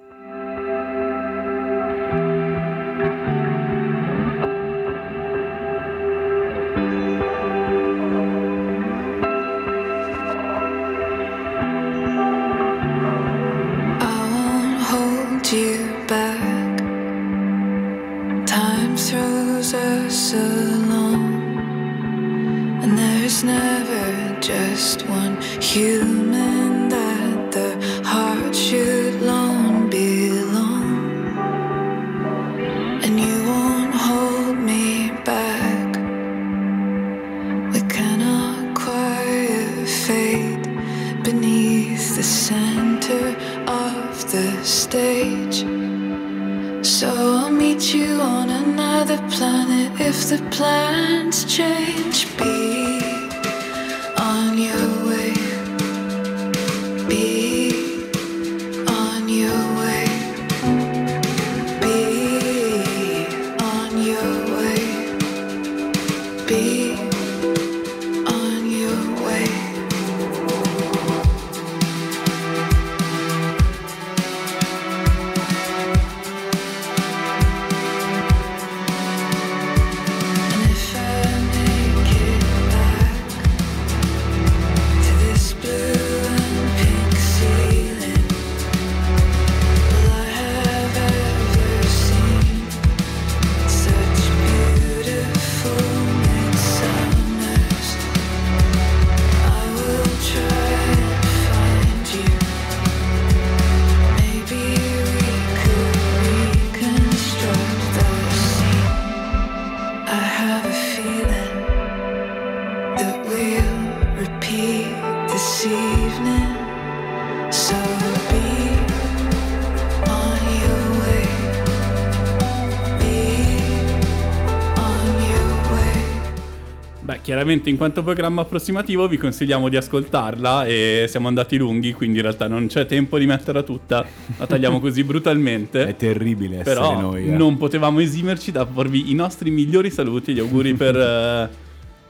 Chiaramente 127.47 127.71
in 127.71 127.77
quanto 127.77 128.03
programma 128.03 128.43
approssimativo 128.43 129.07
vi 129.07 129.17
consigliamo 129.17 129.69
di 129.69 129.77
ascoltarla 129.77 130.67
e 130.67 131.07
siamo 131.09 131.29
andati 131.29 131.57
lunghi, 131.57 131.93
quindi 131.93 132.17
in 132.17 132.23
realtà 132.23 132.49
non 132.49 132.67
c'è 132.67 132.87
tempo 132.87 133.19
di 133.19 133.27
metterla 133.27 133.63
tutta, 133.63 134.05
la 134.37 134.47
tagliamo 134.47 134.81
così 134.81 135.05
brutalmente. 135.05 135.87
È 135.87 135.97
terribile 135.97 136.61
essere 136.61 136.75
Però 136.75 137.01
noi. 137.01 137.29
eh. 137.29 137.31
non 137.31 137.57
potevamo 137.57 138.01
esimerci 138.01 138.51
da 138.51 138.67
porvi 138.67 139.13
i 139.13 139.15
nostri 139.15 139.51
migliori 139.51 139.91
saluti, 139.91 140.35
gli 140.35 140.41
auguri 140.41 140.75
per 140.75 140.97
eh, 140.99 141.49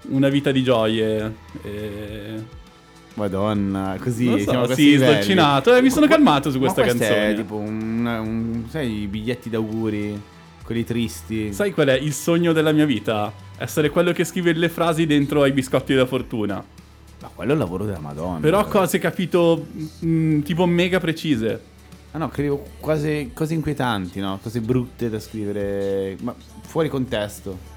una 0.09 0.29
vita 0.31 0.51
di 0.51 0.63
gioie. 0.63 1.35
E... 1.63 2.55
Madonna, 3.15 3.97
così 4.01 4.27
so, 4.27 4.39
siamo 4.39 4.65
questi 4.65 4.91
sì, 4.91 4.97
sdolcinato. 4.97 5.75
Eh, 5.75 5.83
mi 5.83 5.91
sono 5.91 6.07
calmato 6.07 6.51
su 6.51 6.59
questa 6.59 6.83
questo 6.83 6.99
canzone. 6.99 7.31
È 7.31 7.35
tipo 7.35 7.57
un, 7.57 8.07
un- 8.07 8.65
sai 8.69 9.03
i 9.03 9.07
biglietti 9.07 9.51
d'auguri, 9.51 10.21
quelli 10.67 10.85
tristi. 10.85 11.53
Sai 11.53 11.73
qual 11.73 11.87
è 11.87 11.95
il 11.95 12.13
sogno 12.13 12.53
della 12.53 12.73
mia 12.73 12.85
vita? 12.85 13.33
Essere 13.57 13.89
quello 13.89 14.13
che 14.13 14.25
scrive 14.25 14.53
le 14.53 14.69
frasi 14.69 15.07
dentro 15.07 15.43
ai 15.43 15.53
biscotti 15.53 15.95
della 15.95 16.07
fortuna. 16.07 16.63
Ma 17.23 17.31
quello 17.33 17.53
è 17.53 17.55
il 17.55 17.61
lavoro 17.61 17.85
della 17.85 18.01
Madonna. 18.01 18.41
Però 18.41 18.67
cose 18.67 18.99
capito 18.99 19.67
mm, 20.05 20.41
tipo 20.41 20.67
mega 20.67 20.99
precise. 20.99 21.75
Ah 22.11 22.19
no, 22.19 22.29
credo 22.29 22.63
quasi 22.81 23.31
cose 23.33 23.55
inquietanti, 23.55 24.21
no? 24.21 24.39
Cose 24.43 24.61
brutte 24.61 25.09
da 25.09 25.21
scrivere, 25.21 26.17
ma 26.21 26.35
fuori 26.63 26.89
contesto. 26.89 27.75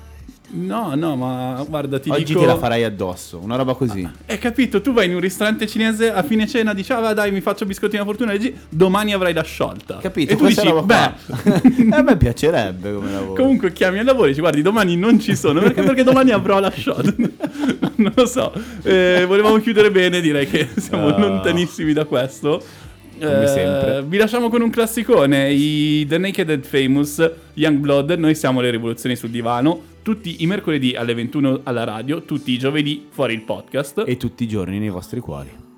No, 0.52 0.96
no, 0.96 1.16
ma 1.16 1.64
guarda, 1.68 2.00
ti 2.00 2.10
Oggi 2.10 2.24
dico... 2.24 2.40
te 2.40 2.46
la 2.48 2.58
farai 2.58 2.84
addosso, 2.84 3.40
una 3.42 3.56
roba 3.56 3.76
così. 3.76 4.08
Hai 4.26 4.40
capito? 4.40 4.82
Tu 4.82 4.92
vai 4.92 5.06
in 5.08 5.14
un 5.14 5.20
ristorante 5.20 5.68
cinese 5.68 6.12
a 6.12 6.24
fine 6.24 6.48
cena, 6.48 6.74
dici, 6.74 6.92
ah, 6.92 7.14
dai, 7.14 7.32
mi 7.32 7.40
faccio 7.42 7.66
biscotti 7.66 7.92
della 7.94 8.04
fortuna, 8.06 8.32
e 8.32 8.38
dici, 8.40 8.56
domani 8.68 9.14
avrai 9.14 9.34
la 9.34 9.44
sciolta. 9.44 9.98
Capito? 10.02 10.34
E 10.34 10.36
tu 10.36 10.48
dici, 10.48 10.62
beh, 10.64 10.84
qua. 10.86 11.14
a 11.98 12.02
me 12.02 12.18
piacerebbe 12.18 12.94
come 12.94 13.12
lavoro. 13.12 13.34
comunque 13.42 13.72
chiami 13.74 14.00
al 14.00 14.06
lavoro 14.06 14.26
e 14.26 14.30
dici, 14.30 14.40
guardi, 14.42 14.62
domani 14.64 14.96
non 14.96 15.20
ci 15.20 15.36
sono, 15.36 15.60
perché, 15.62 15.84
perché 15.84 16.04
domani 16.04 16.32
avrò 16.32 16.60
la 16.60 16.72
sciolta. 16.72 17.14
non 17.98 18.12
lo 18.16 18.26
so. 18.26 18.52
Eh, 18.82 19.26
volevamo 19.28 19.60
chiudere 19.60 19.92
bene, 19.92 20.20
direi 20.20 20.48
che 20.48 20.68
siamo 20.78 21.08
Ah. 21.14 21.18
lontanissimi 21.20 21.94
da 21.94 22.06
questo. 22.06 22.64
Come 23.20 23.44
Eh, 23.44 23.48
sempre. 23.48 24.04
Vi 24.08 24.18
lasciamo 24.18 24.50
con 24.50 24.62
un 24.62 24.70
classicone, 24.70 25.52
i 25.52 26.06
The 26.08 26.18
Naked 26.18 26.50
and 26.50 26.64
Famous, 26.66 27.30
Young 27.56 27.78
Blood, 27.78 28.12
noi 28.12 28.34
siamo 28.34 28.62
le 28.62 28.70
rivoluzioni 28.72 29.16
sul 29.18 29.30
divano, 29.30 29.82
tutti 30.10 30.42
i 30.42 30.48
mercoledì 30.48 30.96
alle 30.96 31.14
21 31.14 31.62
alla 31.66 31.84
radio, 31.84 32.24
tutti 32.24 32.52
i 32.52 32.58
giovedì 32.58 33.06
fuori 33.12 33.36
il 33.36 33.44
podcast. 33.44 34.06
E 34.08 34.18
tutti 34.18 34.44
i 34.44 34.48
giorni 34.48 34.80
nei 34.80 34.90
vostri 34.90 35.20
cuori. 35.20 35.69